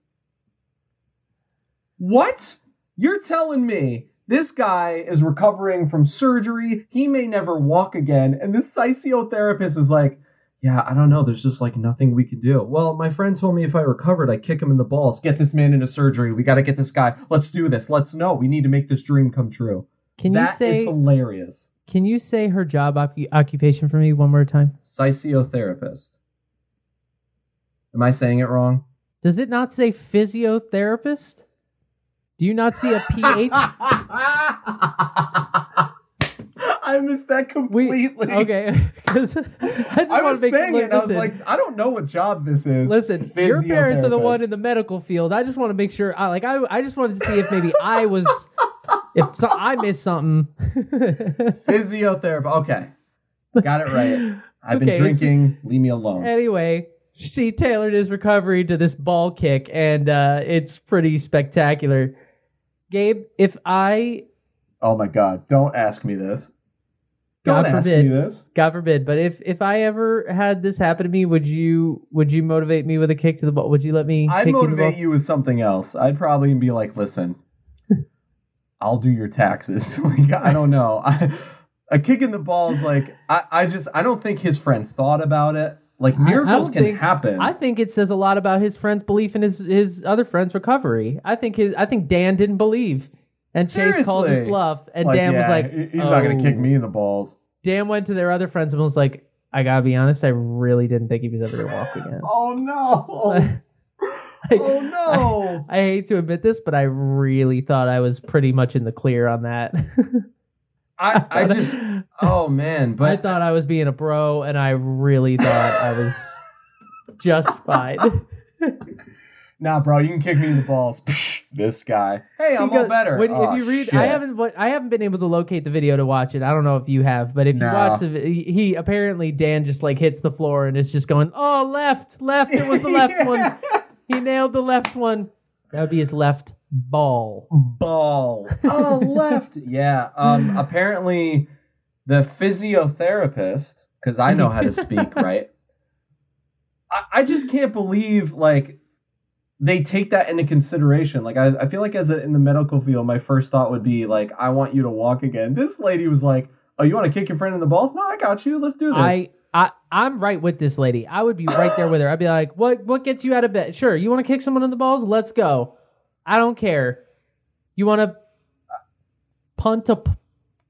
What? 1.98 2.56
You're 2.96 3.20
telling 3.20 3.66
me 3.66 4.06
this 4.26 4.50
guy 4.50 4.92
is 5.06 5.22
recovering 5.22 5.86
from 5.88 6.06
surgery. 6.06 6.86
He 6.90 7.08
may 7.08 7.26
never 7.26 7.58
walk 7.58 7.94
again. 7.94 8.38
And 8.40 8.54
this 8.54 8.72
sociotherapist 8.74 9.76
is 9.76 9.90
like, 9.90 10.18
yeah, 10.62 10.82
I 10.88 10.94
don't 10.94 11.10
know. 11.10 11.22
There's 11.22 11.42
just 11.42 11.60
like 11.60 11.76
nothing 11.76 12.14
we 12.14 12.24
can 12.24 12.40
do. 12.40 12.62
Well, 12.62 12.94
my 12.94 13.10
friend 13.10 13.36
told 13.36 13.54
me 13.54 13.64
if 13.64 13.74
I 13.74 13.82
recovered, 13.82 14.30
I'd 14.30 14.42
kick 14.42 14.62
him 14.62 14.70
in 14.70 14.78
the 14.78 14.84
balls. 14.84 15.20
Get 15.20 15.36
this 15.36 15.52
man 15.52 15.74
into 15.74 15.86
surgery. 15.86 16.32
We 16.32 16.42
got 16.42 16.54
to 16.54 16.62
get 16.62 16.76
this 16.78 16.90
guy. 16.90 17.16
Let's 17.28 17.50
do 17.50 17.68
this. 17.68 17.90
Let's 17.90 18.14
know. 18.14 18.32
We 18.32 18.48
need 18.48 18.62
to 18.62 18.70
make 18.70 18.88
this 18.88 19.02
dream 19.02 19.30
come 19.30 19.50
true. 19.50 19.86
Can 20.16 20.32
you 20.32 20.38
That 20.38 20.52
is 20.52 20.56
say 20.58 20.84
hilarious. 20.84 21.72
can 21.86 22.04
you 22.06 22.18
say 22.18 22.48
her 22.48 22.64
job 22.64 22.94
occu- 22.94 23.28
occupation 23.32 23.88
for 23.88 23.98
me 23.98 24.12
one 24.12 24.30
more 24.30 24.44
time? 24.44 24.72
Sociotherapist. 24.78 26.20
Am 27.94 28.02
I 28.02 28.10
saying 28.10 28.40
it 28.40 28.48
wrong? 28.48 28.84
Does 29.22 29.38
it 29.38 29.48
not 29.48 29.72
say 29.72 29.90
physiotherapist? 29.90 31.44
Do 32.38 32.46
you 32.46 32.54
not 32.54 32.74
see 32.74 32.92
a 32.92 33.00
PH? 33.12 33.50
I 36.86 37.00
missed 37.00 37.28
that 37.28 37.48
We, 37.70 37.86
completely. 38.08 38.32
okay, 38.32 38.90
'cause 39.06 39.36
I 39.36 39.42
just 39.96 40.10
I 40.10 40.22
was 40.22 40.40
make 40.40 40.52
saying 40.54 40.74
it, 40.76 40.84
and 40.84 40.92
I 40.92 40.98
was 40.98 41.10
like, 41.14 41.34
I 41.48 41.56
don't 41.56 41.76
know 41.76 41.88
what 41.90 42.06
job 42.06 42.44
this 42.44 42.66
is. 42.66 42.88
listen. 42.90 43.30
Your 43.36 43.62
parents 43.62 44.04
are 44.04 44.08
the 44.08 44.18
one 44.18 44.42
in 44.42 44.50
the 44.50 44.56
medical 44.56 45.00
field. 45.00 45.32
I 45.32 45.42
just 45.44 45.56
want 45.56 45.70
to 45.70 45.74
make 45.74 45.90
sure. 45.92 46.16
I 46.18 46.28
like. 46.28 46.44
I 46.44 46.60
I 46.70 46.82
just 46.82 46.96
wanted 46.96 47.20
to 47.20 47.26
see 47.26 47.38
if 47.40 47.50
maybe 47.50 47.72
I 47.82 48.06
was, 48.06 48.26
if 49.14 49.34
so, 49.34 49.48
I 49.50 49.76
missed 49.76 50.02
something. 50.02 50.52
physiotherapist. 50.58 52.62
Okay, 52.62 52.88
got 53.62 53.80
it 53.80 53.88
right. 53.92 54.36
I've 54.62 54.78
been 54.78 54.88
Okay, 54.90 54.98
it's- 54.98 55.18
drinking. 55.18 55.58
Leave 55.64 55.80
me 55.80 55.88
alone. 55.88 56.26
anyway, 56.26 56.88
she 57.14 57.52
tailored 57.52 57.92
his 57.92 58.10
recovery 58.10 58.64
to 58.64 58.76
this 58.76 58.94
ball 58.94 59.30
kick, 59.30 59.70
and 59.72 60.08
uh, 60.08 60.40
it's 60.44 60.78
pretty 60.78 61.18
spectacular. 61.18 62.16
Gabe, 62.90 63.24
if 63.38 63.56
I 63.64 64.24
Oh 64.84 64.98
my 64.98 65.06
god! 65.06 65.48
Don't 65.48 65.74
ask 65.74 66.04
me 66.04 66.14
this. 66.14 66.52
Don't 67.42 67.64
God 67.64 67.72
ask 67.72 67.84
forbid. 67.84 68.04
me 68.04 68.10
this. 68.10 68.44
God 68.54 68.72
forbid, 68.72 69.06
but 69.06 69.16
if 69.16 69.40
if 69.46 69.62
I 69.62 69.80
ever 69.80 70.26
had 70.30 70.62
this 70.62 70.76
happen 70.76 71.04
to 71.04 71.10
me, 71.10 71.24
would 71.24 71.46
you 71.46 72.06
would 72.10 72.30
you 72.30 72.42
motivate 72.42 72.84
me 72.84 72.98
with 72.98 73.10
a 73.10 73.14
kick 73.14 73.38
to 73.38 73.46
the 73.46 73.52
ball? 73.52 73.70
Would 73.70 73.82
you 73.82 73.94
let 73.94 74.06
me? 74.06 74.28
I'd 74.28 74.44
kick 74.44 74.48
you 74.48 74.52
the 74.52 74.58
motivate 74.58 74.98
you 74.98 75.08
with 75.08 75.22
something 75.22 75.62
else. 75.62 75.94
I'd 75.94 76.18
probably 76.18 76.52
be 76.52 76.70
like, 76.70 76.96
listen, 76.96 77.36
I'll 78.80 78.98
do 78.98 79.10
your 79.10 79.28
taxes. 79.28 79.98
like, 80.04 80.30
I 80.30 80.52
don't 80.52 80.70
know. 80.70 81.00
I, 81.02 81.34
a 81.90 81.98
kick 81.98 82.20
in 82.20 82.30
the 82.30 82.38
balls, 82.38 82.82
like 82.82 83.16
I, 83.30 83.44
I 83.50 83.66
just 83.66 83.88
I 83.94 84.02
don't 84.02 84.22
think 84.22 84.40
his 84.40 84.58
friend 84.58 84.86
thought 84.86 85.22
about 85.22 85.56
it. 85.56 85.78
Like 85.98 86.18
I- 86.18 86.22
I 86.22 86.30
miracles 86.30 86.70
can 86.70 86.82
think- 86.84 86.98
happen. 86.98 87.40
I 87.40 87.52
think 87.52 87.78
it 87.78 87.92
says 87.92 88.10
a 88.10 88.16
lot 88.16 88.36
about 88.38 88.60
his 88.60 88.76
friend's 88.76 89.04
belief 89.04 89.36
in 89.36 89.42
his 89.42 89.58
his 89.58 90.04
other 90.04 90.24
friend's 90.24 90.54
recovery. 90.54 91.20
I 91.24 91.34
think 91.36 91.56
his 91.56 91.74
I 91.76 91.86
think 91.86 92.08
Dan 92.08 92.36
didn't 92.36 92.56
believe, 92.58 93.10
and 93.54 93.70
Chase 93.70 94.04
called 94.04 94.28
his 94.28 94.46
bluff, 94.48 94.88
and 94.94 95.06
Like, 95.06 95.16
Dan 95.16 95.34
was 95.34 95.48
like, 95.48 95.70
he- 95.72 95.86
he's 95.86 95.94
not 95.96 96.22
gonna 96.22 96.42
kick 96.42 96.56
"Oh." 96.56 96.60
me 96.60 96.74
in 96.74 96.80
the 96.82 96.88
balls. 96.88 97.36
Dan 97.62 97.88
went 97.88 98.06
to 98.06 98.14
their 98.14 98.30
other 98.32 98.48
friends 98.48 98.72
and 98.74 98.82
was 98.82 98.96
like, 98.96 99.24
I 99.52 99.62
gotta 99.62 99.82
be 99.82 99.94
honest, 99.94 100.24
I 100.24 100.28
really 100.28 100.88
didn't 100.88 101.08
think 101.08 101.22
he 101.22 101.28
was 101.28 101.42
ever 101.52 101.62
gonna 101.62 101.74
walk 101.74 101.94
again. 101.96 102.20
Oh 102.24 102.54
no! 102.58 103.60
Oh 104.50 104.80
no! 104.80 105.64
I 105.70 105.76
hate 105.78 106.06
to 106.08 106.18
admit 106.18 106.42
this, 106.42 106.60
but 106.60 106.74
I 106.74 106.82
really 106.82 107.62
thought 107.62 107.88
I 107.88 108.00
was 108.00 108.20
pretty 108.20 108.52
much 108.52 108.76
in 108.76 108.84
the 108.84 108.92
clear 108.92 109.26
on 109.26 109.44
that. 109.44 109.72
I, 110.98 111.24
I 111.30 111.44
just 111.46 111.76
oh 112.22 112.48
man, 112.48 112.96
I 113.00 113.16
thought 113.16 113.42
I 113.42 113.52
was 113.52 113.66
being 113.66 113.86
a 113.86 113.92
bro, 113.92 114.42
and 114.42 114.56
I 114.58 114.70
really 114.70 115.36
thought 115.36 115.46
I 115.80 115.92
was 115.98 116.16
just 117.20 117.64
fine. 117.64 117.98
nah, 119.60 119.80
bro, 119.80 119.98
you 119.98 120.08
can 120.08 120.20
kick 120.20 120.38
me 120.38 120.48
in 120.48 120.56
the 120.56 120.62
balls. 120.62 121.00
Psh, 121.02 121.42
this 121.52 121.82
guy. 121.84 122.22
Hey, 122.38 122.56
I'm 122.56 122.70
all 122.70 122.86
better. 122.86 123.16
when- 123.18 123.30
Oh, 123.32 123.52
if 123.52 123.58
you 123.58 123.68
read, 123.68 123.84
shit. 123.86 123.94
I 123.94 124.06
haven't, 124.06 124.38
I 124.56 124.68
haven't 124.68 124.88
been 124.90 125.02
able 125.02 125.18
to 125.18 125.26
locate 125.26 125.64
the 125.64 125.70
video 125.70 125.96
to 125.96 126.06
watch 126.06 126.34
it. 126.34 126.42
I 126.42 126.50
don't 126.50 126.64
know 126.64 126.76
if 126.76 126.88
you 126.88 127.02
have, 127.02 127.34
but 127.34 127.46
if 127.46 127.56
you 127.56 127.66
watch 127.66 128.00
the, 128.00 128.08
he, 128.08 128.42
he 128.44 128.74
apparently 128.74 129.32
Dan 129.32 129.64
just 129.64 129.82
like 129.82 129.98
hits 129.98 130.20
the 130.20 130.30
floor 130.30 130.66
and 130.66 130.76
it's 130.76 130.92
just 130.92 131.08
going, 131.08 131.30
oh 131.34 131.68
left, 131.72 132.20
left. 132.22 132.52
It 132.52 132.66
was 132.68 132.80
the 132.82 132.88
left 132.88 133.14
one. 133.26 133.56
He 134.08 134.20
nailed 134.20 134.52
the 134.52 134.62
left 134.62 134.94
one. 134.96 135.30
That 135.72 135.80
would 135.80 135.90
be 135.90 135.98
his 135.98 136.12
left 136.12 136.52
ball. 136.74 137.48
ball. 137.50 138.48
Oh, 138.64 138.98
left. 139.06 139.56
Yeah. 139.56 140.10
Um. 140.16 140.56
Apparently, 140.56 141.48
the 142.06 142.20
physiotherapist, 142.20 143.86
because 144.00 144.18
I 144.18 144.34
know 144.34 144.50
how 144.50 144.60
to 144.60 144.72
speak, 144.72 145.14
right? 145.16 145.50
I, 146.90 147.04
I 147.12 147.24
just 147.24 147.48
can't 147.48 147.72
believe 147.72 148.32
like 148.32 148.78
they 149.60 149.82
take 149.82 150.10
that 150.10 150.28
into 150.28 150.44
consideration. 150.44 151.24
Like 151.24 151.36
I, 151.36 151.56
I 151.56 151.68
feel 151.68 151.80
like 151.80 151.94
as 151.94 152.10
a, 152.10 152.22
in 152.22 152.32
the 152.32 152.38
medical 152.38 152.80
field, 152.80 153.06
my 153.06 153.18
first 153.18 153.50
thought 153.50 153.70
would 153.70 153.82
be 153.84 154.06
like, 154.06 154.32
I 154.38 154.50
want 154.50 154.74
you 154.74 154.82
to 154.82 154.90
walk 154.90 155.22
again. 155.22 155.54
This 155.54 155.78
lady 155.78 156.08
was 156.08 156.22
like, 156.22 156.50
Oh, 156.78 156.84
you 156.84 156.94
want 156.94 157.06
to 157.06 157.18
kick 157.18 157.28
your 157.28 157.38
friend 157.38 157.54
in 157.54 157.60
the 157.60 157.66
balls? 157.66 157.94
No, 157.94 158.02
I 158.02 158.16
got 158.16 158.44
you. 158.44 158.58
Let's 158.58 158.76
do 158.76 158.88
this. 158.88 158.96
I, 158.96 159.30
I, 159.52 159.70
I'm 159.92 160.18
right 160.18 160.40
with 160.40 160.58
this 160.58 160.76
lady. 160.76 161.06
I 161.06 161.22
would 161.22 161.36
be 161.36 161.46
right 161.46 161.74
there 161.76 161.88
with 161.88 162.00
her. 162.00 162.08
I'd 162.08 162.18
be 162.18 162.26
like, 162.26 162.56
what, 162.56 162.84
what 162.84 163.04
gets 163.04 163.24
you 163.24 163.32
out 163.34 163.44
of 163.44 163.52
bed? 163.52 163.76
Sure. 163.76 163.94
You 163.94 164.10
want 164.10 164.26
to 164.26 164.32
kick 164.32 164.42
someone 164.42 164.64
in 164.64 164.70
the 164.70 164.76
balls? 164.76 165.04
Let's 165.04 165.30
go. 165.30 165.78
I 166.26 166.36
don't 166.38 166.56
care. 166.56 167.04
You 167.76 167.86
want 167.86 168.00
to 168.00 168.16
punt 169.56 169.88
a 169.88 169.96
p- 169.96 170.12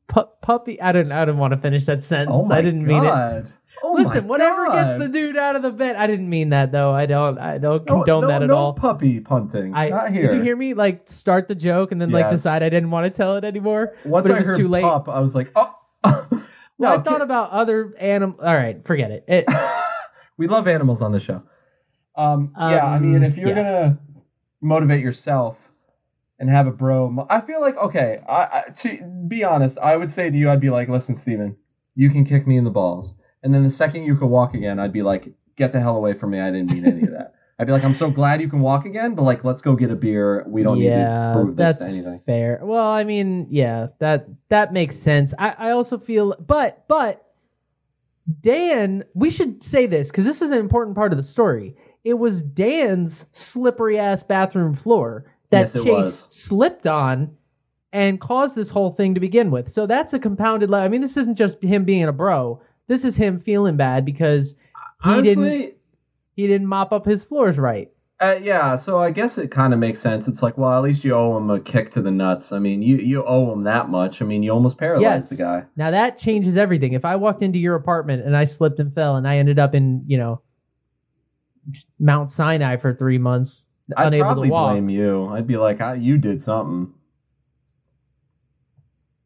pu- 0.09 0.29
puppy? 0.43 0.81
I 0.81 0.93
didn't, 0.93 1.13
I 1.13 1.21
didn't 1.25 1.39
want 1.39 1.53
to 1.53 1.59
finish 1.59 1.87
that 1.87 2.03
sentence. 2.03 2.47
oh 2.51 2.55
I 2.55 2.63
didn't 2.63 2.87
mean 2.87 3.05
it. 3.05 3.09
God. 3.09 3.53
Oh 3.83 3.93
Listen, 3.99 4.29
whatever 4.29 4.67
God. 4.67 4.87
gets 4.87 4.99
the 4.99 5.09
dude 5.09 5.37
out 5.37 5.57
of 5.57 5.63
the 5.63 5.73
bed. 5.73 5.97
I 5.97 6.07
didn't 6.07 6.29
mean 6.29 6.51
that 6.51 6.71
though. 6.71 6.93
I 6.93 7.07
don't. 7.07 7.39
I 7.39 7.59
don't 7.59 7.85
condone 7.85 8.23
no, 8.23 8.29
that 8.29 8.43
at 8.43 8.47
no 8.49 8.57
all. 8.57 8.73
puppy 8.73 9.19
punting. 9.21 9.75
I 9.75 9.89
Not 9.89 10.13
here. 10.13 10.29
did 10.29 10.37
you 10.37 10.43
hear 10.43 10.57
me 10.57 10.75
like 10.75 11.09
start 11.09 11.49
the 11.49 11.57
joke 11.57 11.91
and 11.91 12.01
then 12.01 12.11
like 12.11 12.31
decide 12.31 12.63
I 12.63 12.69
didn't 12.69 12.91
want 12.93 13.13
to 13.13 13.17
tell 13.17 13.37
it 13.37 13.43
anymore? 13.45 13.97
Once 14.05 14.29
but 14.29 14.33
it 14.33 14.35
I 14.37 14.39
was 14.39 14.47
heard 14.47 14.59
too 14.59 14.69
late. 14.69 14.83
pup, 14.83 15.09
I 15.09 15.19
was 15.21 15.35
like, 15.35 15.51
oh. 15.57 15.75
no, 16.07 16.45
Well, 16.79 17.01
I 17.01 17.03
thought 17.03 17.21
about 17.21 17.51
other 17.51 17.95
animal. 17.99 18.39
All 18.41 18.55
right, 18.55 18.83
forget 18.87 19.11
it. 19.11 19.25
it 19.27 19.45
we 20.37 20.47
love 20.47 20.69
animals 20.69 21.03
on 21.03 21.11
the 21.13 21.21
show. 21.21 21.43
Um, 22.17 22.53
yeah, 22.57 22.87
I 22.87 23.01
mean, 23.01 23.17
Um, 23.17 23.23
if 23.25 23.37
you're 23.37 23.49
yeah. 23.49 23.55
gonna 23.57 23.99
motivate 24.65 25.03
yourself 25.03 25.71
and 26.39 26.51
have 26.51 26.67
a 26.67 26.73
bro, 26.73 27.11
mo- 27.11 27.27
I 27.31 27.41
feel 27.41 27.61
like 27.61 27.77
okay. 27.77 28.21
I, 28.29 28.65
I 28.67 28.71
to 28.79 29.25
be 29.29 29.45
honest, 29.45 29.79
I 29.79 29.97
would 29.97 30.11
say 30.11 30.31
to 30.31 30.37
you, 30.37 30.51
I'd 30.51 30.61
be 30.61 30.71
like, 30.71 30.89
listen, 30.89 31.15
Stephen, 31.15 31.57
you 31.95 32.11
can 32.11 32.25
kick 32.25 32.47
me 32.47 32.57
in 32.57 32.65
the 32.65 32.71
balls, 32.71 33.15
and 33.43 33.55
then 33.55 33.63
the 33.63 33.71
second 33.71 34.03
you 34.03 34.17
could 34.17 34.27
walk 34.27 34.55
again, 34.55 34.79
I'd 34.79 34.93
be 34.93 35.03
like, 35.03 35.35
get 35.57 35.73
the 35.73 35.81
hell 35.81 35.97
away 35.97 36.15
from 36.15 36.31
me. 36.31 36.41
I 36.41 36.51
didn't 36.51 36.73
mean 36.73 36.87
any 36.87 37.03
of 37.03 37.11
that. 37.11 37.35
I'd 37.59 37.69
be 37.69 37.73
like, 37.73 37.85
I'm 37.85 37.95
so 37.95 38.11
glad 38.11 38.41
you 38.41 38.49
can 38.49 38.61
walk 38.61 38.85
again, 38.85 39.15
but 39.15 39.23
like, 39.23 39.45
let's 39.45 39.63
go 39.63 39.77
get 39.77 39.89
a 39.89 39.95
beer. 39.95 40.45
We 40.49 40.65
don't 40.65 40.81
need 40.81 40.87
yeah, 40.87 41.05
to 41.05 41.31
prove 41.35 41.55
this 41.55 41.77
to 41.77 41.85
anything. 41.85 42.19
fair. 42.27 42.59
Well, 42.61 42.89
I 42.89 43.05
mean, 43.05 43.47
yeah, 43.49 43.89
that 44.01 44.27
that 44.49 44.73
makes 44.73 44.97
sense. 44.97 45.35
I, 45.39 45.55
I 45.57 45.71
also 45.71 45.99
feel, 45.99 46.35
but 46.45 46.85
but 46.89 47.25
Dan, 48.41 49.05
we 49.15 49.31
should 49.31 49.63
say 49.63 49.87
this 49.87 50.11
because 50.11 50.25
this 50.25 50.43
is 50.43 50.51
an 50.51 50.59
important 50.59 50.97
part 50.97 51.13
of 51.13 51.17
the 51.17 51.23
story. 51.23 51.77
It 52.05 52.15
was 52.15 52.43
Dan's 52.43 53.27
slippery 53.33 53.99
ass 53.99 54.23
bathroom 54.23 54.75
floor 54.75 55.25
that 55.51 55.73
Yes, 55.75 55.83
Chase 55.85 56.29
slipped 56.31 56.87
on 56.87 57.37
and 57.93 58.21
caused 58.21 58.57
this 58.57 58.71
whole 58.71 58.91
thing 58.91 59.15
to 59.15 59.21
begin 59.21 59.51
with. 59.51 59.69
So 59.69 59.87
that's 59.87 60.13
a 60.13 60.19
compounded. 60.19 60.69
Le- 60.71 60.81
I 60.81 60.89
mean, 60.89 61.01
this 61.01 61.17
isn't 61.17 61.37
just 61.37 61.63
him 61.63 61.85
being 61.85 62.05
a 62.05 62.13
bro. 62.13 62.61
This 62.89 63.05
is 63.05 63.17
him 63.17 63.39
feeling 63.39 63.77
bad 63.77 64.05
because 64.05 64.55
he 65.03 65.23
didn't 65.23 65.39
Honestly, 65.45 65.75
he 66.35 66.47
didn't 66.47 66.67
mop 66.67 66.93
up 66.93 67.07
his 67.07 67.25
floors 67.25 67.59
right. 67.59 67.91
Uh, 68.21 68.37
yeah, 68.41 68.77
so 68.77 68.99
I 68.99 69.11
guess 69.11 69.39
it 69.39 69.51
kind 69.51 69.73
of 69.73 69.79
makes 69.81 69.99
sense. 69.99 70.29
It's 70.29 70.43
like, 70.43 70.57
well, 70.57 70.73
at 70.73 70.83
least 70.83 71.05
you 71.05 71.15
owe 71.15 71.37
him 71.37 71.51
a 71.51 71.59
kick 71.61 71.91
to 71.91 72.03
the 72.03 72.13
nuts. 72.13 72.53
I 72.53 72.59
mean, 72.59 72.81
you 72.81 72.97
you 72.97 73.25
owe 73.25 73.53
him 73.53 73.63
that 73.65 73.89
much. 73.89 74.23
I 74.23 74.25
mean, 74.25 74.43
you 74.43 74.53
almost 74.53 74.79
paralyzed 74.79 75.03
Yes. 75.03 75.29
the 75.31 75.43
guy. 75.43 75.65
Now 75.77 75.91
that 75.91 76.19
changes 76.19 76.57
everything. 76.57 76.93
If 76.93 77.05
I 77.05 77.17
walked 77.17 77.43
into 77.43 77.59
your 77.59 77.75
apartment 77.75 78.25
and 78.25 78.37
I 78.37 78.45
slipped 78.45 78.79
and 78.81 78.95
fell 78.95 79.17
and 79.17 79.27
I 79.27 79.39
ended 79.39 79.59
up 79.59 79.75
in, 79.75 80.05
you 80.07 80.17
know, 80.19 80.41
Mount 81.99 82.31
Sinai 82.31 82.77
for 82.77 82.93
three 82.95 83.19
months, 83.19 83.67
I'd 83.97 84.09
unable 84.09 84.25
probably 84.27 84.49
to 84.49 84.53
walk. 84.53 84.73
blame 84.73 84.89
you. 84.89 85.27
I'd 85.29 85.47
be 85.47 85.57
like, 85.57 85.81
I, 85.81 85.95
you 85.95 86.19
did 86.19 86.41
something. 86.41 86.93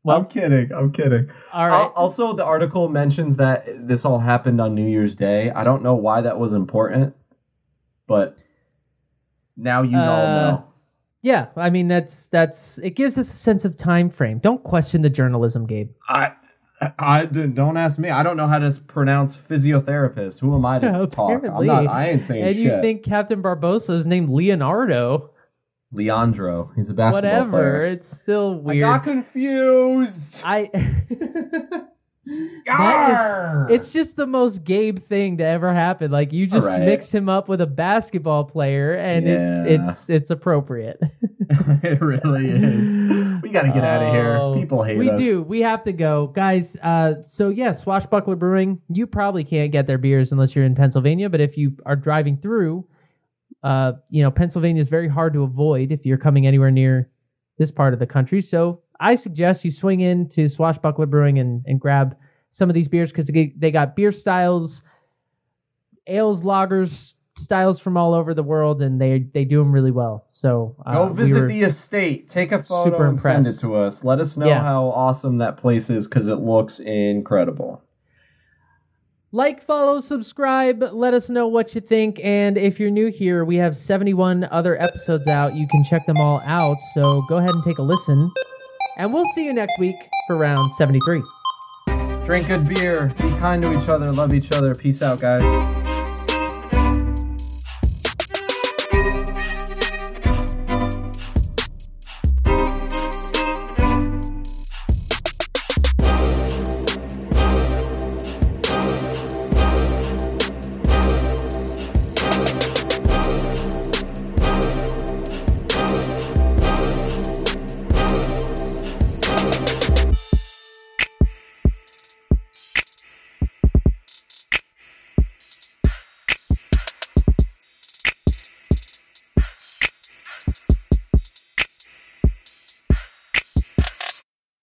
Well, 0.04 0.18
I'm 0.18 0.26
kidding. 0.26 0.72
I'm 0.72 0.90
kidding. 0.92 1.28
all 1.52 1.66
right. 1.66 1.72
Al- 1.82 1.92
Also, 1.94 2.32
the 2.32 2.44
article 2.44 2.88
mentions 2.88 3.36
that 3.36 3.66
this 3.86 4.04
all 4.04 4.20
happened 4.20 4.60
on 4.60 4.74
New 4.74 4.88
Year's 4.88 5.16
Day. 5.16 5.50
I 5.50 5.64
don't 5.64 5.82
know 5.82 5.94
why 5.94 6.20
that 6.22 6.38
was 6.38 6.52
important, 6.52 7.14
but 8.06 8.38
now 9.56 9.82
you 9.82 9.98
all 9.98 10.26
Uh, 10.26 10.50
know. 10.50 10.64
yeah, 11.20 11.46
I 11.56 11.68
mean 11.68 11.88
that's 11.88 12.28
that's 12.28 12.78
it 12.78 12.90
gives 12.90 13.18
us 13.18 13.28
a 13.28 13.32
sense 13.36 13.64
of 13.66 13.76
time 13.76 14.08
frame. 14.08 14.38
Don't 14.38 14.62
question 14.62 15.02
the 15.02 15.10
journalism, 15.10 15.66
Gabe. 15.66 15.90
I, 16.08 16.32
I 16.98 17.24
don't 17.26 17.76
ask 17.76 17.98
me. 17.98 18.10
I 18.10 18.22
don't 18.22 18.36
know 18.36 18.46
how 18.46 18.58
to 18.60 18.70
pronounce 18.86 19.36
physiotherapist. 19.36 20.40
Who 20.40 20.54
am 20.54 20.64
I 20.64 20.78
to 20.78 21.06
talk? 21.10 21.42
I'm 21.44 21.66
not. 21.66 21.86
I 21.88 22.08
ain't 22.10 22.22
saying 22.22 22.42
shit 22.44 22.46
and 22.48 22.56
shit. 22.56 22.64
you 22.76 22.80
think 22.80 23.02
Captain 23.02 23.42
Barbossa 23.42 23.94
is 23.94 24.06
named 24.06 24.28
Leonardo? 24.28 25.30
Leandro? 25.90 26.70
He's 26.76 26.88
a 26.90 26.94
basketball 26.94 27.30
Whatever. 27.30 27.50
player. 27.50 27.86
It's 27.86 28.08
still 28.08 28.54
weird. 28.54 28.84
I 28.84 28.96
got 28.96 29.04
confused. 29.04 30.42
I 30.44 30.70
Yarr! 32.66 33.70
it's 33.70 33.92
just 33.92 34.16
the 34.16 34.26
most 34.26 34.64
Gabe 34.64 34.98
thing 34.98 35.38
to 35.38 35.44
ever 35.44 35.72
happen. 35.72 36.10
Like 36.10 36.32
you 36.32 36.46
just 36.46 36.68
mixed 36.68 37.14
him 37.14 37.28
up 37.28 37.48
with 37.48 37.60
a 37.60 37.66
basketball 37.66 38.44
player, 38.44 38.94
and 38.94 39.26
Yeah. 39.26 39.64
it, 39.64 39.80
it's 39.80 40.10
it's 40.10 40.30
appropriate. 40.30 41.00
it 41.82 42.00
really 42.02 42.50
is. 42.50 43.42
We 43.42 43.50
got 43.50 43.62
to 43.62 43.68
get 43.72 43.82
out 43.82 44.02
of 44.02 44.12
here. 44.12 44.36
Oh, 44.36 44.52
People 44.54 44.82
hate 44.82 44.98
we 44.98 45.08
us. 45.08 45.18
We 45.18 45.24
do. 45.24 45.42
We 45.42 45.60
have 45.60 45.82
to 45.84 45.92
go, 45.92 46.26
guys. 46.26 46.76
Uh, 46.82 47.24
so 47.24 47.48
yeah, 47.48 47.72
Swashbuckler 47.72 48.36
Brewing. 48.36 48.82
You 48.88 49.06
probably 49.06 49.44
can't 49.44 49.72
get 49.72 49.86
their 49.86 49.96
beers 49.96 50.30
unless 50.30 50.54
you're 50.54 50.66
in 50.66 50.74
Pennsylvania. 50.74 51.30
But 51.30 51.40
if 51.40 51.56
you 51.56 51.76
are 51.86 51.96
driving 51.96 52.36
through, 52.36 52.86
uh, 53.62 53.92
you 54.10 54.22
know 54.22 54.30
Pennsylvania 54.30 54.80
is 54.82 54.90
very 54.90 55.08
hard 55.08 55.32
to 55.32 55.42
avoid 55.42 55.90
if 55.90 56.04
you're 56.04 56.18
coming 56.18 56.46
anywhere 56.46 56.70
near 56.70 57.10
this 57.56 57.70
part 57.70 57.94
of 57.94 57.98
the 57.98 58.06
country. 58.06 58.42
So 58.42 58.82
I 59.00 59.14
suggest 59.14 59.64
you 59.64 59.70
swing 59.70 60.00
into 60.00 60.48
Swashbuckler 60.48 61.06
Brewing 61.06 61.38
and 61.38 61.64
and 61.66 61.80
grab 61.80 62.16
some 62.50 62.68
of 62.70 62.74
these 62.74 62.88
beers 62.88 63.10
because 63.12 63.26
they, 63.28 63.52
they 63.56 63.70
got 63.70 63.94
beer 63.94 64.10
styles, 64.10 64.82
ales, 66.06 66.42
lagers, 66.42 67.14
styles 67.36 67.78
from 67.78 67.96
all 67.96 68.14
over 68.14 68.34
the 68.34 68.42
world, 68.42 68.82
and 68.82 69.00
they 69.00 69.18
they 69.20 69.44
do 69.44 69.58
them 69.58 69.70
really 69.72 69.90
well. 69.92 70.24
So 70.26 70.74
uh, 70.84 70.92
Go 71.06 71.12
visit 71.12 71.42
were- 71.42 71.46
the 71.48 71.62
estate. 71.62 72.28
Take 72.28 72.50
a 72.52 72.62
photo 72.62 72.90
super 72.90 73.06
and 73.06 73.20
send 73.20 73.46
it 73.46 73.58
to 73.60 73.76
us. 73.76 74.02
Let 74.02 74.18
us 74.20 74.36
know 74.36 74.46
Yeah. 74.48 74.62
how 74.62 74.86
awesome 74.86 75.38
that 75.38 75.56
place 75.56 75.90
is 75.90 76.08
because 76.08 76.26
it 76.28 76.36
looks 76.36 76.80
incredible. 76.80 77.82
Like, 79.30 79.60
follow, 79.60 80.00
subscribe. 80.00 80.82
Let 80.90 81.12
us 81.12 81.28
know 81.28 81.46
what 81.46 81.74
you 81.74 81.82
think. 81.82 82.18
And 82.24 82.56
if 82.56 82.80
you're 82.80 82.90
new 82.90 83.08
here, 83.08 83.44
we 83.44 83.56
have 83.56 83.76
71 83.76 84.44
other 84.50 84.80
episodes 84.80 85.26
out. 85.28 85.54
You 85.54 85.68
can 85.68 85.84
check 85.84 86.06
them 86.06 86.16
all 86.16 86.40
out. 86.46 86.78
So 86.94 87.22
go 87.28 87.36
ahead 87.36 87.50
and 87.50 87.62
take 87.62 87.76
a 87.76 87.82
listen. 87.82 88.32
And 88.98 89.12
we'll 89.12 89.24
see 89.26 89.44
you 89.44 89.52
next 89.52 89.78
week 89.78 89.96
for 90.26 90.36
round 90.36 90.72
73. 90.74 91.22
Drink 92.24 92.48
good 92.48 92.68
beer. 92.68 93.14
Be 93.20 93.30
kind 93.38 93.62
to 93.62 93.72
each 93.76 93.88
other. 93.88 94.08
Love 94.08 94.34
each 94.34 94.52
other. 94.52 94.74
Peace 94.74 95.00
out, 95.02 95.20
guys. 95.20 95.77